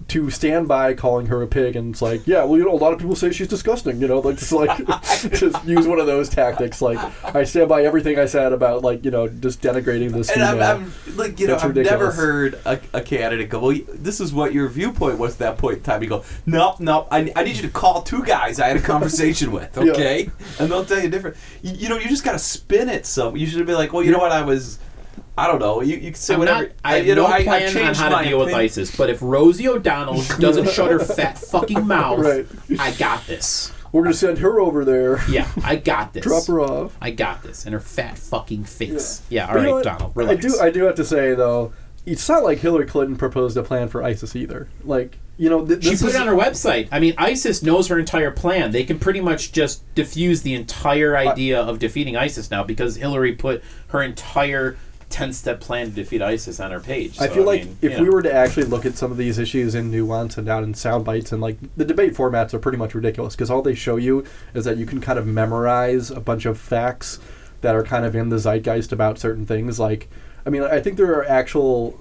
to 0.07 0.29
stand 0.29 0.67
by 0.67 0.93
calling 0.93 1.27
her 1.27 1.41
a 1.41 1.47
pig 1.47 1.75
and 1.75 1.93
it's 1.93 2.01
like, 2.01 2.27
yeah, 2.27 2.43
well, 2.43 2.57
you 2.57 2.65
know, 2.65 2.73
a 2.73 2.77
lot 2.77 2.93
of 2.93 2.99
people 2.99 3.15
say 3.15 3.31
she's 3.31 3.47
disgusting, 3.47 3.99
you 3.99 4.07
know, 4.07 4.19
like 4.19 4.37
just 4.37 4.51
like 4.51 4.77
just 5.31 5.65
use 5.65 5.87
one 5.87 5.99
of 5.99 6.05
those 6.05 6.29
tactics. 6.29 6.81
Like 6.81 6.99
I 7.35 7.43
stand 7.43 7.69
by 7.69 7.83
everything 7.83 8.19
I 8.19 8.25
said 8.25 8.53
about 8.53 8.83
like 8.83 9.03
you 9.03 9.11
know 9.11 9.27
just 9.27 9.61
denigrating 9.61 10.11
this. 10.11 10.29
And 10.29 10.43
I'm. 10.43 10.61
I'm, 10.61 10.93
like 11.15 11.39
you 11.39 11.47
know 11.47 11.55
i've 11.55 11.75
never 11.75 12.11
heard 12.11 12.55
a, 12.65 12.79
a 12.93 13.01
candidate 13.01 13.49
go, 13.49 13.59
well, 13.59 13.77
this 13.93 14.19
is 14.19 14.33
what 14.33 14.53
your 14.53 14.67
viewpoint 14.67 15.17
was 15.17 15.33
at 15.33 15.39
that 15.39 15.57
point 15.57 15.77
in 15.77 15.83
time. 15.83 16.03
You 16.03 16.09
go, 16.09 16.23
nope, 16.45 16.79
nope, 16.79 17.07
I, 17.11 17.31
I 17.35 17.43
need 17.43 17.55
you 17.55 17.61
to 17.63 17.69
call 17.69 18.01
two 18.01 18.23
guys 18.23 18.59
I 18.59 18.67
had 18.67 18.77
a 18.77 18.81
conversation 18.81 19.51
with, 19.51 19.77
Yeah. 19.81 19.91
okay? 19.91 20.29
And 20.59 20.69
they'll 20.71 20.85
tell 20.85 21.01
you 21.01 21.09
different. 21.09 21.37
You, 21.61 21.73
you 21.73 21.89
know, 21.89 21.97
you 21.97 22.07
just 22.09 22.23
got 22.23 22.33
to 22.33 22.39
spin 22.39 22.89
it 22.89 23.05
some. 23.05 23.35
You 23.37 23.47
should 23.47 23.65
be 23.65 23.73
like, 23.73 23.93
well, 23.93 24.03
you 24.03 24.11
know 24.11 24.19
what, 24.19 24.31
I 24.31 24.41
was, 24.41 24.79
I 25.37 25.47
don't 25.47 25.59
know. 25.59 25.81
You, 25.81 25.95
you 25.97 26.01
can 26.11 26.13
say 26.15 26.33
I'm 26.33 26.39
whatever. 26.39 26.63
not, 26.67 26.71
I 26.83 26.95
have 26.97 27.07
you 27.07 27.15
know, 27.15 27.23
no 27.23 27.27
I, 27.33 27.37
I 27.37 27.43
plan 27.43 27.77
on 27.87 27.93
how 27.95 28.17
to 28.21 28.27
deal 28.27 28.39
with. 28.39 28.53
ISIS, 28.53 28.95
but 28.95 29.09
if 29.09 29.21
Rosie 29.21 29.67
O'Donnell 29.67 30.21
doesn't 30.39 30.69
shut 30.69 30.91
her 30.91 30.99
fat 30.99 31.37
fucking 31.37 31.85
mouth, 31.85 32.19
Right. 32.19 32.47
I 32.79 32.91
got 32.91 33.25
this. 33.27 33.71
We're 33.91 34.03
gonna 34.03 34.13
send 34.13 34.39
her 34.39 34.59
over 34.59 34.83
there, 34.83 35.19
Yeah, 35.29 35.47
I 35.63 35.77
got 35.77 36.11
this. 36.13 36.23
drop 36.23 36.45
her 36.47 36.59
off. 36.59 36.97
I 37.01 37.11
got 37.11 37.43
this. 37.43 37.65
And 37.65 37.73
her 37.73 37.79
fat 37.79 38.17
fucking 38.17 38.65
face. 38.65 39.21
Yeah, 39.29 39.47
But 39.47 39.55
all 39.57 39.61
you 39.63 39.69
know 39.69 39.75
right? 39.77 39.83
Donald, 39.85 40.29
I 40.29 40.35
do 40.35 40.59
I 40.59 40.69
do 40.69 40.83
have 40.83 40.95
to 40.95 41.05
say 41.05 41.33
though, 41.33 41.71
it's 42.05 42.27
not 42.27 42.43
like 42.43 42.59
Hillary 42.59 42.85
Clinton 42.87 43.15
proposed 43.15 43.55
a 43.57 43.63
plan 43.63 43.87
for 43.87 44.03
ISIS 44.03 44.35
either. 44.35 44.67
Like 44.83 45.17
you 45.37 45.49
know, 45.49 45.65
th- 45.65 45.83
She 45.83 45.89
put 45.91 46.01
is, 46.09 46.15
it 46.15 46.21
on 46.21 46.27
her 46.27 46.33
website. 46.33 46.87
I 46.93 46.99
mean, 46.99 47.13
ISIS 47.17 47.61
knows 47.61 47.87
her 47.89 47.99
entire 47.99 48.31
plan. 48.31 48.71
They 48.71 48.83
can 48.85 48.99
pretty 48.99 49.19
much 49.21 49.51
just 49.51 49.81
diffuse 49.95 50.41
the 50.43 50.53
entire 50.55 51.15
idea 51.17 51.59
of 51.61 51.79
defeating 51.79 52.15
ISIS 52.15 52.49
now 52.51 52.63
because 52.63 52.95
Hillary 52.95 53.33
put 53.33 53.61
her 53.89 54.01
entire 54.01 54.77
10 55.09 55.33
step 55.33 55.59
plan 55.59 55.87
to 55.87 55.91
defeat 55.93 56.21
ISIS 56.21 56.59
on 56.59 56.71
her 56.71 56.79
page. 56.79 57.19
I 57.19 57.27
So, 57.27 57.35
feel 57.35 57.43
like 57.45 57.65
mean, 57.65 57.77
if 57.81 57.93
you 57.97 58.03
we 58.03 58.09
were 58.09 58.21
to 58.21 58.33
actually 58.33 58.65
look 58.65 58.85
at 58.85 58.95
some 58.95 59.11
of 59.11 59.17
these 59.17 59.37
issues 59.37 59.75
in 59.75 59.91
nuance 59.91 60.37
and 60.37 60.45
down 60.45 60.63
in 60.63 60.73
sound 60.73 61.05
bites 61.05 61.31
and 61.31 61.41
like 61.41 61.57
the 61.77 61.85
debate 61.85 62.13
formats 62.15 62.53
are 62.53 62.59
pretty 62.59 62.77
much 62.77 62.95
ridiculous 62.95 63.35
because 63.35 63.49
all 63.51 63.61
they 63.61 63.75
show 63.75 63.97
you 63.97 64.23
is 64.53 64.65
that 64.65 64.77
you 64.77 64.85
can 64.85 64.99
kind 65.01 65.19
of 65.19 65.25
memorize 65.27 66.11
a 66.11 66.19
bunch 66.19 66.45
of 66.45 66.59
facts 66.59 67.19
that 67.61 67.75
are 67.75 67.83
kind 67.83 68.05
of 68.05 68.15
in 68.15 68.29
the 68.29 68.37
zeitgeist 68.37 68.91
about 68.91 69.17
certain 69.19 69.45
things. 69.45 69.79
Like, 69.79 70.09
I 70.45 70.49
mean, 70.49 70.63
I 70.63 70.79
think 70.81 70.97
there 70.97 71.13
are 71.13 71.25
actual 71.25 71.99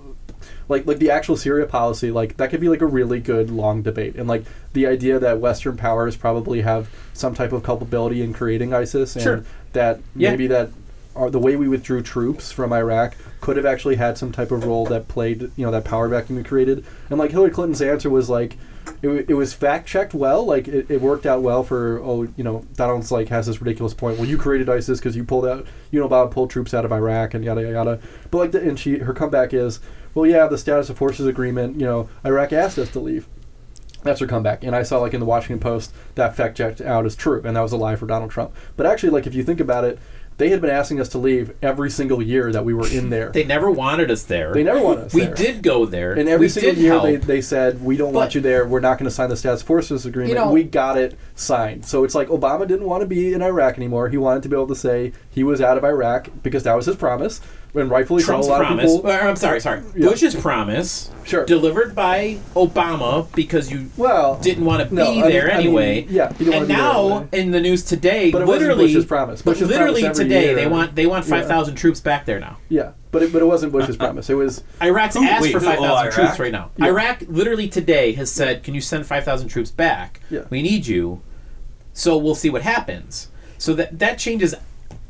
like 0.68 0.86
like 0.86 0.98
the 0.98 1.10
actual 1.10 1.36
Syria 1.36 1.66
policy, 1.66 2.10
like 2.10 2.36
that 2.38 2.50
could 2.50 2.60
be 2.60 2.68
like 2.68 2.80
a 2.82 2.86
really 2.86 3.20
good 3.20 3.50
long 3.50 3.82
debate, 3.82 4.16
and 4.16 4.26
like 4.26 4.44
the 4.72 4.86
idea 4.86 5.18
that 5.18 5.38
Western 5.38 5.76
powers 5.76 6.16
probably 6.16 6.62
have 6.62 6.88
some 7.12 7.34
type 7.34 7.52
of 7.52 7.62
culpability 7.62 8.22
in 8.22 8.32
creating 8.32 8.72
ISIS, 8.74 9.14
and 9.14 9.22
Sure. 9.22 9.44
that 9.74 10.00
Yeah. 10.16 10.30
maybe 10.30 10.46
that 10.48 10.70
are 11.16 11.30
the 11.30 11.38
way 11.38 11.56
we 11.56 11.68
withdrew 11.68 12.02
troops 12.02 12.50
from 12.52 12.72
Iraq 12.72 13.16
could 13.40 13.56
have 13.56 13.66
actually 13.66 13.96
had 13.96 14.16
some 14.16 14.32
type 14.32 14.50
of 14.50 14.64
role 14.64 14.86
that 14.86 15.08
played, 15.08 15.50
you 15.56 15.64
know, 15.64 15.70
that 15.70 15.84
power 15.84 16.08
vacuum 16.08 16.36
we 16.36 16.44
created, 16.44 16.84
and 17.10 17.18
like 17.18 17.30
Hillary 17.30 17.50
Clinton's 17.50 17.82
answer 17.82 18.10
was 18.10 18.28
like. 18.28 18.56
It, 19.00 19.30
it 19.30 19.34
was 19.34 19.54
fact 19.54 19.88
checked 19.88 20.12
well, 20.12 20.44
like 20.44 20.68
it, 20.68 20.90
it 20.90 21.00
worked 21.00 21.24
out 21.24 21.40
well 21.40 21.62
for 21.62 22.02
oh 22.02 22.28
you 22.36 22.44
know 22.44 22.66
Donald's 22.74 23.10
like 23.10 23.28
has 23.28 23.46
this 23.46 23.58
ridiculous 23.58 23.94
point. 23.94 24.18
Well, 24.18 24.28
you 24.28 24.36
created 24.36 24.68
ISIS 24.68 24.98
because 24.98 25.16
you 25.16 25.24
pulled 25.24 25.46
out 25.46 25.66
you 25.90 25.98
know 25.98 26.04
about 26.04 26.30
pulled 26.30 26.50
troops 26.50 26.74
out 26.74 26.84
of 26.84 26.92
Iraq 26.92 27.32
and 27.32 27.42
yada 27.42 27.62
yada 27.62 27.72
yada. 27.72 28.00
But 28.30 28.38
like 28.38 28.52
the, 28.52 28.60
and 28.60 28.78
she 28.78 28.98
her 28.98 29.14
comeback 29.14 29.54
is 29.54 29.80
well 30.12 30.26
yeah 30.26 30.46
the 30.46 30.58
status 30.58 30.90
of 30.90 30.98
forces 30.98 31.26
agreement 31.26 31.80
you 31.80 31.86
know 31.86 32.10
Iraq 32.26 32.52
asked 32.52 32.78
us 32.78 32.90
to 32.90 33.00
leave. 33.00 33.26
That's 34.04 34.20
her 34.20 34.26
comeback, 34.26 34.62
and 34.62 34.76
I 34.76 34.82
saw 34.82 34.98
like 34.98 35.14
in 35.14 35.20
the 35.20 35.26
Washington 35.26 35.60
Post 35.60 35.94
that 36.14 36.36
fact 36.36 36.58
checked 36.58 36.82
out 36.82 37.06
as 37.06 37.16
true, 37.16 37.40
and 37.42 37.56
that 37.56 37.62
was 37.62 37.72
a 37.72 37.78
lie 37.78 37.96
for 37.96 38.06
Donald 38.06 38.30
Trump. 38.30 38.54
But 38.76 38.84
actually, 38.84 39.10
like 39.10 39.26
if 39.26 39.34
you 39.34 39.42
think 39.42 39.60
about 39.60 39.84
it, 39.84 39.98
They 40.36 40.48
had 40.48 40.60
been 40.60 40.70
asking 40.70 41.00
us 41.00 41.08
to 41.10 41.18
leave 41.18 41.54
every 41.62 41.90
single 41.90 42.20
year 42.20 42.50
that 42.50 42.64
we 42.64 42.74
were 42.74 42.88
in 42.88 43.08
there. 43.10 43.30
They 43.30 43.44
never 43.44 43.70
wanted 43.70 44.10
us 44.10 44.24
there. 44.24 44.52
They 44.52 44.64
never 44.64 44.80
wanted 44.82 45.04
us 45.04 45.14
We 45.14 45.26
there. 45.26 45.34
did 45.34 45.62
go 45.62 45.86
there. 45.86 46.14
And 46.14 46.28
every 46.28 46.46
we 46.46 46.48
single 46.48 46.74
did 46.74 46.80
year 46.80 46.92
help. 46.92 47.04
they, 47.04 47.16
they 47.16 47.40
said, 47.40 47.80
we 47.84 47.96
don't 47.96 48.12
want 48.12 48.34
you 48.34 48.40
there. 48.40 48.66
We're 48.66 48.80
not 48.80 48.98
going 48.98 49.08
to 49.08 49.14
sign 49.14 49.28
the 49.30 49.36
Status 49.36 49.62
Forces 49.62 50.06
Agreement. 50.06 50.34
know- 50.34 50.50
we 50.50 50.64
got 50.64 50.98
it 50.98 51.16
signed. 51.36 51.84
So 51.84 52.02
it's 52.02 52.16
like 52.16 52.28
Obama 52.28 52.66
didn't 52.66 52.86
want 52.86 53.02
to 53.02 53.06
be 53.06 53.32
in 53.32 53.42
Iraq 53.42 53.76
anymore. 53.76 54.08
He 54.08 54.16
wanted 54.16 54.42
to 54.42 54.48
be 54.48 54.56
able 54.56 54.66
to 54.68 54.74
say 54.76 55.12
he 55.30 55.44
was 55.44 55.60
out 55.60 55.78
of 55.78 55.84
Iraq 55.84 56.28
because 56.42 56.64
that 56.64 56.74
was 56.74 56.86
his 56.86 56.96
promise. 56.96 57.40
And 57.76 57.90
rightfully 57.90 58.22
Trump's 58.22 58.46
so, 58.46 58.52
a 58.52 58.54
lot 58.54 58.66
promise. 58.66 58.92
of 58.92 58.98
people. 58.98 59.10
or, 59.10 59.20
I'm 59.20 59.34
sorry, 59.36 59.60
sorry. 59.60 59.82
Yeah. 59.96 60.08
Bush's 60.08 60.34
promise, 60.36 61.10
Sure. 61.24 61.44
delivered 61.44 61.94
by 61.94 62.38
Obama 62.54 63.26
because 63.34 63.70
you 63.72 63.90
Well, 63.96 64.38
didn't 64.40 64.64
want 64.64 64.88
to 64.88 64.94
no, 64.94 65.04
be 65.12 65.22
I 65.22 65.28
there 65.28 65.42
mean- 65.46 65.50
I 65.52 65.56
mean, 65.58 65.66
anyway. 65.66 66.06
yeah, 66.08 66.32
you 66.38 66.44
don't 66.46 66.54
wanna 66.54 66.58
and 66.60 66.68
now 66.68 67.06
anyway. 67.08 67.28
in 67.32 67.50
the 67.50 67.60
news 67.60 67.82
today, 67.82 68.30
But 68.30 68.42
it 68.42 68.46
wasn't 68.46 68.68
literally, 68.68 68.92
Bush's 68.94 69.04
promise. 69.06 69.42
but 69.42 69.52
Bush's 69.52 69.68
literally 69.68 70.02
promise 70.02 70.18
every 70.20 70.28
today 70.30 70.44
year- 70.46 70.54
they 70.54 70.66
want 70.68 70.94
they 70.94 71.06
want 71.06 71.26
Yeah. 71.26 71.30
five 71.40 71.46
thousand 71.48 71.74
troops 71.74 71.98
back 72.00 72.26
there 72.26 72.38
now. 72.38 72.58
yeah, 72.68 72.90
but 73.10 73.22
it, 73.24 73.32
but 73.32 73.42
it 73.42 73.46
wasn't 73.46 73.72
Bush's 73.72 73.96
uh, 73.96 74.02
uh, 74.02 74.06
promise. 74.06 74.30
It 74.30 74.34
was 74.34 74.62
Iraq's 74.80 75.16
Who- 75.16 75.24
asked 75.24 75.42
wait, 75.42 75.52
for 75.52 75.58
who- 75.58 75.66
oh, 75.66 75.70
five 75.70 75.78
thousand 75.80 75.90
oh, 75.96 76.00
Iraq? 76.02 76.12
troops 76.14 76.38
right 76.38 76.52
now. 76.52 76.70
Yeah. 76.76 76.86
Iraq 76.86 77.24
literally 77.28 77.66
today 77.66 78.12
has 78.12 78.30
said, 78.30 78.62
"Can 78.62 78.74
you 78.74 78.80
send 78.80 79.04
five 79.06 79.24
thousand 79.24 79.48
troops 79.48 79.72
back? 79.72 80.20
Yeah. 80.30 80.42
We 80.50 80.62
need 80.62 80.86
you." 80.86 81.22
So 81.92 82.16
we'll 82.16 82.34
see 82.36 82.50
what 82.50 82.62
happens. 82.62 83.28
So 83.58 83.72
that 83.74 83.98
that 83.98 84.18
changes 84.18 84.54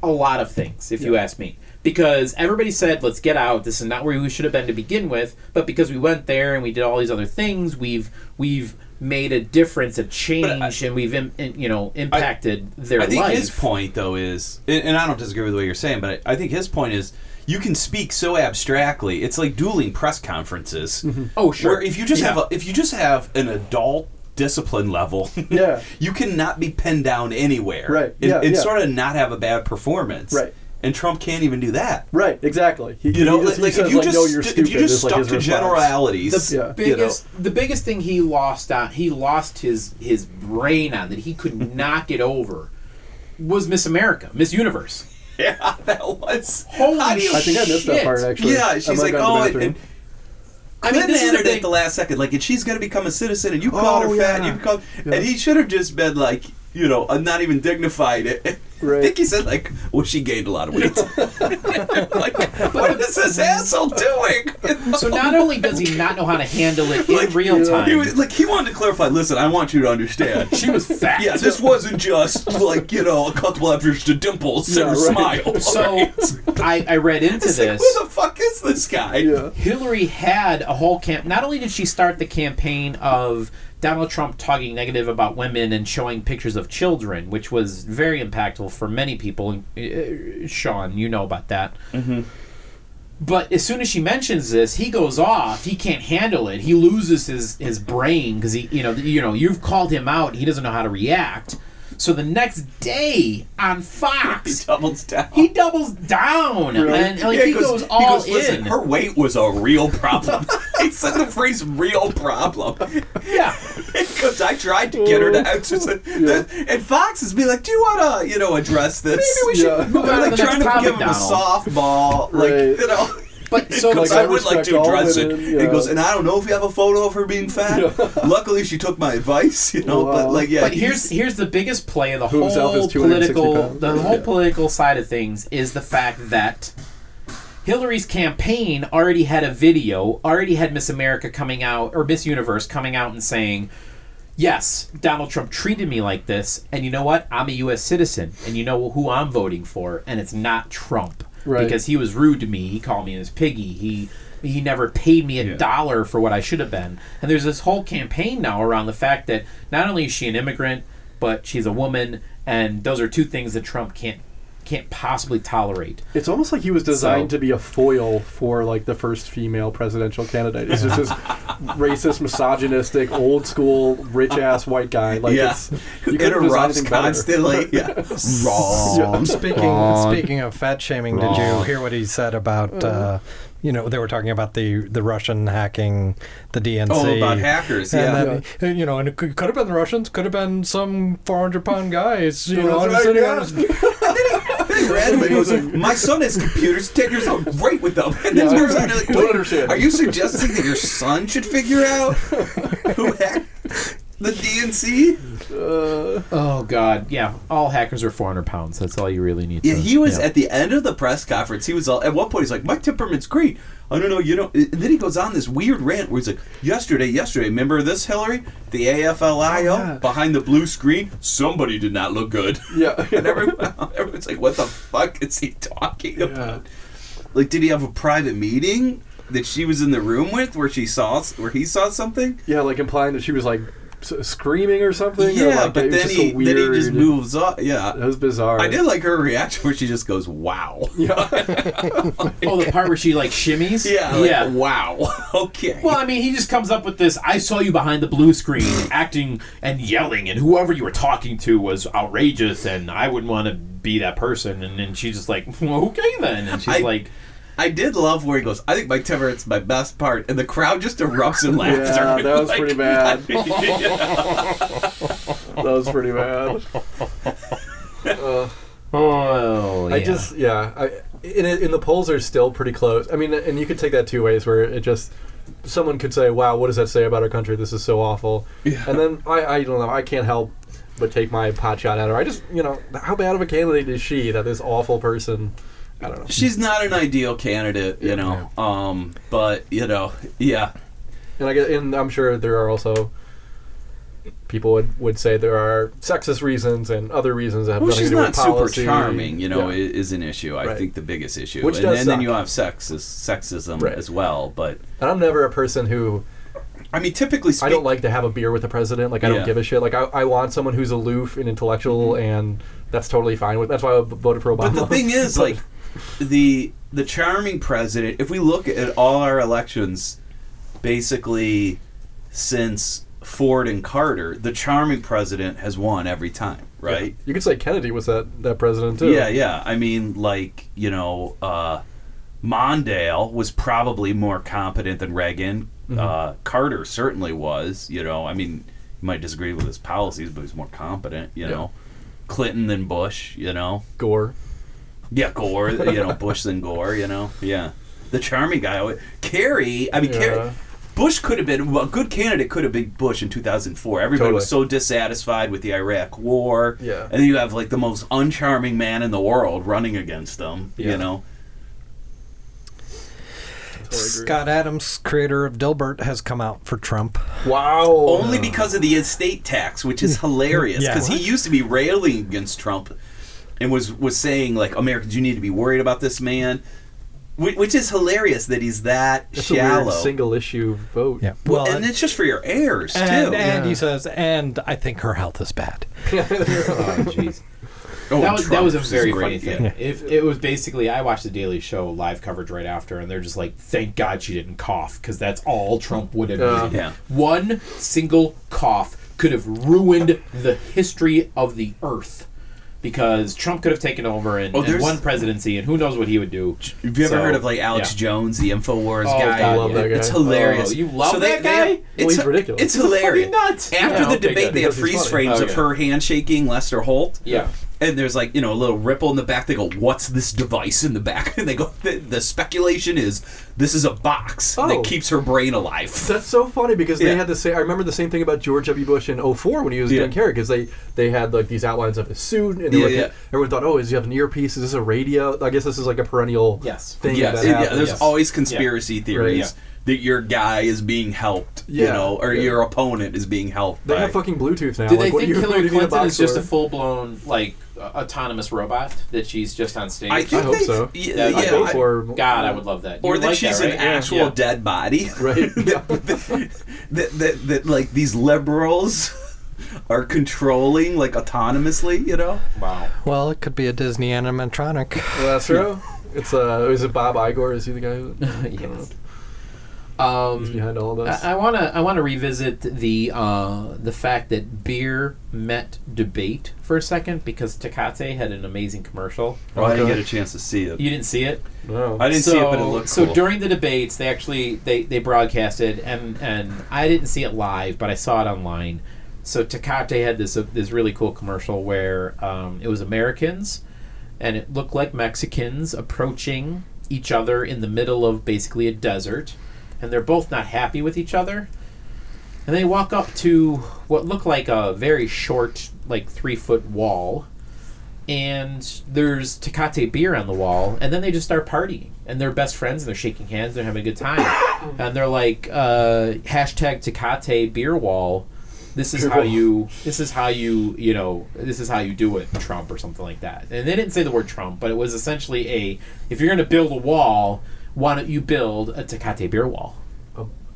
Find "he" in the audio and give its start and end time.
33.01-33.11, 33.41-33.47, 33.57-33.63, 38.03-38.21, 38.91-39.11, 41.21-41.35, 55.25-55.37, 59.19-59.25, 65.79-65.97, 67.89-67.97, 68.31-68.45, 94.77-94.91, 95.67-95.77, 96.63-96.73, 98.55-98.71, 100.35-100.47, 104.45-104.53, 105.33-105.49, 107.47-107.53, 107.83-107.87, 110.81-110.91, 125.61-125.67, 151.87-151.97, 152.69-152.81, 153.73-154.09, 154.43-154.61, 166.63-166.71, 181.93-182.05, 194.85-194.93, 209.81-209.99, 211.67-211.73, 214.91-214.97, 225.39-225.53, 227.63-227.69, 231.51-231.65, 236.23-236.33, 236.57-236.69, 246.23-246.33, 258.39-258.45, 371.09-371.17, 383.69-383.75, 406.07-406.19, 429.73-429.81, 433.91-433.95, 467.67-467.73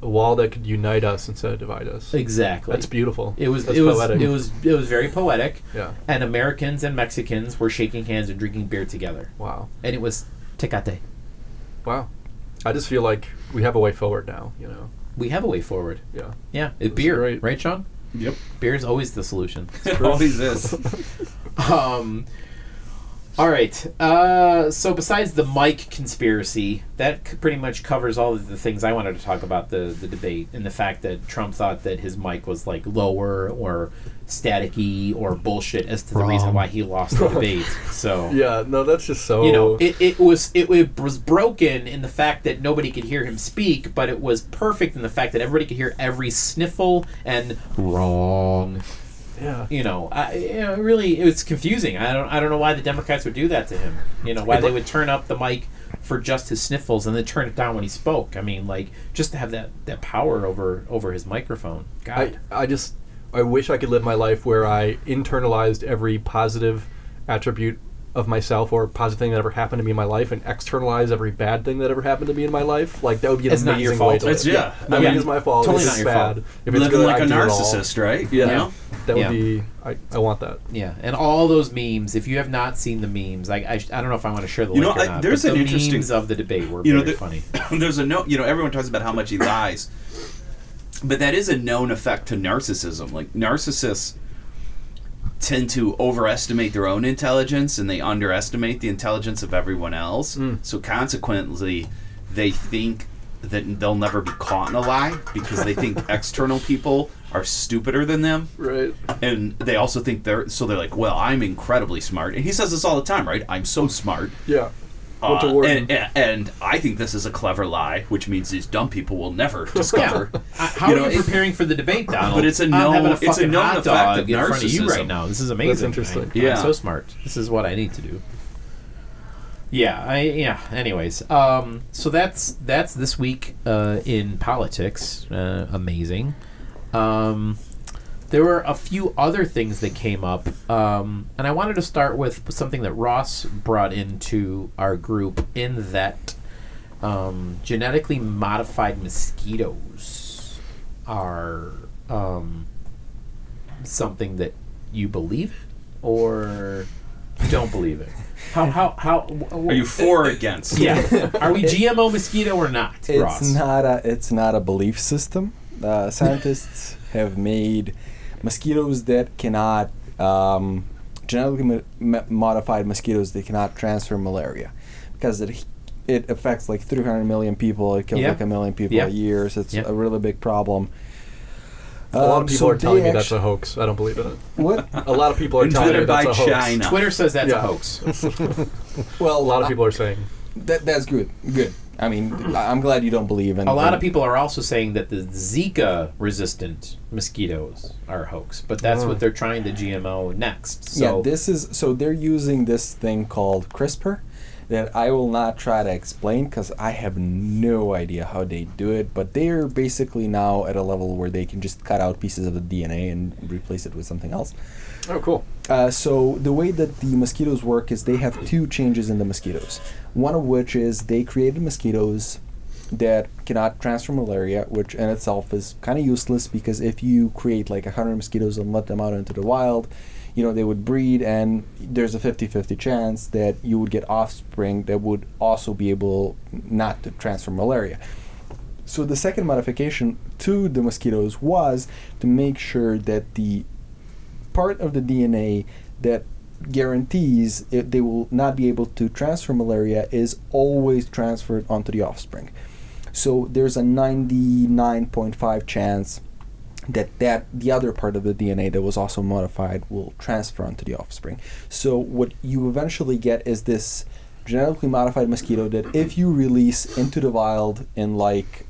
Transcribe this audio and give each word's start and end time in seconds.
a 0.00 0.08
wall 0.08 0.36
that 0.36 0.52
could 0.52 0.64
unite 0.64 1.02
us 1.02 1.28
instead 1.28 1.52
of 1.52 1.58
divide 1.58 1.88
us. 1.88 2.14
Exactly. 2.14 2.70
That's 2.72 2.86
beautiful. 2.86 3.34
It 3.36 3.48
was 3.48 3.64
That's 3.66 3.78
it 3.78 3.82
was 3.82 3.98
it 4.10 4.28
was 4.28 4.52
it 4.62 4.72
was 4.74 4.88
very 4.88 5.08
poetic. 5.08 5.62
Yeah. 5.74 5.92
And 6.06 6.22
Americans 6.22 6.84
and 6.84 6.94
Mexicans 6.94 7.58
were 7.58 7.68
shaking 7.68 8.04
hands 8.04 8.30
and 8.30 8.38
drinking 8.38 8.66
beer 8.66 8.84
together, 8.84 9.30
Wow. 9.38 9.68
and 9.82 9.96
it 9.96 10.00
was 10.00 10.26
tecate. 10.56 10.98
Wow. 11.84 12.08
I 12.64 12.72
just 12.72 12.86
feel 12.88 13.02
like 13.02 13.26
we 13.52 13.62
have 13.64 13.74
a 13.74 13.80
way 13.80 13.90
forward 13.90 14.28
now. 14.28 14.52
You 14.60 14.68
know. 14.68 14.90
We 15.16 15.30
have 15.30 15.42
a 15.42 15.48
way 15.48 15.60
forward. 15.60 15.98
Yeah. 16.14 16.34
Yeah, 16.52 16.70
it, 16.78 16.94
beer, 16.94 17.16
great. 17.16 17.42
right, 17.42 17.60
Sean? 17.60 17.84
Yep. 18.14 18.34
Beer 18.60 18.74
is 18.76 18.84
always 18.84 19.14
the 19.14 19.24
solution. 19.24 19.68
It 19.84 20.00
always 20.00 20.38
is. 20.38 20.74
Um, 21.72 22.24
all 23.38 23.48
right. 23.48 23.86
Uh, 24.00 24.70
so 24.70 24.92
besides 24.92 25.32
the 25.34 25.44
Mike 25.44 25.88
conspiracy, 25.90 26.82
that 26.96 27.26
c- 27.28 27.36
pretty 27.36 27.56
much 27.56 27.82
covers 27.84 28.18
all 28.18 28.34
of 28.34 28.48
the 28.48 28.56
things 28.56 28.82
I 28.82 28.92
wanted 28.92 29.16
to 29.16 29.22
talk 29.24 29.42
about 29.42 29.70
the 29.70 29.96
the 29.98 30.08
debate 30.08 30.48
and 30.52 30.66
the 30.66 30.70
fact 30.70 31.02
that 31.02 31.28
Trump 31.28 31.54
thought 31.54 31.84
that 31.84 32.00
his 32.00 32.16
mic 32.16 32.46
was 32.46 32.66
like 32.66 32.82
lower 32.84 33.48
or 33.48 33.90
staticky 34.26 35.14
or 35.16 35.34
bullshit 35.34 35.86
as 35.86 36.02
to 36.02 36.14
the 36.14 36.22
reason 36.24 36.52
why 36.52 36.66
he 36.66 36.82
lost 36.82 37.18
the 37.18 37.28
debate. 37.28 37.64
So 37.90 38.30
Yeah. 38.34 38.64
No, 38.66 38.84
that's 38.84 39.06
just 39.06 39.24
so. 39.24 39.44
you 39.44 39.52
know, 39.52 39.76
it, 39.76 39.96
it 40.00 40.18
was 40.18 40.50
it, 40.52 40.68
it 40.70 40.98
was 41.00 41.16
broken 41.18 41.86
in 41.86 42.02
the 42.02 42.08
fact 42.08 42.44
that 42.44 42.60
nobody 42.60 42.90
could 42.90 43.04
hear 43.04 43.24
him 43.24 43.38
speak, 43.38 43.94
but 43.94 44.08
it 44.08 44.20
was 44.20 44.42
perfect 44.42 44.96
in 44.96 45.02
the 45.02 45.08
fact 45.08 45.32
that 45.32 45.40
everybody 45.40 45.64
could 45.66 45.76
hear 45.76 45.94
every 45.98 46.30
sniffle 46.30 47.06
and 47.24 47.56
wrong. 47.76 48.82
Yeah. 49.40 49.66
You 49.70 49.82
know, 49.82 50.08
I, 50.10 50.34
you 50.34 50.60
know, 50.60 50.76
really, 50.76 51.20
it 51.20 51.24
was 51.24 51.42
confusing. 51.42 51.96
I 51.96 52.12
don't 52.12 52.28
I 52.28 52.40
don't 52.40 52.50
know 52.50 52.58
why 52.58 52.74
the 52.74 52.82
Democrats 52.82 53.24
would 53.24 53.34
do 53.34 53.48
that 53.48 53.68
to 53.68 53.78
him. 53.78 53.96
You 54.24 54.34
know, 54.34 54.44
why 54.44 54.60
they 54.60 54.70
would 54.70 54.86
turn 54.86 55.08
up 55.08 55.26
the 55.26 55.36
mic 55.36 55.66
for 56.00 56.18
just 56.18 56.48
his 56.48 56.62
sniffles 56.62 57.06
and 57.06 57.14
then 57.14 57.24
turn 57.24 57.48
it 57.48 57.54
down 57.54 57.74
when 57.74 57.84
he 57.84 57.88
spoke. 57.88 58.36
I 58.36 58.40
mean, 58.40 58.66
like 58.66 58.88
just 59.12 59.32
to 59.32 59.38
have 59.38 59.50
that 59.50 59.70
that 59.86 60.00
power 60.00 60.46
over 60.46 60.84
over 60.88 61.12
his 61.12 61.26
microphone. 61.26 61.84
I, 62.50 62.62
I 62.62 62.66
just 62.66 62.94
I 63.32 63.42
wish 63.42 63.70
I 63.70 63.78
could 63.78 63.90
live 63.90 64.02
my 64.02 64.14
life 64.14 64.46
where 64.46 64.66
I 64.66 64.94
internalized 65.06 65.82
every 65.82 66.18
positive 66.18 66.86
attribute 67.26 67.78
of 68.18 68.28
myself 68.28 68.72
or 68.72 68.86
positive 68.86 69.18
thing 69.18 69.30
that 69.30 69.38
ever 69.38 69.50
happened 69.50 69.78
to 69.80 69.84
me 69.84 69.90
in 69.90 69.96
my 69.96 70.04
life 70.04 70.32
and 70.32 70.42
externalize 70.44 71.10
every 71.12 71.30
bad 71.30 71.64
thing 71.64 71.78
that 71.78 71.90
ever 71.90 72.02
happened 72.02 72.26
to 72.26 72.34
me 72.34 72.44
in 72.44 72.50
my 72.50 72.62
life. 72.62 73.02
Like 73.02 73.20
that 73.22 73.30
would 73.30 73.38
be 73.40 73.46
an 73.48 73.54
It's 73.54 73.62
not 73.62 73.76
amazing 73.76 73.84
your 73.84 73.92
way 73.92 73.98
fault. 73.98 74.20
to 74.20 74.26
live. 74.26 74.34
It's- 74.36 74.46
yeah. 74.46 74.74
Nothing 74.88 75.04
Yeah. 75.04 75.14
is 75.14 75.24
my 75.24 75.40
fault. 75.40 75.64
Totally 75.66 75.84
it's 75.84 75.92
not 75.92 75.98
your 75.98 76.04
bad. 76.06 76.34
fault. 76.36 76.38
If 76.66 76.74
it's 76.74 76.82
Living 76.84 76.90
good, 76.98 77.06
like 77.06 77.20
I 77.22 77.24
a 77.24 77.28
do 77.28 77.34
it 77.34 77.38
all. 77.48 77.48
narcissist, 77.60 78.02
right? 78.02 78.32
Yeah. 78.32 78.44
You 78.46 78.50
know? 78.52 78.72
That 79.06 79.16
would 79.16 79.22
Yeah. 79.22 79.30
be 79.30 79.62
I, 79.84 79.96
I 80.12 80.18
want 80.18 80.40
that. 80.40 80.58
Yeah, 80.70 80.92
and 81.02 81.16
all 81.16 81.48
those 81.48 81.72
memes. 81.72 82.14
If 82.14 82.26
you 82.28 82.36
have 82.36 82.50
not 82.50 82.76
seen 82.76 83.00
the 83.00 83.06
memes, 83.06 83.48
I 83.48 83.64
I, 83.66 83.78
sh- 83.78 83.88
I 83.90 84.02
don't 84.02 84.10
know 84.10 84.16
if 84.16 84.26
I 84.26 84.30
want 84.30 84.42
to 84.42 84.48
share 84.48 84.66
the 84.66 84.74
You 84.74 84.82
link 84.82 84.96
know, 84.96 85.02
or 85.02 85.04
I- 85.04 85.08
not. 85.14 85.22
there's 85.22 85.42
but 85.44 85.52
an 85.52 85.54
the 85.54 85.60
interesting- 85.62 85.92
memes 85.94 86.10
of 86.10 86.28
the 86.28 86.34
debate 86.34 86.68
were 86.68 86.82
You 86.84 86.92
know, 86.92 87.00
very 87.00 87.12
the- 87.12 87.16
funny. 87.18 87.42
There's 87.78 87.96
a 87.96 88.04
no, 88.04 88.26
you 88.26 88.36
know, 88.36 88.44
everyone 88.44 88.70
talks 88.70 88.88
about 88.88 89.00
how 89.00 89.12
much 89.12 89.30
he 89.30 89.38
lies, 89.38 89.88
but 91.02 91.18
that 91.20 91.32
is 91.34 91.48
a 91.48 91.56
known 91.56 91.90
effect 91.90 92.28
to 92.28 92.34
narcissism. 92.36 93.12
Like 93.12 93.32
narcissists 93.32 94.12
tend 95.40 95.70
to 95.70 95.94
overestimate 96.00 96.72
their 96.72 96.86
own 96.86 97.04
intelligence 97.04 97.78
and 97.78 97.88
they 97.88 98.00
underestimate 98.00 98.80
the 98.80 98.88
intelligence 98.88 99.42
of 99.42 99.54
everyone 99.54 99.94
else. 99.94 100.36
Mm. 100.36 100.58
So 100.64 100.78
consequently, 100.80 101.86
they 102.32 102.50
think 102.50 103.06
that 103.42 103.78
they'll 103.78 103.94
never 103.94 104.20
be 104.20 104.32
caught 104.32 104.68
in 104.68 104.74
a 104.74 104.80
lie 104.80 105.16
because 105.32 105.64
they 105.64 105.72
think 105.74 105.98
external 106.08 106.58
people 106.58 107.08
are 107.32 107.44
stupider 107.44 108.04
than 108.04 108.20
them 108.22 108.48
Right. 108.56 108.92
and 109.22 109.56
they 109.60 109.76
also 109.76 110.00
think 110.00 110.24
they're 110.24 110.48
so 110.48 110.66
they're 110.66 110.76
like 110.78 110.96
well 110.96 111.14
i'm 111.16 111.42
incredibly 111.42 112.00
smart 112.00 112.34
and 112.34 112.42
he 112.42 112.50
says 112.50 112.70
this 112.72 112.84
all 112.84 112.96
the 112.96 113.02
time 113.04 113.28
right 113.28 113.44
i'm 113.48 113.64
so 113.64 113.86
smart 113.86 114.30
Yeah. 114.46 114.70
Uh, 115.22 115.60
and, 115.62 115.90
and, 115.90 116.10
and 116.14 116.52
I 116.62 116.78
think 116.78 116.96
this 116.98 117.12
is 117.14 117.26
a 117.26 117.30
clever 117.30 117.66
lie, 117.66 118.02
which 118.08 118.28
means 118.28 118.50
these 118.50 118.66
dumb 118.66 118.88
people 118.88 119.16
will 119.16 119.32
never 119.32 119.64
discover. 119.74 120.30
Uh, 120.34 120.38
How 120.52 120.88
You 120.90 120.94
are 120.94 121.00
know, 121.00 121.08
you 121.08 121.22
preparing 121.22 121.52
for 121.52 121.64
the 121.64 121.74
debate, 121.74 122.06
Donald? 122.08 122.34
But 122.36 122.44
it's 122.44 122.60
a 122.60 122.66
known- 122.68 123.04
a 123.06 123.18
it's 123.20 123.38
a 123.38 123.46
known 123.46 123.64
hot 123.64 123.72
effect 123.78 123.84
dog 123.84 124.18
of 124.20 124.30
in 124.30 124.46
front 124.46 124.62
of 124.64 124.70
you 124.70 124.86
right 124.88 125.06
now. 125.06 125.26
This 125.26 125.40
is 125.40 125.50
amazing. 125.50 125.86
interesting. 125.86 126.22
I'm, 126.24 126.30
Yeah. 126.34 126.56
I'm 126.56 126.62
so 126.62 126.72
smart. 126.72 127.06
This 127.24 127.36
is 127.36 127.50
what 127.50 127.66
I 127.66 127.74
need 127.74 127.92
to 127.94 128.02
do. 128.02 128.22
Yeah, 129.70 130.02
I 130.02 130.20
yeah. 130.22 130.60
Anyways, 130.72 131.28
um, 131.30 131.82
so 131.92 132.08
that's 132.08 132.52
that's 132.64 132.94
this 132.94 133.18
week 133.18 133.54
uh, 133.66 134.00
in 134.06 134.38
politics. 134.38 135.26
Uh, 135.30 135.66
amazing. 135.72 136.34
Um, 136.94 137.58
there 138.30 138.44
were 138.44 138.60
a 138.60 138.74
few 138.74 139.14
other 139.16 139.44
things 139.44 139.80
that 139.80 139.94
came 139.94 140.22
up, 140.24 140.48
um, 140.70 141.30
and 141.38 141.46
I 141.46 141.50
wanted 141.52 141.74
to 141.76 141.82
start 141.82 142.16
with 142.18 142.52
something 142.52 142.82
that 142.82 142.92
Ross 142.92 143.44
brought 143.44 143.92
into 143.92 144.70
our 144.78 144.96
group. 144.96 145.46
In 145.54 145.92
that, 145.92 146.34
um, 147.02 147.58
genetically 147.62 148.18
modified 148.18 149.02
mosquitoes 149.02 150.58
are 151.06 151.72
um, 152.10 152.66
something 153.84 154.36
that 154.36 154.52
you 154.92 155.08
believe 155.08 155.52
in 155.52 155.68
or 156.02 156.86
don't 157.50 157.70
believe 157.70 158.00
it. 158.00 158.10
How 158.52 158.66
how 158.66 158.94
how 158.98 159.26
Are 159.50 159.72
you 159.72 159.84
for 159.84 160.26
or 160.26 160.30
against? 160.30 160.78
Yeah, 160.78 161.30
are 161.40 161.52
we 161.52 161.62
GMO 161.62 162.12
mosquito 162.12 162.56
or 162.56 162.68
not, 162.68 162.94
It's 163.08 163.18
Ross? 163.20 163.54
not 163.54 163.84
a 163.84 164.00
it's 164.04 164.30
not 164.30 164.54
a 164.54 164.60
belief 164.60 164.98
system. 164.98 165.52
Uh, 165.82 166.10
scientists 166.10 166.96
have 167.12 167.38
made 167.38 167.94
mosquitoes 168.44 169.04
that 169.04 169.36
cannot 169.36 169.90
um, 170.18 170.84
genetically 171.26 171.64
mo- 171.64 171.82
mo- 172.00 172.24
modified 172.28 172.86
mosquitoes 172.86 173.32
that 173.32 173.46
cannot 173.46 173.76
transfer 173.76 174.16
malaria 174.18 174.72
because 175.14 175.40
it 175.40 175.64
it 176.06 176.30
affects 176.30 176.70
like 176.70 176.80
300 176.80 177.24
million 177.24 177.54
people. 177.54 177.94
It 177.96 178.06
kills 178.06 178.22
Yeah. 178.22 178.30
like 178.30 178.40
a 178.40 178.46
million 178.46 178.72
people 178.72 178.96
Yeah. 178.96 179.06
a 179.06 179.10
year. 179.10 179.48
So 179.50 179.60
it's 179.60 179.74
Yeah. 179.74 179.82
a 179.86 179.92
really 179.92 180.18
big 180.18 180.40
problem. 180.40 180.88
a 182.14 182.16
lot 182.18 182.36
Um, 182.38 182.42
of 182.44 182.48
people 182.48 182.58
so 182.58 182.68
are 182.70 182.78
telling 182.78 183.04
me 183.04 183.10
that's 183.10 183.30
a 183.32 183.38
hoax. 183.38 183.76
I 183.76 183.84
don't 183.84 183.94
believe 183.96 184.16
it. 184.16 184.24
what? 184.56 184.88
A 185.06 185.12
lot 185.12 185.30
of 185.30 185.36
people 185.36 185.60
are 185.60 185.68
telling 185.68 185.92
me 185.94 186.04
that's 186.06 186.26
a 186.26 186.32
hoax. 186.32 186.50
China. 186.50 186.84
Twitter 186.88 187.10
says 187.10 187.34
that's 187.34 187.52
a 187.52 187.60
hoax. 187.60 188.00
Well, 189.20 189.36
A 189.42 189.42
lot 189.42 189.60
of 189.62 189.68
people 189.68 189.84
are 189.84 189.90
saying. 189.90 190.16
That, 190.56 190.86
that's 190.86 191.04
good. 191.04 191.28
Good. 191.52 191.74
I 191.98 192.08
mean, 192.08 192.54
I'm 192.54 192.80
glad 192.80 193.02
you 193.02 193.10
don't 193.10 193.26
believe 193.26 193.58
in. 193.58 193.66
A 193.66 193.74
lot 193.74 193.92
of 193.92 194.00
people 194.00 194.22
are 194.22 194.36
also 194.36 194.60
saying 194.60 194.92
that 194.92 195.08
the 195.08 195.22
Zika 195.22 196.12
resistant 196.18 196.96
mosquitoes 197.10 197.92
are 198.06 198.22
a 198.24 198.26
hoax, 198.28 198.60
but 198.60 198.80
that's 198.80 199.02
Oh. 199.02 199.08
what 199.08 199.16
ah. 199.16 199.18
they're 199.20 199.30
trying 199.32 199.64
to 199.64 199.72
GMO 199.72 200.32
next. 200.36 200.88
So 200.88 201.16
yeah, 201.16 201.22
this 201.22 201.48
is 201.48 201.68
so 201.72 201.92
they're 201.92 202.12
using 202.12 202.66
this 202.66 202.94
thing 202.94 203.26
called 203.26 203.68
CRISPR 203.70 204.20
that 204.68 204.94
I 204.94 205.10
will 205.10 205.28
not 205.28 205.56
try 205.56 205.82
to 205.82 205.90
explain 205.90 206.44
because 206.44 206.70
I 206.78 206.90
have 206.90 207.16
no 207.16 207.94
idea 207.94 208.26
how 208.26 208.44
they 208.44 208.64
do 208.64 208.90
it. 208.90 209.14
But 209.14 209.34
they're 209.34 209.66
basically 209.66 210.28
now 210.28 210.66
at 210.66 210.76
a 210.76 210.82
level 210.82 211.16
where 211.16 211.30
they 211.30 211.46
can 211.46 211.60
just 211.60 211.84
cut 211.84 212.00
out 212.00 212.20
pieces 212.20 212.46
of 212.46 212.54
the 212.54 212.60
DNA 212.60 213.10
and 213.10 213.34
replace 213.50 213.86
it 213.86 213.94
with 213.94 214.06
something 214.06 214.32
else. 214.32 214.54
Oh, 215.08 215.20
cool. 215.20 215.44
Uh, 215.68 215.90
so 215.90 216.36
the 216.40 216.52
way 216.52 216.70
that 216.70 217.00
the 217.00 217.16
mosquitoes 217.16 217.62
work 217.62 217.90
is 217.90 218.04
they 218.04 218.16
have 218.16 218.44
two 218.46 218.66
changes 218.66 219.10
in 219.10 219.18
the 219.18 219.24
mosquitoes. 219.24 219.80
One 220.14 220.34
of 220.34 220.44
which 220.44 220.74
is 220.76 221.02
they 221.02 221.24
created 221.24 221.62
mosquitoes 221.62 222.40
that 222.90 223.28
cannot 223.44 223.80
transfer 223.80 224.12
malaria, 224.12 224.64
which 224.68 224.94
in 224.94 225.08
itself 225.08 225.52
is 225.52 225.76
kind 225.80 225.98
of 225.98 226.06
useless 226.06 226.46
because 226.46 226.80
if 226.80 227.02
you 227.02 227.30
create 227.30 227.68
like 227.68 227.84
100 227.84 228.16
mosquitoes 228.16 228.56
and 228.56 228.72
let 228.72 228.86
them 228.86 229.00
out 229.00 229.12
into 229.12 229.32
the 229.32 229.42
wild, 229.42 229.88
you 230.34 230.42
know, 230.42 230.52
they 230.52 230.64
would 230.64 230.84
breed 230.84 231.20
and 231.22 231.64
there's 231.80 232.14
a 232.14 232.18
50-50 232.18 232.78
chance 232.78 233.26
that 233.28 233.56
you 233.62 233.78
would 233.78 233.90
get 233.90 234.08
offspring 234.08 234.84
that 234.84 235.00
would 235.00 235.26
also 235.38 235.74
be 235.74 235.90
able 235.90 236.36
not 236.52 237.02
to 237.02 237.10
transfer 237.12 237.50
malaria. 237.50 237.98
So 238.86 239.04
the 239.04 239.16
second 239.16 239.46
modification 239.46 240.18
to 240.38 240.68
the 240.68 240.80
mosquitoes 240.80 241.42
was 241.42 241.88
to 242.20 242.26
make 242.26 242.58
sure 242.58 242.96
that 242.98 243.34
the 243.34 243.64
part 244.58 244.80
of 244.80 244.92
the 244.92 245.00
DNA 245.00 245.64
that 246.00 246.24
guarantees 246.72 247.64
it, 247.70 247.92
they 247.92 248.00
will 248.00 248.26
not 248.32 248.56
be 248.56 248.68
able 248.68 248.86
to 248.86 249.08
transfer 249.08 249.54
malaria 249.54 250.08
is 250.10 250.40
always 250.50 251.08
transferred 251.08 251.64
onto 251.68 251.92
the 251.92 252.02
offspring. 252.02 252.50
So 253.12 253.46
there's 253.52 253.76
a 253.76 253.82
99.5 253.82 255.64
chance 255.66 256.20
that 256.88 257.16
that 257.20 257.46
the 257.54 257.70
other 257.70 257.92
part 257.92 258.16
of 258.16 258.24
the 258.24 258.34
DNA 258.34 258.72
that 258.72 258.82
was 258.82 258.96
also 258.96 259.22
modified 259.22 259.84
will 259.88 260.12
transfer 260.18 260.64
onto 260.64 260.84
the 260.84 260.96
offspring. 260.96 261.38
So 261.68 261.96
what 261.96 262.32
you 262.42 262.68
eventually 262.68 263.16
get 263.16 263.46
is 263.46 263.62
this 263.62 264.06
genetically 264.44 264.88
modified 264.88 265.28
mosquito 265.28 265.68
that 265.68 265.94
if 265.94 266.18
you 266.18 266.32
release 266.32 266.98
into 266.98 267.20
the 267.20 267.30
wild 267.30 267.86
in 267.94 268.16
like 268.16 268.66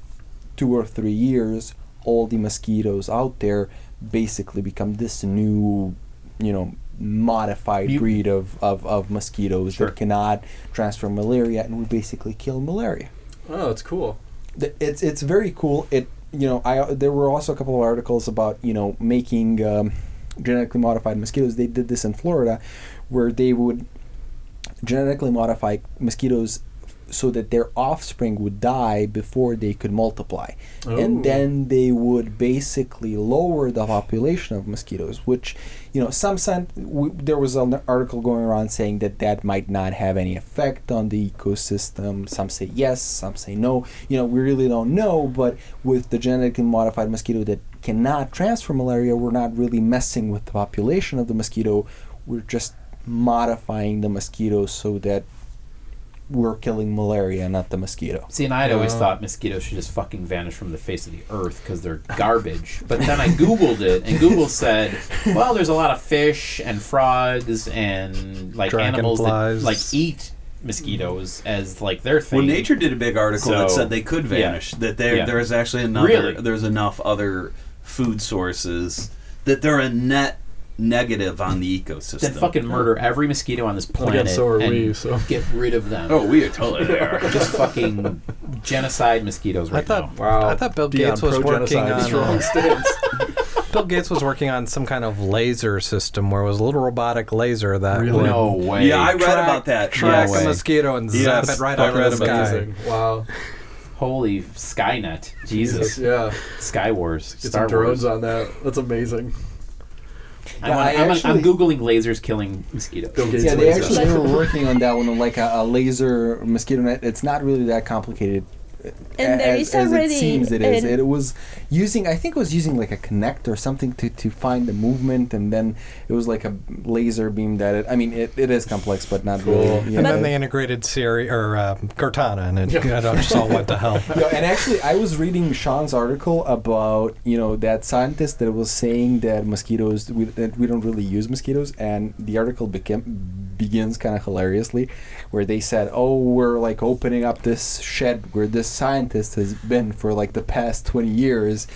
two 0.55 0.77
or 0.77 0.85
three 0.85 1.19
years, 1.31 1.75
all 2.05 2.27
the 2.27 2.37
mosquitoes 2.37 3.09
out 3.09 3.39
there 3.39 3.71
basically 4.13 4.63
become 4.63 4.95
this 4.95 5.23
new, 5.25 5.95
you 6.39 6.53
know, 6.53 6.73
modified 6.99 7.91
You- 7.91 7.99
breed 8.01 8.27
of, 8.27 8.61
of, 8.63 8.85
of 8.87 9.11
mosquitoes 9.11 9.75
Sure. 9.75 9.87
that 9.89 9.97
cannot 9.97 10.43
transfer 10.73 11.09
malaria 11.09 11.65
and 11.65 11.79
would 11.79 11.89
basically 11.89 12.35
kill 12.35 12.61
malaria. 12.61 13.09
Oh, 13.49 13.69
that's 13.69 13.83
cool. 13.83 14.19
It's 14.81 15.03
it's 15.05 15.23
very 15.23 15.53
cool. 15.55 15.87
It 15.91 16.09
you 16.33 16.47
know 16.49 16.61
I 16.65 16.93
there 16.93 17.13
were 17.13 17.31
also 17.31 17.53
a 17.53 17.57
couple 17.57 17.77
of 17.77 17.83
articles 17.83 18.27
about 18.27 18.59
you 18.61 18.75
know 18.75 18.97
making 18.99 19.65
um, 19.65 19.93
genetically 20.43 20.81
modified 20.81 21.17
mosquitoes. 21.17 21.55
They 21.57 21.69
did 21.69 21.87
this 21.89 22.05
in 22.05 22.13
Florida, 22.15 22.61
where 23.09 23.31
they 23.31 23.53
would 23.53 23.87
genetically 24.85 25.31
modify 25.31 25.79
mosquitoes 26.01 26.61
so 27.11 27.31
that 27.31 27.51
their 27.51 27.71
offspring 27.77 28.37
would 28.37 28.61
die 28.61 29.07
before 29.07 29.57
they 29.57 29.75
could 29.75 29.93
multiply. 29.93 30.51
Oh. 30.87 30.97
And 30.97 31.25
then 31.25 31.69
they 31.69 31.91
would 31.91 32.39
basically 32.39 33.17
lower 33.17 33.71
the 33.71 33.87
population 33.87 34.57
of 34.57 34.67
mosquitoes, 34.67 35.27
which, 35.27 35.57
you 35.93 36.01
know, 36.03 36.11
some 36.11 36.37
scient- 36.37 36.75
w- 36.75 37.15
there 37.17 37.39
was 37.39 37.57
an 37.57 37.81
article 37.87 38.21
going 38.21 38.45
around 38.45 38.71
saying 38.71 38.99
that 39.01 39.19
that 39.21 39.45
might 39.45 39.69
not 39.71 39.93
have 39.95 40.17
any 40.17 40.37
effect 40.37 40.93
on 40.93 41.09
the 41.09 41.31
ecosystem. 41.31 42.29
Some 42.29 42.49
say 42.49 42.71
yes, 42.75 43.01
some 43.01 43.37
say 43.37 43.55
no. 43.55 43.87
You 44.09 44.19
know, 44.19 44.25
we 44.25 44.41
really 44.41 44.69
don't 44.69 44.95
know, 44.95 45.27
but 45.29 45.57
with 45.83 46.11
the 46.11 46.19
genetically 46.19 46.65
modified 46.65 47.11
mosquito 47.11 47.45
that 47.45 47.61
cannot 47.83 48.33
transfer 48.33 48.75
malaria, 48.75 49.17
we're 49.17 49.31
not 49.31 49.57
really 49.57 49.81
messing 49.81 50.31
with 50.31 50.45
the 50.45 50.53
population 50.53 51.19
of 51.19 51.29
the 51.29 51.35
mosquito. 51.35 51.87
We're 52.27 52.41
just 52.41 52.75
modifying 53.07 54.03
the 54.03 54.09
mosquito 54.09 54.67
so 54.67 54.99
that 54.99 55.25
we're 56.31 56.57
killing 56.57 56.95
malaria, 56.95 57.49
not 57.49 57.71
the 57.71 57.77
mosquito. 57.79 58.27
See, 58.29 58.45
and 58.45 58.53
I'd 58.53 58.71
always 58.73 58.93
Uh. 58.95 58.99
thought 58.99 59.23
mosquitoes 59.23 59.63
should 59.63 59.77
just 59.77 59.91
fucking 59.91 60.27
vanish 60.27 60.55
from 60.55 60.73
the 60.73 60.79
face 60.79 61.07
of 61.07 61.13
the 61.13 61.23
earth 61.31 61.61
because 61.65 61.81
they're 61.81 62.03
garbage. 62.17 62.81
but 62.87 63.01
then 63.01 63.21
I 63.21 63.29
Googled 63.29 63.81
it, 63.81 64.03
and 64.05 64.19
Google 64.21 64.49
said, 64.49 64.97
well, 65.27 65.55
there's 65.55 65.71
a 65.71 65.75
lot 65.75 65.91
of 65.91 66.03
fish 66.03 66.61
and 66.63 66.83
frogs 66.83 67.67
and 67.69 68.55
like 68.55 68.75
animals 68.75 69.21
that 69.21 69.63
like 69.63 69.79
eat 69.93 70.33
mosquitoes 70.63 71.43
as 71.47 71.81
like 71.81 72.03
their 72.03 72.21
thing. 72.21 72.39
Well, 72.41 72.47
Nature 72.47 72.75
did 72.77 72.93
a 72.93 72.97
big 72.97 73.17
article 73.17 73.53
that 73.53 73.71
said 73.71 73.91
they 73.91 74.03
could 74.03 74.25
yeah. 74.25 74.29
vanish. 74.51 74.73
That 74.73 74.97
there 74.97 75.17
Yeah. 75.17 75.25
there's 75.25 75.51
actually 75.53 75.85
another 75.85 76.09
Really? 76.09 76.33
there's 76.35 76.65
enough 76.65 77.01
other 77.01 77.53
food 77.83 78.21
sources 78.21 79.11
that 79.45 79.63
they're 79.63 79.79
a 79.79 79.89
net 79.89 80.41
negative 80.79 81.41
on 81.41 81.59
the 81.61 81.81
ecosystem. 81.81 82.21
then 82.21 82.33
fucking 82.35 82.65
murder 82.65 82.97
every 82.99 83.27
mosquito 83.27 83.67
on 83.67 83.75
this 83.75 83.85
planet 83.85 84.15
again, 84.23 84.35
so 84.35 84.47
are 84.47 84.61
and 84.61 84.71
we, 84.71 84.95
so- 84.95 85.19
get 85.29 85.45
rid 85.53 85.75
of 85.75 85.91
them. 85.91 86.11
Oh, 86.13 86.25
we 86.27 86.45
are 86.45 86.49
totally 86.49 86.85
there. 86.87 87.19
just 87.33 87.57
fucking 87.57 88.23
genocide 88.63 89.25
mosquitoes 89.25 89.71
right 89.71 89.83
I 89.83 89.87
thought 89.87 90.17
now. 90.17 90.23
Wow. 90.25 90.49
I 90.49 90.57
thought 90.57 90.77
Bill 90.77 90.89
Dion, 90.89 91.11
Gates 91.11 91.23
was 91.23 91.39
working 91.41 91.79
on 91.79 92.01
strong 92.03 92.41
stance. 92.41 92.89
Bill 93.73 93.85
Gates 93.85 94.09
was 94.09 94.25
working 94.25 94.49
on 94.49 94.67
some 94.67 94.87
kind 94.87 95.05
of 95.05 95.21
laser 95.21 95.79
system 95.81 96.31
where 96.31 96.41
it 96.43 96.47
was 96.47 96.59
a 96.59 96.65
little 96.65 96.81
robotic 96.81 97.33
laser 97.33 97.79
that 97.79 98.01
Really? 98.01 98.13
would 98.13 98.27
No 98.27 98.53
way. 98.53 98.87
yeah, 98.89 99.01
I 99.01 99.13
read 99.13 99.21
track- 99.21 99.45
about 99.45 99.65
that. 99.67 99.93
track 99.93 100.31
way. 100.31 100.43
a 100.43 100.49
mosquito 100.49 100.97
and 100.97 101.11
zap 101.11 101.45
Yes, 101.47 101.59
it 101.59 101.63
right 101.63 101.79
I 101.79 101.89
out 101.89 101.97
of 102.13 102.19
the 102.19 102.25
about 102.25 102.47
sky. 102.47 102.57
Amazing. 102.57 102.75
Wow. 102.87 103.27
Holy 103.97 104.43
Skynet. 104.43 105.35
Jesus. 105.47 105.99
Yeah. 105.99 106.33
Sky 106.61 106.93
Wars. 106.93 107.35
Get 107.35 107.51
Star 107.51 107.63
some 107.69 107.69
drones 107.69 108.05
Wars. 108.05 108.15
on 108.15 108.21
that. 108.23 108.51
That's 108.65 108.79
amazing. 108.79 109.35
I'm, 110.63 110.73
on- 110.73 110.79
I 110.79 110.93
I'm, 110.95 111.11
on- 111.11 111.17
I'm 111.25 111.43
googling 111.43 111.79
lasers 111.79 112.21
killing 112.23 112.65
mosquitoes. 112.73 113.13
Yeah, 113.45 113.55
they 113.55 113.73
actually 113.73 114.05
were 114.13 114.37
working 114.37 114.67
on 114.67 114.79
that 114.81 114.93
one, 114.97 115.19
like 115.19 115.37
a, 115.37 115.51
a 115.55 115.65
laser 115.65 116.41
mosquito 116.45 116.83
net. 116.83 117.05
It's 117.05 117.23
not 117.23 117.43
really 117.45 117.65
that 117.65 117.85
complicated. 117.87 118.45
And 119.19 119.41
there 119.41 119.57
as, 119.57 119.69
is 119.69 119.75
as 119.75 119.93
already 119.93 120.15
it 120.15 120.21
seems 120.21 120.53
it 120.53 120.63
is. 120.63 120.85
It 120.85 121.07
was 121.07 121.35
using, 121.69 122.07
I 122.07 122.15
think 122.15 122.37
it 122.37 122.39
was 122.39 122.55
using 122.55 122.77
like 122.77 122.93
a 122.93 122.97
Kinect 122.97 123.49
or 123.49 123.57
something 123.57 123.93
to, 123.95 124.09
to 124.09 124.31
find 124.31 124.67
the 124.67 124.73
movement, 124.73 125.35
and 125.35 125.53
then 125.53 125.75
it 126.09 126.13
was 126.13 126.29
like 126.29 126.45
a 126.45 126.57
laser 126.85 127.29
beam 127.31 127.59
that 127.59 127.75
it. 127.75 127.87
I 127.91 127.97
mean, 127.97 128.13
it, 128.13 128.33
it 128.37 128.51
is 128.51 128.65
complex, 128.65 129.05
but 129.05 129.25
not 129.25 129.41
Cool. 129.41 129.55
really. 129.55 129.79
And 129.79 130.05
know. 130.05 130.13
then 130.13 130.23
they 130.23 130.35
integrated 130.35 130.85
Siri 130.85 131.29
or 131.29 131.57
uh, 131.57 131.75
Cortana, 131.97 132.49
and 132.49 132.59
it, 132.59 132.73
it 132.75 132.83
just 132.83 133.35
all 133.35 133.49
went 133.49 133.69
to 133.69 133.77
hell. 133.77 134.03
Yeah, 134.19 134.29
and 134.33 134.45
actually, 134.45 134.81
I 134.83 134.95
was 134.95 135.17
reading 135.17 135.53
Sean's 135.53 135.95
article 135.95 136.45
about 136.47 137.17
you 137.25 137.37
know 137.37 137.57
that 137.57 137.85
scientist 137.85 138.39
that 138.39 138.51
was 138.53 138.71
saying 138.71 139.21
that 139.21 139.47
mosquitoes 139.47 140.11
we, 140.11 140.25
that 140.25 140.57
we 140.57 140.67
don't 140.67 140.81
really 140.81 141.05
use 141.05 141.29
mosquitoes, 141.29 141.73
and 141.79 142.15
the 142.19 142.39
article 142.39 142.67
became 142.67 143.55
begins 143.57 143.99
kind 143.99 144.17
of 144.17 144.25
hilariously, 144.25 144.89
where 145.31 145.45
they 145.45 145.61
said, 145.61 145.91
"Oh, 145.93 146.19
we're 146.19 146.59
like 146.59 146.83
opening 146.83 147.25
up 147.25 147.43
this 147.43 147.81
shed 147.81 148.25
where 148.33 148.47
this 148.47 148.68
scientist 148.69 149.35
has 149.37 149.55
been 149.55 149.93
for 149.93 150.13
like 150.13 150.33
the 150.33 150.43
past 150.43 150.87
twenty 150.87 151.09
years," 151.09 151.67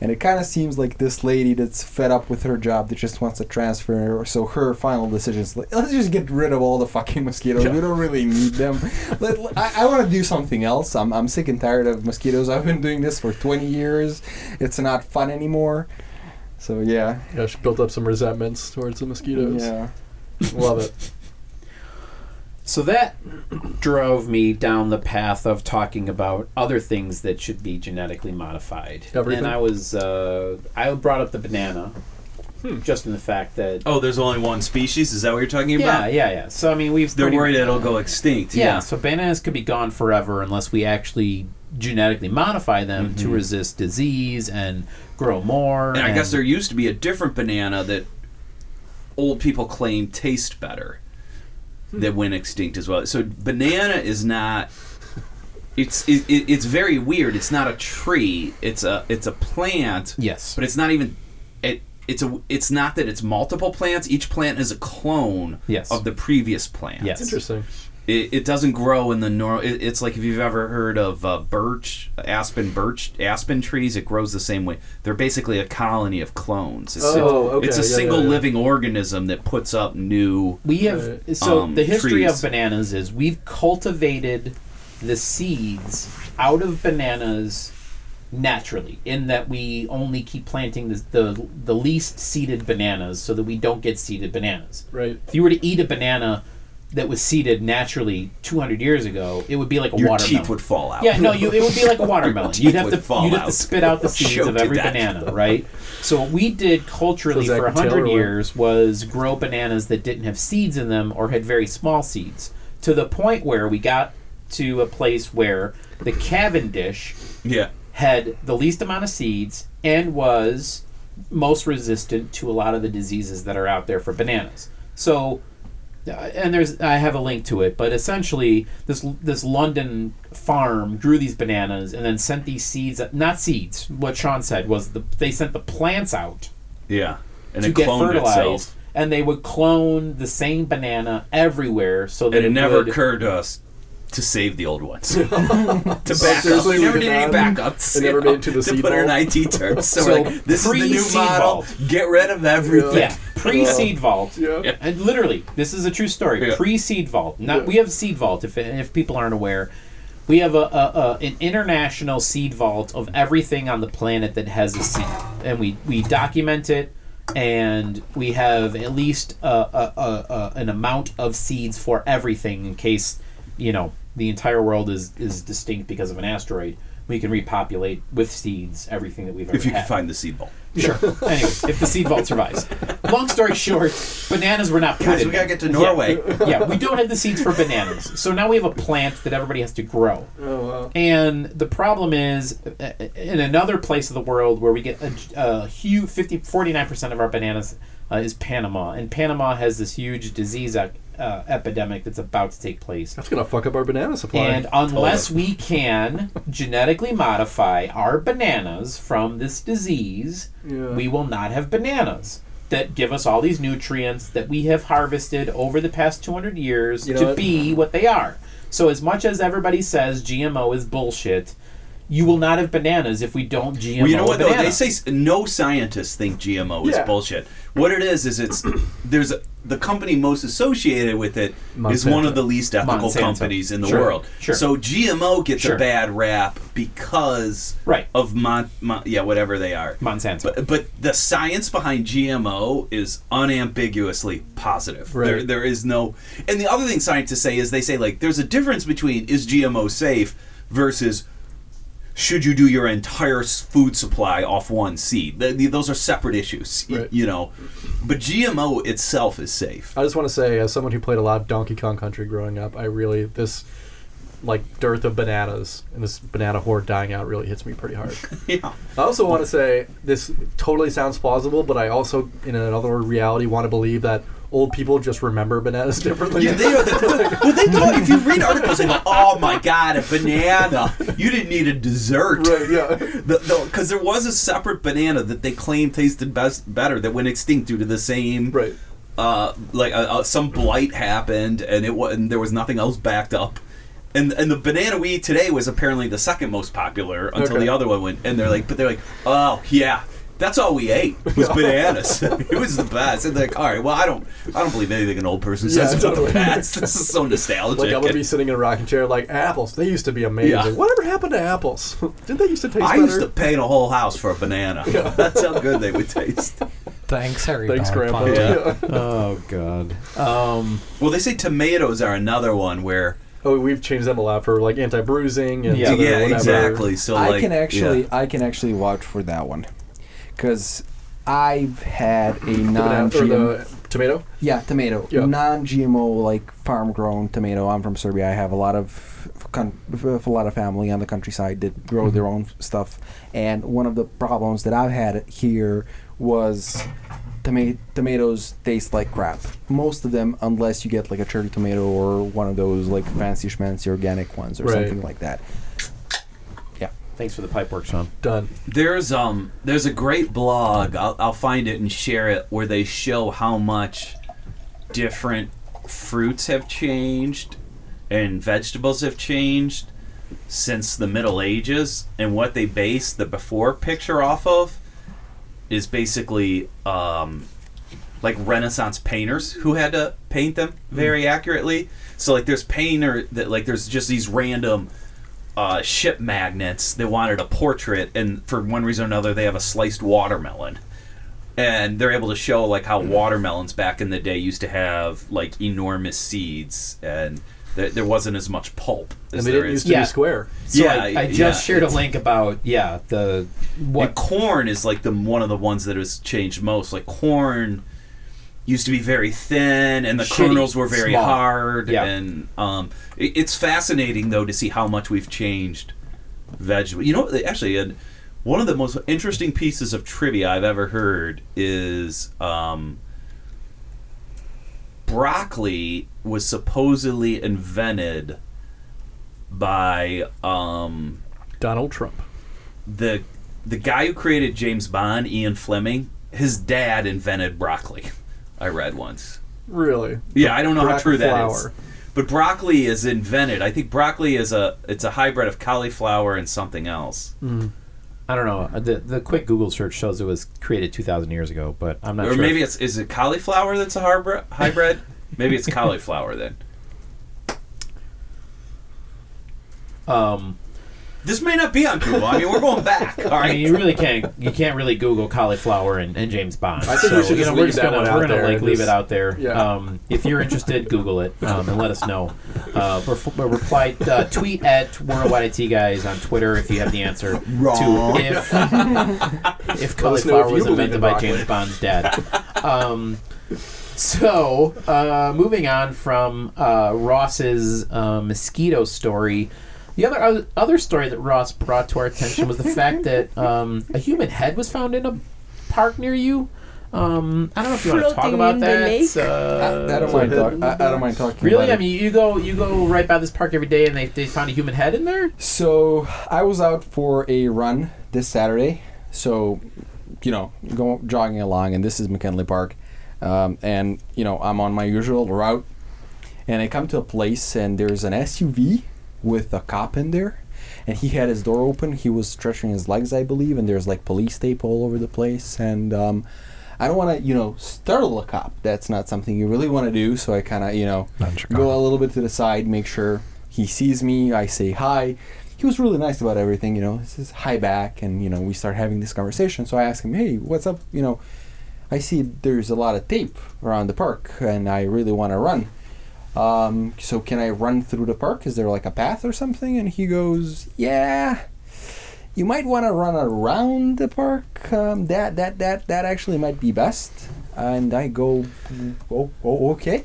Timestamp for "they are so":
217.92-218.90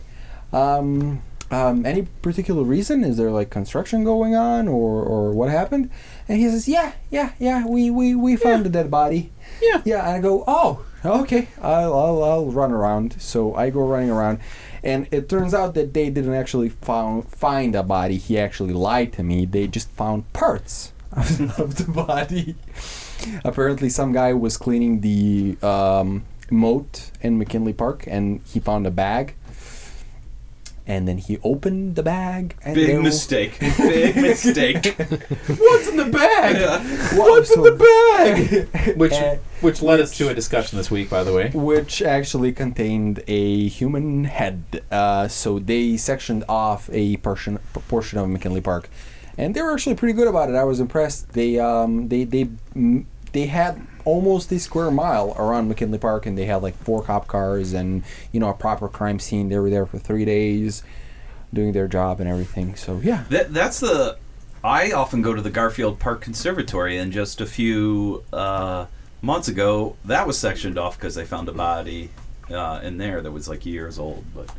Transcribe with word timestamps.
Um, 0.51 1.21
um, 1.51 1.85
any 1.85 2.07
particular 2.23 2.63
reason? 2.63 3.03
Is 3.03 3.17
there 3.17 3.29
like 3.29 3.51
construction 3.51 4.03
going 4.03 4.33
on, 4.33 4.67
or 4.67 5.03
or 5.03 5.31
what 5.31 5.51
happened? 5.51 5.91
And 6.27 6.39
he 6.39 6.49
says, 6.49 6.67
yeah, 6.67 6.93
yeah, 7.11 7.33
yeah. 7.37 7.67
We 7.67 7.91
we 7.91 8.15
we 8.15 8.35
found 8.35 8.65
a 8.65 8.69
dead 8.69 8.89
body. 8.89 9.31
Yeah. 9.61 9.83
Yeah. 9.85 10.07
And 10.07 10.15
I 10.15 10.19
go, 10.19 10.43
oh, 10.47 10.83
okay. 11.05 11.49
I'll 11.61 11.93
I'll, 11.93 12.23
I'll 12.23 12.45
run 12.51 12.71
around. 12.71 13.21
So 13.21 13.53
I 13.53 13.69
go 13.69 13.85
running 13.85 14.09
around. 14.09 14.39
And 14.83 15.07
it 15.11 15.29
turns 15.29 15.53
out 15.53 15.75
that 15.75 15.93
they 15.93 16.09
didn't 16.09 16.33
actually 16.33 16.69
found, 16.69 17.29
find 17.29 17.73
a 17.73 17.83
body. 17.83 18.17
He 18.17 18.37
actually 18.37 18.73
lied 18.73 19.13
to 19.13 19.23
me. 19.23 19.45
They 19.45 19.67
just 19.67 19.89
found 19.91 20.31
parts 20.33 20.91
of, 21.11 21.75
the 21.75 21.85
body. 21.87 22.55
Apparently, 23.45 23.87
some 23.89 24.11
guy 24.11 24.33
was 24.33 24.57
cleaning 24.57 24.99
the 24.99 25.57
um, 25.65 26.25
moat 26.51 27.11
in 27.21 27.37
McKinley 27.37 27.71
Park, 27.71 28.03
and 28.07 28.41
he 28.45 28.59
found 28.59 28.85
a 28.85 28.91
bag. 28.91 29.35
And 30.85 31.07
then 31.07 31.17
he 31.17 31.39
opened 31.43 31.95
the 31.95 32.03
bag. 32.03 32.55
And 32.63 32.75
Big 32.75 32.99
mistake. 33.01 33.57
Big 33.59 34.15
mistake. 34.17 34.95
What's 35.47 35.87
in 35.87 35.95
the 35.97 36.09
bag? 36.11 36.57
What's 37.17 37.55
in 37.55 37.61
the 37.63 37.71
bag? 37.71 38.97
Which 38.97 39.13
Uh, 39.13 39.37
which 39.61 39.81
led 39.81 40.01
us 40.01 40.15
to 40.17 40.27
a 40.27 40.33
discussion 40.33 40.77
this 40.77 40.91
week, 40.91 41.09
by 41.09 41.23
the 41.23 41.31
way. 41.33 41.51
which 41.53 42.01
actually 42.01 42.51
contained 42.51 43.23
a 43.27 43.67
human 43.69 44.25
head. 44.25 44.81
Uh, 44.91 45.29
so 45.29 45.57
they 45.57 45.95
sectioned 45.95 46.43
off 46.49 46.89
a 46.91 47.15
portion 47.17 47.59
portion 47.87 48.19
of 48.19 48.27
McKinley 48.27 48.59
Park, 48.59 48.89
and 49.37 49.55
they 49.55 49.61
were 49.61 49.71
actually 49.71 49.95
pretty 49.95 50.13
good 50.13 50.27
about 50.27 50.49
it. 50.49 50.55
I 50.55 50.65
was 50.65 50.81
impressed. 50.81 51.31
They 51.31 51.59
um, 51.59 52.09
they 52.09 52.25
they 52.25 52.49
they 53.31 53.45
had 53.45 53.79
almost 54.05 54.51
a 54.51 54.59
square 54.59 54.91
mile 54.91 55.35
around 55.37 55.67
McKinley 55.67 55.97
Park, 55.97 56.25
and 56.25 56.37
they 56.37 56.45
had 56.45 56.61
like 56.63 56.75
four 56.75 57.03
cop 57.03 57.27
cars 57.27 57.73
and 57.73 58.03
you 58.31 58.39
know 58.39 58.49
a 58.49 58.53
proper 58.53 58.87
crime 58.87 59.19
scene. 59.19 59.49
They 59.49 59.57
were 59.57 59.69
there 59.69 59.85
for 59.85 59.99
three 59.99 60.25
days, 60.25 60.83
doing 61.53 61.71
their 61.73 61.87
job 61.87 62.19
and 62.19 62.29
everything. 62.29 62.75
So 62.75 62.99
yeah, 63.03 63.23
That, 63.29 63.53
that's 63.53 63.79
the. 63.79 64.17
I 64.63 64.91
often 64.93 65.21
go 65.21 65.33
to 65.33 65.41
the 65.41 65.49
Garfield 65.49 65.99
Park 65.99 66.21
Conservatory, 66.21 66.97
and 66.97 67.11
just 67.11 67.41
a 67.41 67.45
few 67.45 68.23
uh, 68.31 68.85
months 69.21 69.47
ago, 69.49 69.97
that 70.05 70.25
was 70.25 70.37
sectioned 70.37 70.77
off 70.77 70.97
because 70.97 71.15
they 71.15 71.25
found 71.25 71.49
a 71.49 71.51
body 71.51 72.11
uh, 72.49 72.79
in 72.81 72.97
there 72.97 73.21
that 73.21 73.31
was 73.31 73.49
like 73.49 73.65
years 73.65 73.99
old. 73.99 74.23
But 74.33 74.49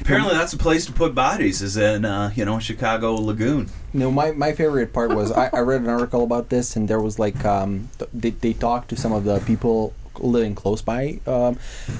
apparently, 0.00 0.34
that's 0.34 0.52
a 0.52 0.58
place 0.58 0.86
to 0.86 0.92
put 0.92 1.14
bodies. 1.14 1.62
Is 1.62 1.76
in 1.76 2.04
uh, 2.04 2.32
you 2.34 2.44
know 2.44 2.58
Chicago 2.58 3.14
Lagoon. 3.14 3.68
No, 3.92 4.10
my, 4.10 4.32
my 4.32 4.52
favorite 4.52 4.92
part 4.92 5.14
was 5.14 5.30
I, 5.30 5.50
I 5.52 5.60
read 5.60 5.82
an 5.82 5.88
article 5.88 6.24
about 6.24 6.48
this, 6.48 6.74
and 6.74 6.88
there 6.88 7.00
was 7.00 7.18
like 7.18 7.44
um, 7.44 7.88
th- 7.98 8.10
they 8.12 8.30
they 8.30 8.52
talked 8.52 8.88
to 8.90 8.96
some 8.96 9.12
of 9.12 9.24
the 9.24 9.40
people 9.40 9.94
living 10.18 10.54
close 10.54 10.80
by 10.80 11.20
um, 11.26 11.58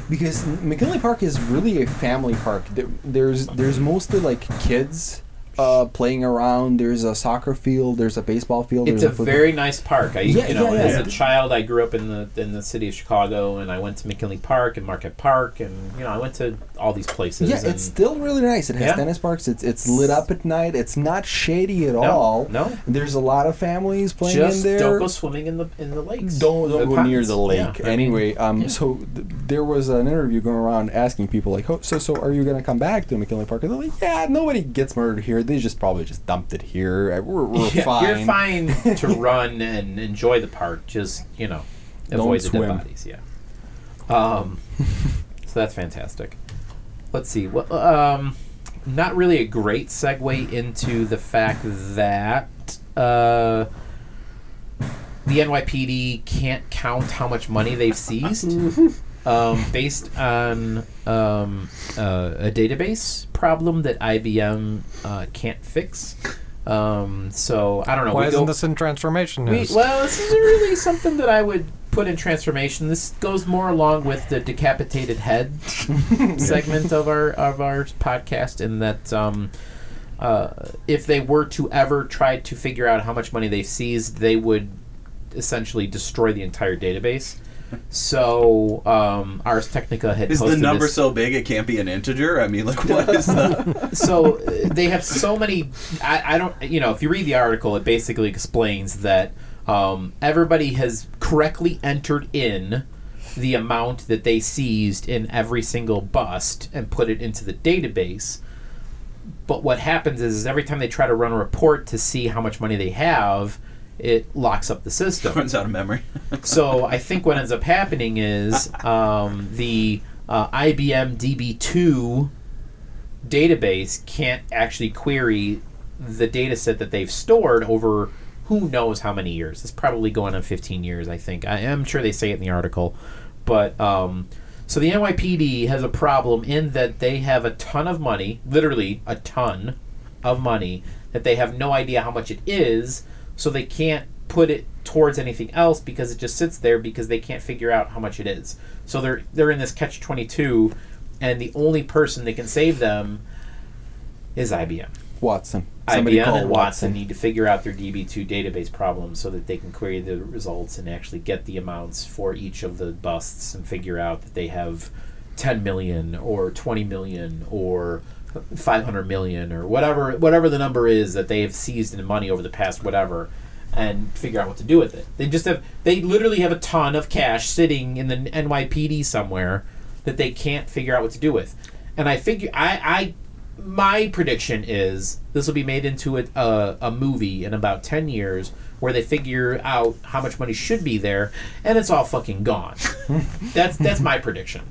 because 0.08 0.46
McKinley 0.62 0.98
Park 0.98 1.22
is 1.22 1.40
really 1.40 1.82
a 1.82 1.86
family 1.86 2.34
park. 2.34 2.66
There, 2.70 2.88
there's 3.04 3.46
there's 3.48 3.78
mostly 3.78 4.20
like 4.20 4.46
kids 4.60 5.22
uh, 5.58 5.86
playing 5.86 6.24
around. 6.24 6.78
There's 6.78 7.04
a 7.04 7.14
soccer 7.14 7.54
field. 7.54 7.98
There's 7.98 8.16
a 8.16 8.22
baseball 8.22 8.64
field. 8.64 8.88
It's 8.88 9.02
there's 9.02 9.18
a 9.18 9.24
very 9.24 9.52
nice 9.52 9.80
park. 9.80 10.16
I, 10.16 10.22
Yeah, 10.22 10.48
you 10.48 10.54
know, 10.54 10.72
yeah, 10.72 10.80
as 10.80 11.06
a 11.06 11.10
child, 11.10 11.52
I 11.52 11.62
grew 11.62 11.84
up 11.84 11.94
in 11.94 12.08
the 12.08 12.28
in 12.40 12.52
the 12.52 12.62
city 12.62 12.88
of 12.88 12.94
Chicago, 12.94 13.58
and 13.58 13.70
I 13.70 13.78
went 13.78 13.98
to 13.98 14.08
McKinley 14.08 14.38
Park 14.38 14.76
and 14.76 14.86
Marquette 14.86 15.16
Park, 15.16 15.60
and 15.60 15.92
you 15.94 16.04
know, 16.04 16.10
I 16.10 16.18
went 16.18 16.34
to 16.36 16.56
all 16.78 16.92
these 16.92 17.06
places. 17.06 17.48
yeah. 17.48 17.60
It's 17.70 17.82
still 17.82 18.16
really 18.16 18.42
nice. 18.42 18.68
It 18.68 18.74
has 18.76 18.86
Yeah. 18.88 18.94
tennis 18.96 19.18
parks. 19.18 19.46
It's 19.48 19.62
it's 19.62 19.88
lit 19.88 20.10
up 20.10 20.30
at 20.30 20.44
night. 20.44 20.74
It's 20.74 20.96
not 20.96 21.24
shady 21.24 21.86
at 21.86 21.94
no, 21.94 22.02
all. 22.02 22.48
no, 22.51 22.76
There's 22.86 23.14
a 23.14 23.20
lot 23.20 23.46
of 23.46 23.56
families 23.56 24.12
playing 24.12 24.36
just 24.36 24.59
in 24.59 24.62
there. 24.72 24.78
don't 24.80 24.98
go 24.98 25.06
swimming 25.06 25.46
in 25.46 25.56
the 25.59 25.68
in 25.78 25.90
the 25.92 26.02
lakes. 26.02 26.34
Don't 26.34 26.68
don't 26.70 26.80
The 26.88 26.96
go 26.96 27.02
near 27.02 27.24
the 27.24 27.36
lake. 27.36 27.78
Yeah, 27.78 27.86
I 27.86 27.90
mean, 27.90 28.01
anyway, 28.01 28.34
um, 28.36 28.62
yeah. 28.62 28.68
so 28.68 28.94
th- 29.14 29.26
there 29.46 29.62
was 29.64 29.88
an 29.88 30.06
interview 30.09 30.40
going 30.40 30.56
around 30.56 30.90
asking 30.90 31.28
people 31.28 31.52
like, 31.52 31.68
oh, 31.70 31.78
so 31.82 31.98
so 31.98 32.16
are 32.16 32.32
you 32.32 32.44
gonna 32.44 32.62
come 32.62 32.78
back 32.78 33.06
to 33.09 33.16
McKinley 33.18 33.44
Park? 33.46 33.62
And 33.62 33.72
they're 33.72 33.80
like, 33.88 34.01
yeah, 34.02 34.26
nobody 34.28 34.62
gets 34.62 34.96
murdered 34.96 35.24
here. 35.24 35.42
They 35.42 35.59
just 35.59 35.78
probably 35.78 36.05
just 36.05 36.26
dumped 36.26 36.52
it 36.52 36.62
here. 36.62 37.12
Uh, 37.12 37.20
We're, 37.22 37.44
we're 37.44 37.70
fine. 37.82 38.05
You're 38.18 38.26
fine 38.26 38.96
to 38.96 39.09
run 39.09 39.62
and 39.62 39.98
enjoy 40.01 40.40
the 40.40 40.48
park. 40.48 40.86
Just 40.86 41.24
you 41.38 41.46
know, 41.48 41.62
Don't 42.10 42.20
avoid 42.20 42.40
the 42.40 42.48
swim. 42.48 42.62
dead 42.68 42.78
bodies. 42.78 43.06
Yeah. 43.09 43.16
Um, 44.09 44.59
so 45.46 45.60
that's 45.60 45.74
fantastic. 45.74 46.36
Let's 47.14 47.30
see. 47.30 47.46
Well, 47.46 47.72
um, 47.72 48.36
not 48.84 49.14
really 49.14 49.38
a 49.38 49.46
great 49.46 49.86
segue 49.86 50.52
into 50.52 51.04
the 51.04 51.16
fact 51.16 51.60
that 51.62 52.48
uh, 52.96 53.66
the 55.24 55.38
NYPD 55.38 56.24
can't 56.24 56.68
count 56.70 57.12
how 57.12 57.28
much 57.28 57.48
money 57.48 57.76
they've 57.76 57.96
seized. 57.96 58.58
Um, 59.26 59.64
based 59.72 60.14
on 60.18 60.84
um, 61.06 61.70
uh, 61.96 62.34
a 62.36 62.50
database 62.50 63.26
problem 63.32 63.80
that 63.82 63.98
IBM 64.00 64.80
uh, 65.02 65.24
can't 65.32 65.64
fix. 65.64 66.16
Um, 66.66 67.30
so 67.30 67.84
I 67.86 67.94
don't 67.94 68.04
know. 68.04 68.12
Why 68.12 68.22
we 68.22 68.26
isn't 68.26 68.40
go, 68.40 68.44
this 68.44 68.62
in 68.62 68.74
transformation 68.74 69.46
we, 69.46 69.60
news? 69.60 69.72
well, 69.74 70.02
this 70.02 70.20
isn't 70.20 70.38
really 70.38 70.76
something 70.76 71.16
that 71.16 71.30
I 71.30 71.40
would 71.40 71.64
put 71.94 72.08
in 72.08 72.16
transformation. 72.16 72.88
This 72.88 73.10
goes 73.20 73.46
more 73.46 73.68
along 73.68 74.04
with 74.04 74.28
the 74.28 74.40
decapitated 74.40 75.18
head 75.18 75.60
segment 76.38 76.92
of 76.92 77.08
our 77.08 77.30
of 77.30 77.60
our 77.60 77.84
podcast, 77.84 78.60
in 78.60 78.80
that 78.80 79.12
um, 79.12 79.50
uh, 80.18 80.50
if 80.88 81.06
they 81.06 81.20
were 81.20 81.44
to 81.46 81.70
ever 81.70 82.04
try 82.04 82.38
to 82.40 82.56
figure 82.56 82.86
out 82.86 83.02
how 83.02 83.12
much 83.12 83.32
money 83.32 83.48
they've 83.48 83.66
seized, 83.66 84.18
they 84.18 84.36
would 84.36 84.70
essentially 85.34 85.86
destroy 85.86 86.32
the 86.32 86.42
entire 86.42 86.76
database. 86.76 87.36
So 87.90 88.82
um, 88.86 89.42
Ars 89.44 89.68
Technica 89.70 90.14
had 90.14 90.30
Is 90.30 90.38
the 90.38 90.56
number 90.56 90.84
this- 90.84 90.94
so 90.94 91.10
big 91.10 91.34
it 91.34 91.44
can't 91.44 91.66
be 91.66 91.80
an 91.80 91.88
integer? 91.88 92.40
I 92.40 92.46
mean, 92.48 92.66
like, 92.66 92.84
what 92.84 93.08
is 93.08 93.26
the? 93.26 93.90
so 93.92 94.36
uh, 94.38 94.68
they 94.72 94.86
have 94.86 95.04
so 95.04 95.36
many 95.36 95.70
I, 96.02 96.34
I 96.34 96.38
don't 96.38 96.60
you 96.62 96.78
know 96.78 96.92
if 96.92 97.02
you 97.02 97.08
read 97.08 97.26
the 97.26 97.34
article 97.34 97.74
it 97.74 97.82
basically 97.82 98.28
explains 98.28 99.00
that 99.00 99.32
um, 99.66 100.12
everybody 100.20 100.74
has 100.74 101.06
correctly 101.20 101.78
entered 101.82 102.28
in 102.32 102.84
the 103.36 103.54
amount 103.54 104.06
that 104.08 104.24
they 104.24 104.38
seized 104.40 105.08
in 105.08 105.30
every 105.30 105.62
single 105.62 106.00
bust 106.00 106.68
and 106.72 106.90
put 106.90 107.08
it 107.08 107.20
into 107.20 107.44
the 107.44 107.52
database 107.54 108.40
But 109.46 109.62
what 109.62 109.78
happens 109.78 110.20
is, 110.20 110.36
is 110.36 110.46
every 110.46 110.64
time 110.64 110.78
they 110.78 110.88
try 110.88 111.06
to 111.06 111.14
run 111.14 111.32
a 111.32 111.36
report 111.36 111.86
to 111.88 111.98
see 111.98 112.28
how 112.28 112.40
much 112.40 112.60
money 112.60 112.76
they 112.76 112.90
have, 112.90 113.58
it 113.98 114.34
locks 114.36 114.70
up 114.70 114.84
the 114.84 114.90
system. 114.90 115.32
Runs 115.36 115.54
out 115.54 115.64
of 115.66 115.70
memory. 115.70 116.02
so 116.42 116.84
I 116.84 116.98
think 116.98 117.26
what 117.26 117.36
ends 117.38 117.52
up 117.52 117.62
happening 117.62 118.16
is 118.18 118.70
um, 118.84 119.48
the 119.52 120.00
uh, 120.28 120.48
IBM 120.48 121.16
DB2 121.16 122.30
database 123.26 124.04
can't 124.06 124.42
actually 124.52 124.90
query 124.90 125.60
the 125.98 126.26
data 126.26 126.56
set 126.56 126.78
that 126.78 126.90
they've 126.90 127.10
stored 127.10 127.64
over 127.64 128.10
who 128.46 128.68
knows 128.68 129.00
how 129.00 129.12
many 129.12 129.32
years. 129.32 129.62
It's 129.62 129.72
probably 129.72 130.10
going 130.10 130.34
on 130.34 130.42
15 130.42 130.84
years, 130.84 131.08
I 131.08 131.16
think. 131.16 131.46
I 131.46 131.60
am 131.60 131.84
sure 131.84 132.02
they 132.02 132.12
say 132.12 132.30
it 132.30 132.34
in 132.34 132.40
the 132.40 132.50
article. 132.50 132.94
But 133.44 133.78
um, 133.80 134.28
so 134.66 134.80
the 134.80 134.90
NYPD 134.90 135.68
has 135.68 135.82
a 135.82 135.88
problem 135.88 136.44
in 136.44 136.70
that 136.70 136.98
they 136.98 137.18
have 137.18 137.44
a 137.44 137.52
ton 137.52 137.86
of 137.88 138.00
money, 138.00 138.40
literally 138.46 139.02
a 139.06 139.16
ton 139.16 139.78
of 140.22 140.40
money, 140.40 140.82
that 141.12 141.24
they 141.24 141.36
have 141.36 141.56
no 141.56 141.72
idea 141.72 142.02
how 142.02 142.10
much 142.10 142.30
it 142.30 142.40
is, 142.46 143.04
so 143.36 143.50
they 143.50 143.62
can't 143.62 144.08
put 144.28 144.50
it 144.50 144.66
towards 144.84 145.18
anything 145.18 145.50
else 145.52 145.80
because 145.80 146.10
it 146.10 146.18
just 146.18 146.36
sits 146.36 146.58
there 146.58 146.78
because 146.78 147.08
they 147.08 147.18
can't 147.18 147.42
figure 147.42 147.70
out 147.70 147.90
how 147.90 148.00
much 148.00 148.20
it 148.20 148.26
is. 148.26 148.56
So 148.86 149.00
they're 149.00 149.22
they're 149.32 149.50
in 149.50 149.58
this 149.58 149.72
catch 149.72 150.00
22 150.00 150.72
and 151.20 151.40
the 151.40 151.52
only 151.54 151.82
person 151.82 152.24
that 152.24 152.34
can 152.34 152.46
save 152.46 152.78
them 152.78 153.20
is 154.34 154.50
IBM. 154.50 154.88
Watson. 155.20 155.66
Somebody 155.89 156.16
IBM 156.16 156.43
and 156.43 156.51
Watson 156.51 156.93
need 156.93 157.09
to 157.09 157.15
figure 157.15 157.47
out 157.47 157.62
their 157.62 157.74
DB2 157.74 158.27
database 158.27 158.73
problem 158.73 159.15
so 159.15 159.28
that 159.31 159.47
they 159.47 159.59
can 159.59 159.70
query 159.70 160.01
the 160.01 160.16
results 160.16 160.78
and 160.78 160.89
actually 160.89 161.19
get 161.19 161.44
the 161.44 161.59
amounts 161.59 162.06
for 162.06 162.35
each 162.35 162.62
of 162.62 162.78
the 162.78 162.93
busts 162.93 163.55
and 163.55 163.66
figure 163.66 163.98
out 163.98 164.23
that 164.23 164.35
they 164.35 164.48
have 164.48 164.90
10 165.36 165.62
million 165.62 166.15
or 166.15 166.51
20 166.51 166.85
million 166.85 167.44
or 167.51 168.02
500 168.56 169.06
million 169.06 169.52
or 169.52 169.66
whatever 169.66 170.16
whatever 170.16 170.48
the 170.48 170.59
number 170.59 170.89
is 170.89 171.15
that 171.15 171.28
they 171.28 171.43
have 171.43 171.55
seized 171.55 171.94
in 171.94 172.05
money 172.05 172.31
over 172.31 172.43
the 172.43 172.48
past 172.48 172.82
whatever 172.82 173.28
and 173.73 174.11
figure 174.12 174.40
out 174.40 174.48
what 174.48 174.56
to 174.56 174.65
do 174.65 174.78
with 174.78 174.94
it. 174.94 175.06
They 175.16 175.28
just 175.28 175.44
have 175.44 175.62
they 175.82 176.01
literally 176.01 176.40
have 176.40 176.52
a 176.52 176.59
ton 176.59 176.97
of 176.97 177.09
cash 177.09 177.48
sitting 177.48 177.97
in 177.97 178.09
the 178.09 178.16
NYPD 178.16 179.05
somewhere 179.05 179.65
that 180.05 180.16
they 180.16 180.31
can't 180.31 180.70
figure 180.70 180.97
out 180.97 181.02
what 181.02 181.12
to 181.12 181.19
do 181.19 181.32
with. 181.32 181.55
And 181.97 182.09
I 182.09 182.16
figure 182.16 182.51
I 182.55 182.81
I 182.82 183.15
my 183.62 184.09
prediction 184.09 184.64
is 184.64 185.20
this 185.32 185.47
will 185.47 185.55
be 185.55 185.62
made 185.62 185.85
into 185.85 186.18
a, 186.18 186.24
a, 186.35 186.76
a 186.82 186.90
movie 186.90 187.44
in 187.44 187.55
about 187.55 187.82
10 187.82 188.09
years 188.09 188.52
where 188.81 188.93
they 188.93 189.02
figure 189.02 189.60
out 189.64 189.97
how 190.02 190.20
much 190.20 190.39
money 190.39 190.52
should 190.52 190.85
be 190.85 190.98
there 190.98 191.32
and 191.64 191.78
it's 191.78 191.90
all 191.90 192.05
fucking 192.05 192.43
gone. 192.43 192.76
That's 193.55 193.76
that's 193.76 194.01
my 194.01 194.18
prediction. 194.18 194.62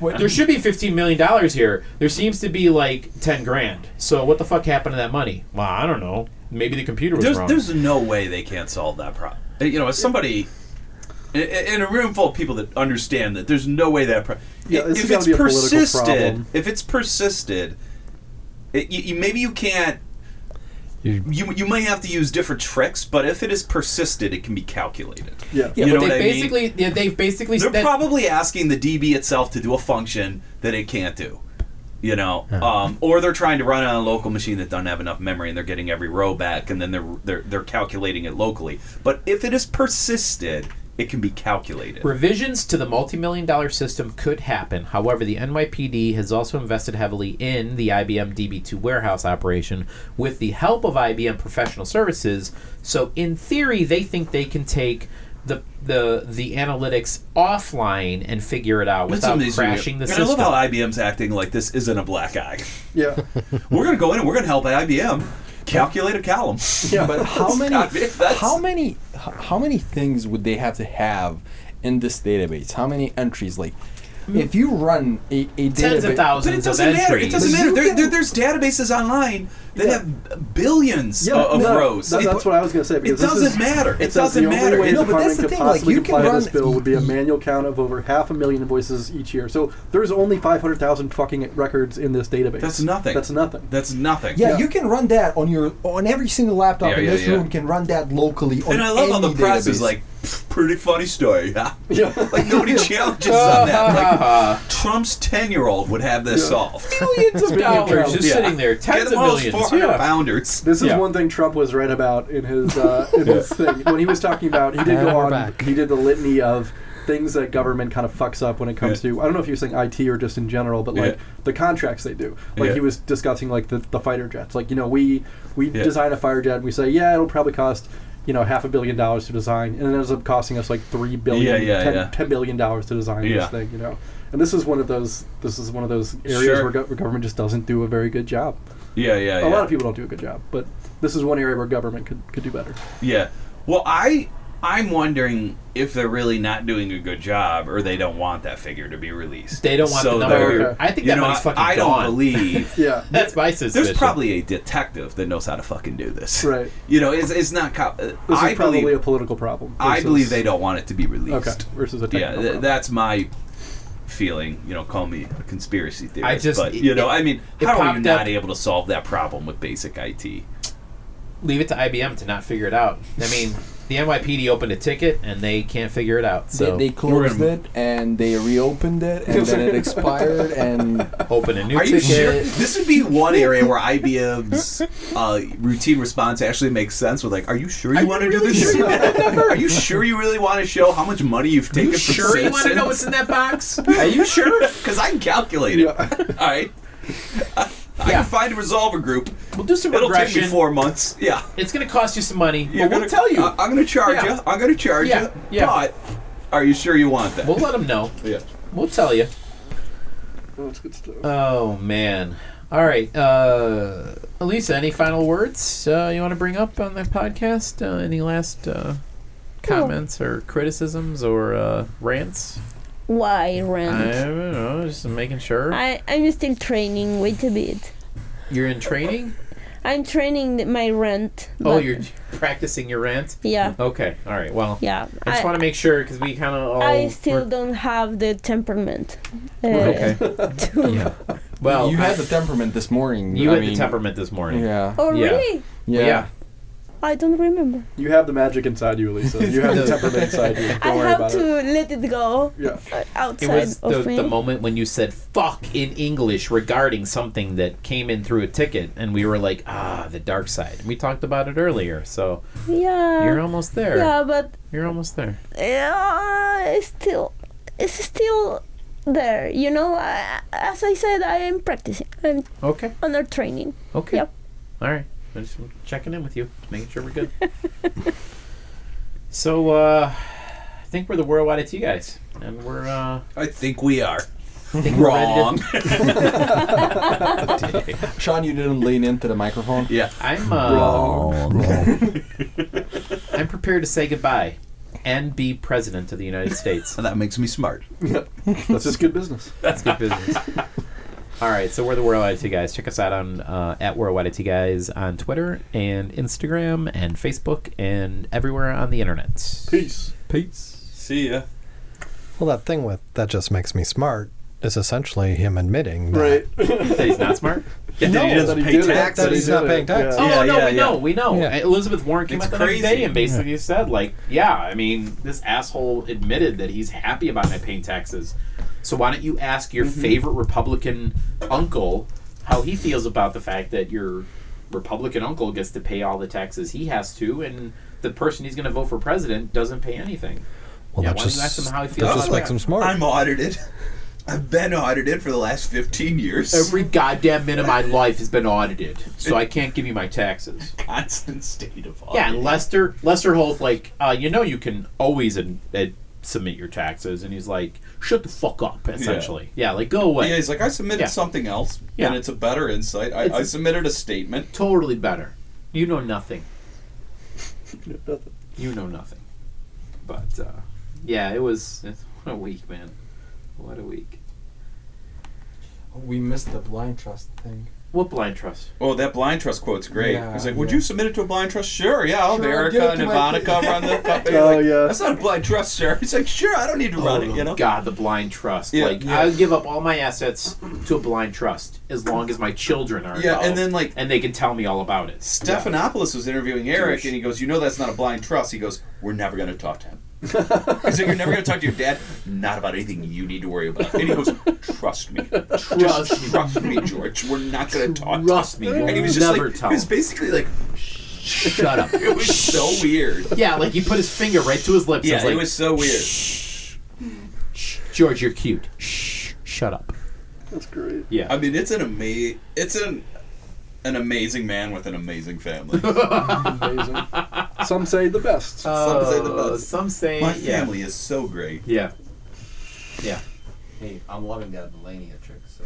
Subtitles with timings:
[0.00, 1.84] There should be 15 million dollars here.
[1.98, 3.86] There seems to be like 10 grand.
[3.98, 5.44] So what the fuck happened to that money?
[5.52, 6.28] Well i don't know.
[6.50, 7.48] Maybe the computer was There's, wrong.
[7.48, 9.40] there's no way they can't solve that problem.
[9.60, 10.48] Eh, you know, as somebody
[11.34, 14.36] in, in a room full of people that understand that there's no way that pro-
[14.68, 17.76] Yeah, this if has gotta it's be a political persisted, if it's persisted,
[18.72, 19.98] it, you, you- maybe you can't.
[21.02, 24.44] You- You, you may have to use different tricks, but if it is persisted, it
[24.44, 25.34] can be calculated.
[25.52, 25.72] Yeah.
[25.74, 26.32] Yeah, You but know they what I mean?
[26.32, 30.42] basically yeah, they've basically They're spent- probably asking the DB itself to do a function
[30.60, 31.40] that it can't do.
[32.02, 34.98] You know, um, or they're trying to run on a local machine that doesn't have
[35.00, 38.34] enough memory, and they're getting every row back, and then they're they're they're calculating it
[38.34, 38.80] locally.
[39.04, 40.66] But if it is persisted,
[40.98, 42.04] it can be calculated.
[42.04, 44.84] Revisions to the multi-million dollar system could happen.
[44.84, 49.86] However, the NYPD has also invested heavily in the IBM DB2 warehouse operation
[50.16, 52.52] with the help of IBM professional services.
[52.82, 55.08] So, in theory, they think they can take
[55.44, 60.26] the the the analytics offline and figure it out without crashing the and system.
[60.26, 62.58] I love how IBM's acting like this isn't a black eye.
[62.94, 63.16] Yeah.
[63.70, 65.26] We're going to go in and we're going to help IBM
[65.66, 66.58] calculate a column.
[66.90, 67.06] Yeah.
[67.06, 67.74] But how many?
[67.74, 68.96] I mean, how many?
[69.16, 71.40] How many things would they have to have
[71.82, 72.72] in this database?
[72.72, 73.58] How many entries?
[73.58, 73.74] Like,
[74.26, 74.36] hmm.
[74.36, 77.14] if you run a, a Tens of database, But it doesn't of matter.
[77.14, 77.26] entries.
[77.26, 77.72] It doesn't matter.
[77.72, 79.92] There, there, there's databases online that Yeah.
[79.92, 82.10] have billions Yeah, of, of no, rows.
[82.10, 82.98] that- It- that's what I was going to say.
[83.00, 83.94] Because this doesn't is- matter.
[83.98, 84.80] It says doesn't the only matter.
[84.80, 86.74] way No, the but that's the thing, like, you can comply with this run- bill
[86.74, 89.48] would be a manual count of over half a million invoices each year.
[89.48, 92.60] So there's only 500,000 fucking records in this database.
[92.60, 93.14] That's nothing.
[93.14, 93.62] That's nothing.
[93.70, 94.34] That's nothing.
[94.36, 94.58] yeah, Yeah.
[94.58, 97.34] you can run that on your on every single laptop Yeah, in this yeah.
[97.34, 97.48] room.
[97.48, 100.74] Can run that locally on And I love how the press is like, "Pff, pretty
[100.76, 101.70] funny story, huh?
[101.88, 102.12] Yeah.
[102.32, 103.94] like nobody challenges on that.
[104.20, 106.48] Like Trump's ten-year-old would have this Yeah.
[106.48, 106.86] solved.
[107.00, 108.34] millions of dollars just Yeah.
[108.34, 109.54] sitting there, Get tens of millions.
[109.68, 109.98] Four hundred Yeah.
[109.98, 110.60] pounders.
[110.60, 110.98] This is Yeah.
[110.98, 114.20] one thing Trump was right about in his uh, in his thing when he was
[114.20, 114.74] talking about.
[114.74, 115.30] He did And go we're on.
[115.30, 115.62] back.
[115.62, 116.72] He did the litany of
[117.06, 119.10] things that government kind of fucks up when it comes Yeah.
[119.10, 119.20] to.
[119.20, 121.20] I don't know if he was saying IT or just in general, but like Yeah.
[121.44, 122.36] the contracts they do.
[122.56, 122.74] Like Yeah.
[122.74, 124.54] he was discussing like the, the fighter jets.
[124.54, 125.24] Like you know we
[125.56, 125.82] we Yeah.
[125.82, 127.88] design a fighter jet and we say yeah it'll probably cost.
[128.24, 130.80] You know, half a billion dollars to design, and it ends up costing us like
[130.80, 132.08] three billion, Yeah, yeah, ten- yeah.
[132.12, 133.38] ten billion dollars to design Yeah.
[133.38, 133.68] this thing.
[133.72, 133.98] You know,
[134.30, 135.24] and this is one of those.
[135.40, 136.62] This is one of those areas Sure.
[136.62, 138.54] where, go- where government just doesn't do a very good job.
[138.94, 139.46] Yeah, yeah, A yeah.
[139.46, 140.66] lot of people don't do a good job, but
[141.00, 142.74] this is one area where government could, could do better.
[143.00, 143.28] Yeah.
[143.66, 144.28] Well, I
[144.64, 148.60] I'm wondering if they're really not doing a good job, or they don't want that
[148.60, 149.60] figure to be released.
[149.62, 150.66] They don't want So the number.
[150.68, 150.76] Okay.
[150.78, 152.02] I think you that know, money's I, fucking I gone.
[152.04, 152.72] don't believe.
[152.78, 153.04] Yeah.
[153.10, 153.84] That's my suspicion.
[153.86, 156.44] There's probably a detective that knows how to fucking do this.
[156.44, 156.70] Right.
[156.86, 157.74] You know, it's, it's not.
[157.74, 158.96] Co- uh, This I is probably believe.
[158.98, 159.74] a political problem.
[159.80, 161.48] I believe they don't want it to be released.
[161.48, 161.70] Okay.
[161.74, 162.60] Versus a Yeah, th- problem.
[162.60, 163.28] that's my
[164.12, 164.60] feeling.
[164.66, 166.30] You know, call me a conspiracy theorist.
[166.30, 168.56] I just- but you know, it- I mean, how are you not up- able to
[168.56, 170.44] solve that problem with basic IT?
[171.44, 173.00] leave it to IBM to not figure it out.
[173.20, 173.52] I mean,
[173.92, 176.50] the NYPD opened a ticket and they can't figure it out.
[176.50, 181.06] So they, they closed gonna- it and they reopened it and then it expired and
[181.30, 182.16] open a new Are you ticket.
[182.16, 182.32] sure?
[182.32, 184.80] This would be one area where IBM's
[185.14, 187.22] uh, routine response actually makes sense.
[187.22, 188.74] With like, are you sure you want to do this?
[188.80, 191.92] are you sure you really want to show how much money you've taken?
[191.92, 193.78] you from sure you want to know what's in that box?
[193.78, 194.60] Are you sure?
[194.60, 195.82] Because I can calculate it.
[195.84, 196.36] Yeah.
[196.38, 196.72] All right.
[197.56, 197.70] I,
[198.04, 198.14] I Yeah.
[198.22, 199.30] can find a resolver group.
[199.56, 200.34] We'll do some It'll regression.
[200.42, 201.16] take me four months.
[201.20, 201.42] Yeah.
[201.56, 202.68] It's going to cost you some money.
[202.72, 203.42] You're but we'll gonna- tell you.
[203.42, 204.34] I, am going to charge Yeah.
[204.36, 204.40] you.
[204.46, 205.30] I'm going to charge Yeah, you.
[205.50, 205.66] yeah.
[205.66, 205.94] But
[206.52, 207.46] are you sure you want that?
[207.46, 208.10] we'll let them know.
[208.24, 208.38] yeah.
[208.72, 209.26] We'll tell you.
[210.58, 211.14] Oh, that's good stuff.
[211.24, 212.36] Oh man.
[212.70, 214.74] All right, uh, Elisa.
[214.76, 217.80] Any final words uh, you want to bring up on the podcast?
[217.86, 218.94] Uh, any last uh,
[219.62, 222.58] comments or criticisms or uh, rants?
[223.06, 224.12] Why I rent?
[224.12, 224.84] don't know.
[224.86, 227.20] Just making sure I, I'm still training.
[227.20, 227.92] Wait a bit.
[228.50, 229.34] you're in training.
[229.84, 231.50] I'm training my rent.
[231.60, 231.98] Oh, but- you're
[232.30, 233.36] practicing your rant.
[233.42, 234.16] Yeah, Okay.
[234.26, 234.54] All right.
[234.54, 235.08] Well, yeah.
[235.26, 236.82] I just want to make sure because we kind of all.
[236.82, 239.18] I still we're- don't have the temperament.
[239.64, 240.16] Uh, Okay.
[240.56, 241.36] to- yeah.
[241.60, 243.34] Well, you had the temperament this morning.
[243.36, 244.62] you I had mean, the temperament this morning.
[244.62, 244.94] Yeah.
[244.98, 245.30] Oh, Yeah.
[245.30, 245.62] really?
[245.86, 246.06] Yeah.
[246.06, 246.26] Yeah.
[247.04, 247.82] I don't remember.
[247.96, 249.44] You have the magic inside you, Lisa.
[249.44, 250.68] You have the temperament inside you.
[250.68, 251.64] Don't I worry have about to it.
[251.66, 252.78] let it go Yeah.
[252.92, 254.16] uh, It outside was the, of me.
[254.16, 258.46] the moment when you said "fuck" in English regarding something that came in through a
[258.46, 262.42] ticket, and we were like, "Ah, the dark side." We talked about it earlier, so
[262.68, 263.24] yeah.
[263.24, 263.96] you're almost there.
[263.98, 265.38] yeah, but You're almost there.
[265.58, 267.32] Yeah, it's still,
[267.78, 268.62] it's still
[269.04, 269.50] there.
[269.50, 272.06] You know, I, as I said, I am practicing.
[272.22, 272.92] I'm Okay.
[273.02, 273.74] under training.
[273.94, 274.18] Okay.
[274.18, 274.30] Yep.
[274.80, 275.04] All right.
[275.34, 277.30] I'm just checking in with you, making sure we're good.
[279.30, 284.02] so, uh, I think we're the worldwide IT guys, and we're uh, I think we
[284.02, 284.20] are.
[284.20, 285.58] Think we're ready to- Wrong.
[288.18, 289.86] Sean, you didn't lean into the microphone.
[289.90, 290.10] yeah.
[290.20, 291.28] I'm uh,
[293.32, 294.56] I'm prepared to say goodbye
[295.04, 296.96] and be president of the United States.
[296.96, 297.82] And that makes me smart.
[298.00, 298.28] Yep.
[298.68, 299.52] That's just good business.
[299.60, 300.36] That's good business.
[301.42, 302.72] All right, so we're the Worldwide IT guys.
[302.72, 307.72] Check us out on uh, at Worldwide IT guys on Twitter and Instagram and Facebook
[307.76, 309.34] and everywhere on the internet.
[309.68, 310.12] Peace.
[310.28, 310.86] Peace.
[310.92, 311.42] See ya.
[312.38, 314.30] Well, that thing with that just makes me smart
[314.62, 316.46] is essentially him admitting that Right.
[316.96, 317.64] That he's not smart.
[317.98, 318.94] Yeah, No, he doesn't that he pay did it.
[318.94, 319.24] taxes.
[319.24, 319.68] That he's not it.
[319.68, 320.20] paying taxes.
[320.20, 320.76] Oh Yeah, no, yeah, we yeah.
[320.84, 321.36] know, we know.
[321.40, 321.56] Yeah.
[321.56, 322.82] Elizabeth Warren came It's out the next crazy.
[322.82, 327.50] day and basically said, like, yeah, I mean, this asshole admitted that he's happy about
[327.50, 328.36] not paying taxes.
[328.82, 331.14] So why don't you ask your favorite Republican
[331.50, 332.08] uncle
[332.44, 334.24] how he feels about the fact that your
[334.70, 338.54] Republican uncle gets to pay all the taxes he has to, and the person he's
[338.56, 340.44] going to vote for president doesn't pay anything.
[340.92, 342.32] well, yeah, that why don't just, you ask him how he feels that about just
[342.32, 342.54] makes that?
[342.54, 342.84] him smart.
[342.84, 343.58] I'm audited.
[344.26, 346.54] I've been audited for the last 15 years.
[346.54, 350.06] Every goddamn minute of my life has been audited, so I can't give you my
[350.06, 350.72] taxes.
[350.78, 352.14] constant state of audit.
[352.14, 356.56] Yeah, and Lester Lester Holt like, uh, you know, you can always ad- ad- submit
[356.56, 359.50] your taxes, and he's like, shut the fuck up, essentially.
[359.54, 360.28] Yeah, like go away.
[360.30, 361.06] Yeah, he's like, I submitted Yeah.
[361.08, 362.06] something else, Yeah.
[362.08, 363.12] and it's a better insight.
[363.12, 364.52] I, It's I a- submitted a statement.
[364.52, 365.34] Totally better.
[365.72, 366.44] You know nothing.
[368.58, 369.18] You know nothing.
[370.06, 370.60] But uh,
[371.06, 372.90] yeah, it was it's, what a week, man.
[373.56, 374.18] What a week.
[375.94, 377.66] We missed the blind trust thing.
[377.92, 378.70] What blind trust?
[378.80, 380.14] Oh, that blind trust quote's great.
[380.14, 380.76] Yeah, he's like, "Would yeah.
[380.76, 382.24] you submit it to a blind trust?" Sure, yeah.
[382.24, 384.36] I'll Sure, Erica give and to my Ivanka run the company.
[384.38, 384.86] Oh, like, yeah.
[384.86, 385.96] That's not a blind trust, sir.
[385.96, 387.54] He's like, "Sure, I don't need to oh, run it." You know.
[387.54, 388.72] God, the blind trust.
[388.72, 389.20] Yeah, like yeah.
[389.20, 390.56] I would give up all my assets
[390.86, 394.10] to a blind trust as long as my children are Yeah, and then, like- and
[394.10, 395.20] they can tell me all about it.
[395.20, 397.04] Stephanopoulos was interviewing Eric, Douche.
[397.04, 399.50] and he goes, "You know that's not a blind trust." He goes, "We're never going
[399.50, 402.56] to talk to him." He's like, "You're never going to talk to your dad, not
[402.56, 404.30] about anything you need to worry about." And he goes,
[404.78, 406.28] "Trust me, Trust Just me.
[406.30, 407.24] trust me, George.
[407.24, 408.88] We're not going to talk." Trust me, To you him.
[408.88, 409.70] And he was just never like, tell.
[409.70, 410.46] he was basically like,
[410.76, 411.90] Shut up.
[411.94, 413.26] it was so weird.
[413.36, 415.06] Yeah, like he put his finger right to his lips.
[415.06, 416.00] Yeah, and was it was so weird.
[416.02, 416.76] Shh,
[417.52, 418.68] shh, George, you're cute.
[418.78, 419.92] Shh, shut up.
[420.50, 421.06] That's great.
[421.08, 421.28] Yeah.
[421.32, 423.04] I mean, it's an amazing, It's an
[423.84, 425.80] an amazing man with an amazing family.
[425.84, 426.96] Amazing.
[427.64, 428.60] Some say the best.
[428.60, 429.68] Some say the Uh, best.
[429.68, 430.60] Some say My yeah.
[430.60, 431.62] family is so great.
[431.66, 431.92] Yeah.
[433.02, 433.18] Yeah.
[433.80, 435.40] Hey, I'm loving that Melania trick.
[435.48, 435.64] So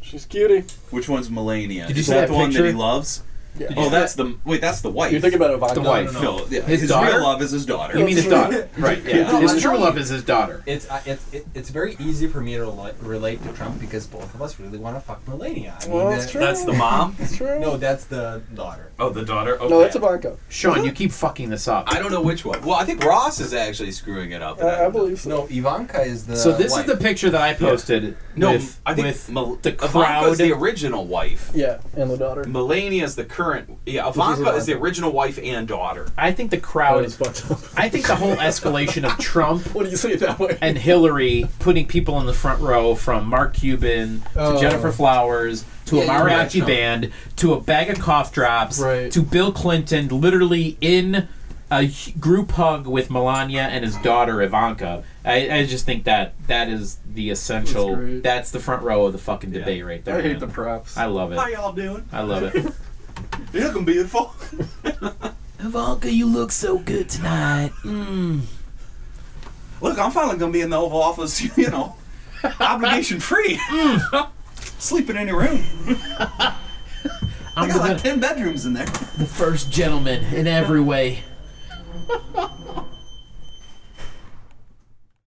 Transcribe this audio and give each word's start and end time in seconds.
She's 0.00 0.24
cutie. 0.26 0.64
Which 0.90 1.08
one's 1.08 1.30
Melania? 1.30 1.86
Did 1.88 1.96
you 1.96 2.00
is 2.00 2.06
see 2.06 2.12
that 2.14 2.20
that 2.22 2.28
the 2.28 2.34
one 2.34 2.50
that 2.50 2.56
picture? 2.56 2.66
he 2.66 2.72
loves? 2.72 3.22
Yeah. 3.58 3.68
Oh, 3.76 3.90
that's 3.90 4.14
the 4.14 4.36
wait. 4.44 4.60
That's 4.60 4.80
the 4.80 4.90
wife. 4.90 5.12
You're 5.12 5.20
thinking 5.20 5.40
about 5.40 5.52
Ivanka. 5.54 5.74
The 5.74 5.80
wife. 5.82 6.12
No, 6.14 6.46
yeah, 6.48 6.62
His 6.62 6.82
his, 6.82 6.90
daughter? 6.90 7.10
real 7.16 7.22
love 7.22 7.42
is 7.42 7.50
his 7.50 7.66
daughter. 7.66 7.98
You 7.98 8.04
mean 8.04 8.16
his 8.16 8.26
daughter? 8.28 8.68
Right. 8.78 9.04
Yeah. 9.04 9.30
No, 9.30 9.40
his 9.40 9.60
true 9.60 9.76
love 9.76 9.98
is 9.98 10.08
his 10.08 10.22
daughter. 10.24 10.62
it's 10.66 10.88
uh, 10.90 11.00
it's 11.04 11.32
it, 11.34 11.46
it's 11.54 11.68
very 11.70 11.96
easy 12.00 12.26
for 12.26 12.40
me 12.40 12.54
to 12.56 12.62
rela- 12.62 12.94
relate 13.02 13.42
to 13.44 13.52
Trump 13.52 13.80
because 13.80 14.06
both 14.06 14.32
of 14.34 14.40
us 14.40 14.58
really 14.60 14.78
want 14.78 14.96
to 14.96 15.00
fuck 15.00 15.26
Melania. 15.28 15.76
I 15.80 15.84
mean, 15.86 15.94
Well, 15.96 16.10
that- 16.10 16.18
that's 16.20 16.30
true. 16.32 16.40
That's 16.40 16.64
the 16.64 16.72
mom. 16.72 17.16
That's 17.18 17.36
true. 17.36 17.58
No, 17.58 17.76
that's 17.76 18.04
the 18.04 18.42
daughter. 18.54 18.92
Oh, 18.98 19.10
the 19.10 19.24
daughter. 19.24 19.56
Okay. 19.58 19.68
No, 19.68 19.80
that's 19.80 19.96
Ivanka. 19.96 20.36
Sean, 20.48 20.84
you 20.84 20.92
keep 20.92 21.10
fucking 21.12 21.50
this 21.50 21.66
up. 21.68 21.84
I 21.92 21.98
don't 21.98 22.10
know 22.12 22.20
which 22.22 22.44
one. 22.44 22.60
Well, 22.62 22.76
I 22.76 22.84
think 22.84 23.02
Ross 23.04 23.40
is 23.40 23.52
actually 23.52 23.92
screwing 23.92 24.30
it 24.32 24.42
up. 24.42 24.62
I, 24.62 24.86
I 24.86 24.88
believe 24.90 25.20
so. 25.20 25.28
No, 25.30 25.46
Ivanka 25.50 26.02
is 26.02 26.26
the. 26.26 26.36
so 26.36 26.52
this 26.52 26.72
wife. 26.72 26.86
is 26.86 26.92
the 26.92 26.96
picture 26.98 27.30
that 27.30 27.40
I 27.40 27.54
posted 27.54 28.16
No, 28.36 28.52
with, 28.52 28.80
I 28.86 28.94
think 28.94 29.06
with 29.08 29.30
Mel- 29.30 29.56
the 29.56 29.72
Ivanka's 29.74 30.38
the 30.38 30.52
original 30.52 31.04
wife. 31.06 31.50
Yeah, 31.54 31.80
and 31.96 32.10
the 32.10 32.16
daughter. 32.16 32.44
Melania 32.44 33.04
is 33.04 33.16
the 33.16 33.24
current. 33.42 33.78
Yeah, 33.86 34.08
Ivanka 34.08 34.50
is 34.50 34.66
the 34.66 34.74
original 34.74 35.12
wife 35.12 35.38
and 35.42 35.66
daughter. 35.66 36.06
I 36.18 36.32
think 36.32 36.50
the 36.50 36.58
crowd. 36.60 37.04
it's 37.04 37.16
fucked 37.16 37.50
up. 37.50 37.58
I 37.76 37.88
think 37.88 38.06
the 38.06 38.16
whole 38.16 38.36
escalation 38.36 39.04
of 39.10 39.18
Trump 39.20 39.66
What 39.74 39.84
do 39.84 39.90
you 39.90 39.96
say 39.96 40.12
it 40.12 40.20
that 40.20 40.38
way? 40.38 40.58
and 40.60 40.76
Hillary 40.76 41.46
putting 41.58 41.86
people 41.86 42.20
in 42.20 42.26
the 42.26 42.32
front 42.34 42.60
row 42.60 42.94
from 42.94 43.28
Mark 43.28 43.54
Cuban 43.54 44.20
to 44.34 44.40
Oh. 44.40 44.60
Gennifer 44.60 44.92
Flowers 44.92 45.64
to 45.86 45.96
Yeah, 45.96 46.02
a 46.02 46.06
mariachi 46.08 46.54
yeah, 46.56 46.60
Trump. 46.60 46.66
band 46.66 47.12
to 47.36 47.54
a 47.54 47.60
bag 47.60 47.90
of 47.90 47.98
cough 47.98 48.32
drops 48.32 48.78
Right. 48.80 49.10
to 49.12 49.22
Bill 49.22 49.52
Clinton 49.52 50.08
literally 50.08 50.76
in 50.80 51.28
a 51.72 51.88
group 52.18 52.50
hug 52.52 52.86
with 52.88 53.10
Melania 53.10 53.62
and 53.62 53.84
his 53.84 53.96
daughter 53.98 54.42
Ivanka. 54.42 55.04
I, 55.24 55.50
I 55.58 55.66
just 55.66 55.86
think 55.86 56.02
that 56.04 56.34
that 56.48 56.68
is 56.68 56.98
the 57.06 57.30
essential. 57.30 57.94
That's. 57.96 58.22
That's, 58.22 58.50
the 58.50 58.58
front 58.58 58.82
row 58.82 59.06
of 59.06 59.12
the 59.12 59.18
fucking 59.18 59.52
Yeah. 59.52 59.60
debate 59.60 59.84
right 59.84 60.04
there. 60.04 60.16
I 60.18 60.22
hate 60.22 60.30
man. 60.32 60.40
the 60.40 60.46
props. 60.48 60.96
I 60.96 61.04
love 61.06 61.30
it. 61.32 61.38
How 61.38 61.46
y'all 61.46 61.72
doing? 61.72 62.04
I 62.12 62.22
love 62.22 62.42
it. 62.42 62.72
You're 63.52 63.64
looking 63.68 63.84
beautiful. 63.84 64.34
Ivanka, 65.58 66.10
you 66.12 66.26
look 66.26 66.52
so 66.52 66.78
good 66.78 67.08
tonight. 67.08 67.72
Mm. 67.84 68.40
Look, 69.80 69.98
I'm 69.98 70.10
finally 70.10 70.38
gonna 70.38 70.52
be 70.52 70.60
in 70.60 70.70
the 70.70 70.76
Oval 70.76 71.02
Office. 71.02 71.40
You 71.56 71.70
know, 71.70 71.96
obligation 72.60 73.20
free. 73.20 73.58
Sleeping 74.78 75.16
in 75.16 75.28
your 75.28 75.38
room. 75.40 75.62
I 75.86 76.54
I'm 77.56 77.68
got 77.68 77.78
like 77.80 78.02
ten 78.02 78.20
bedrooms 78.20 78.64
in 78.66 78.72
there. 78.72 78.86
the 78.86 79.26
first 79.26 79.70
gentleman 79.70 80.22
in 80.34 80.46
every 80.46 80.80
way. 80.80 81.22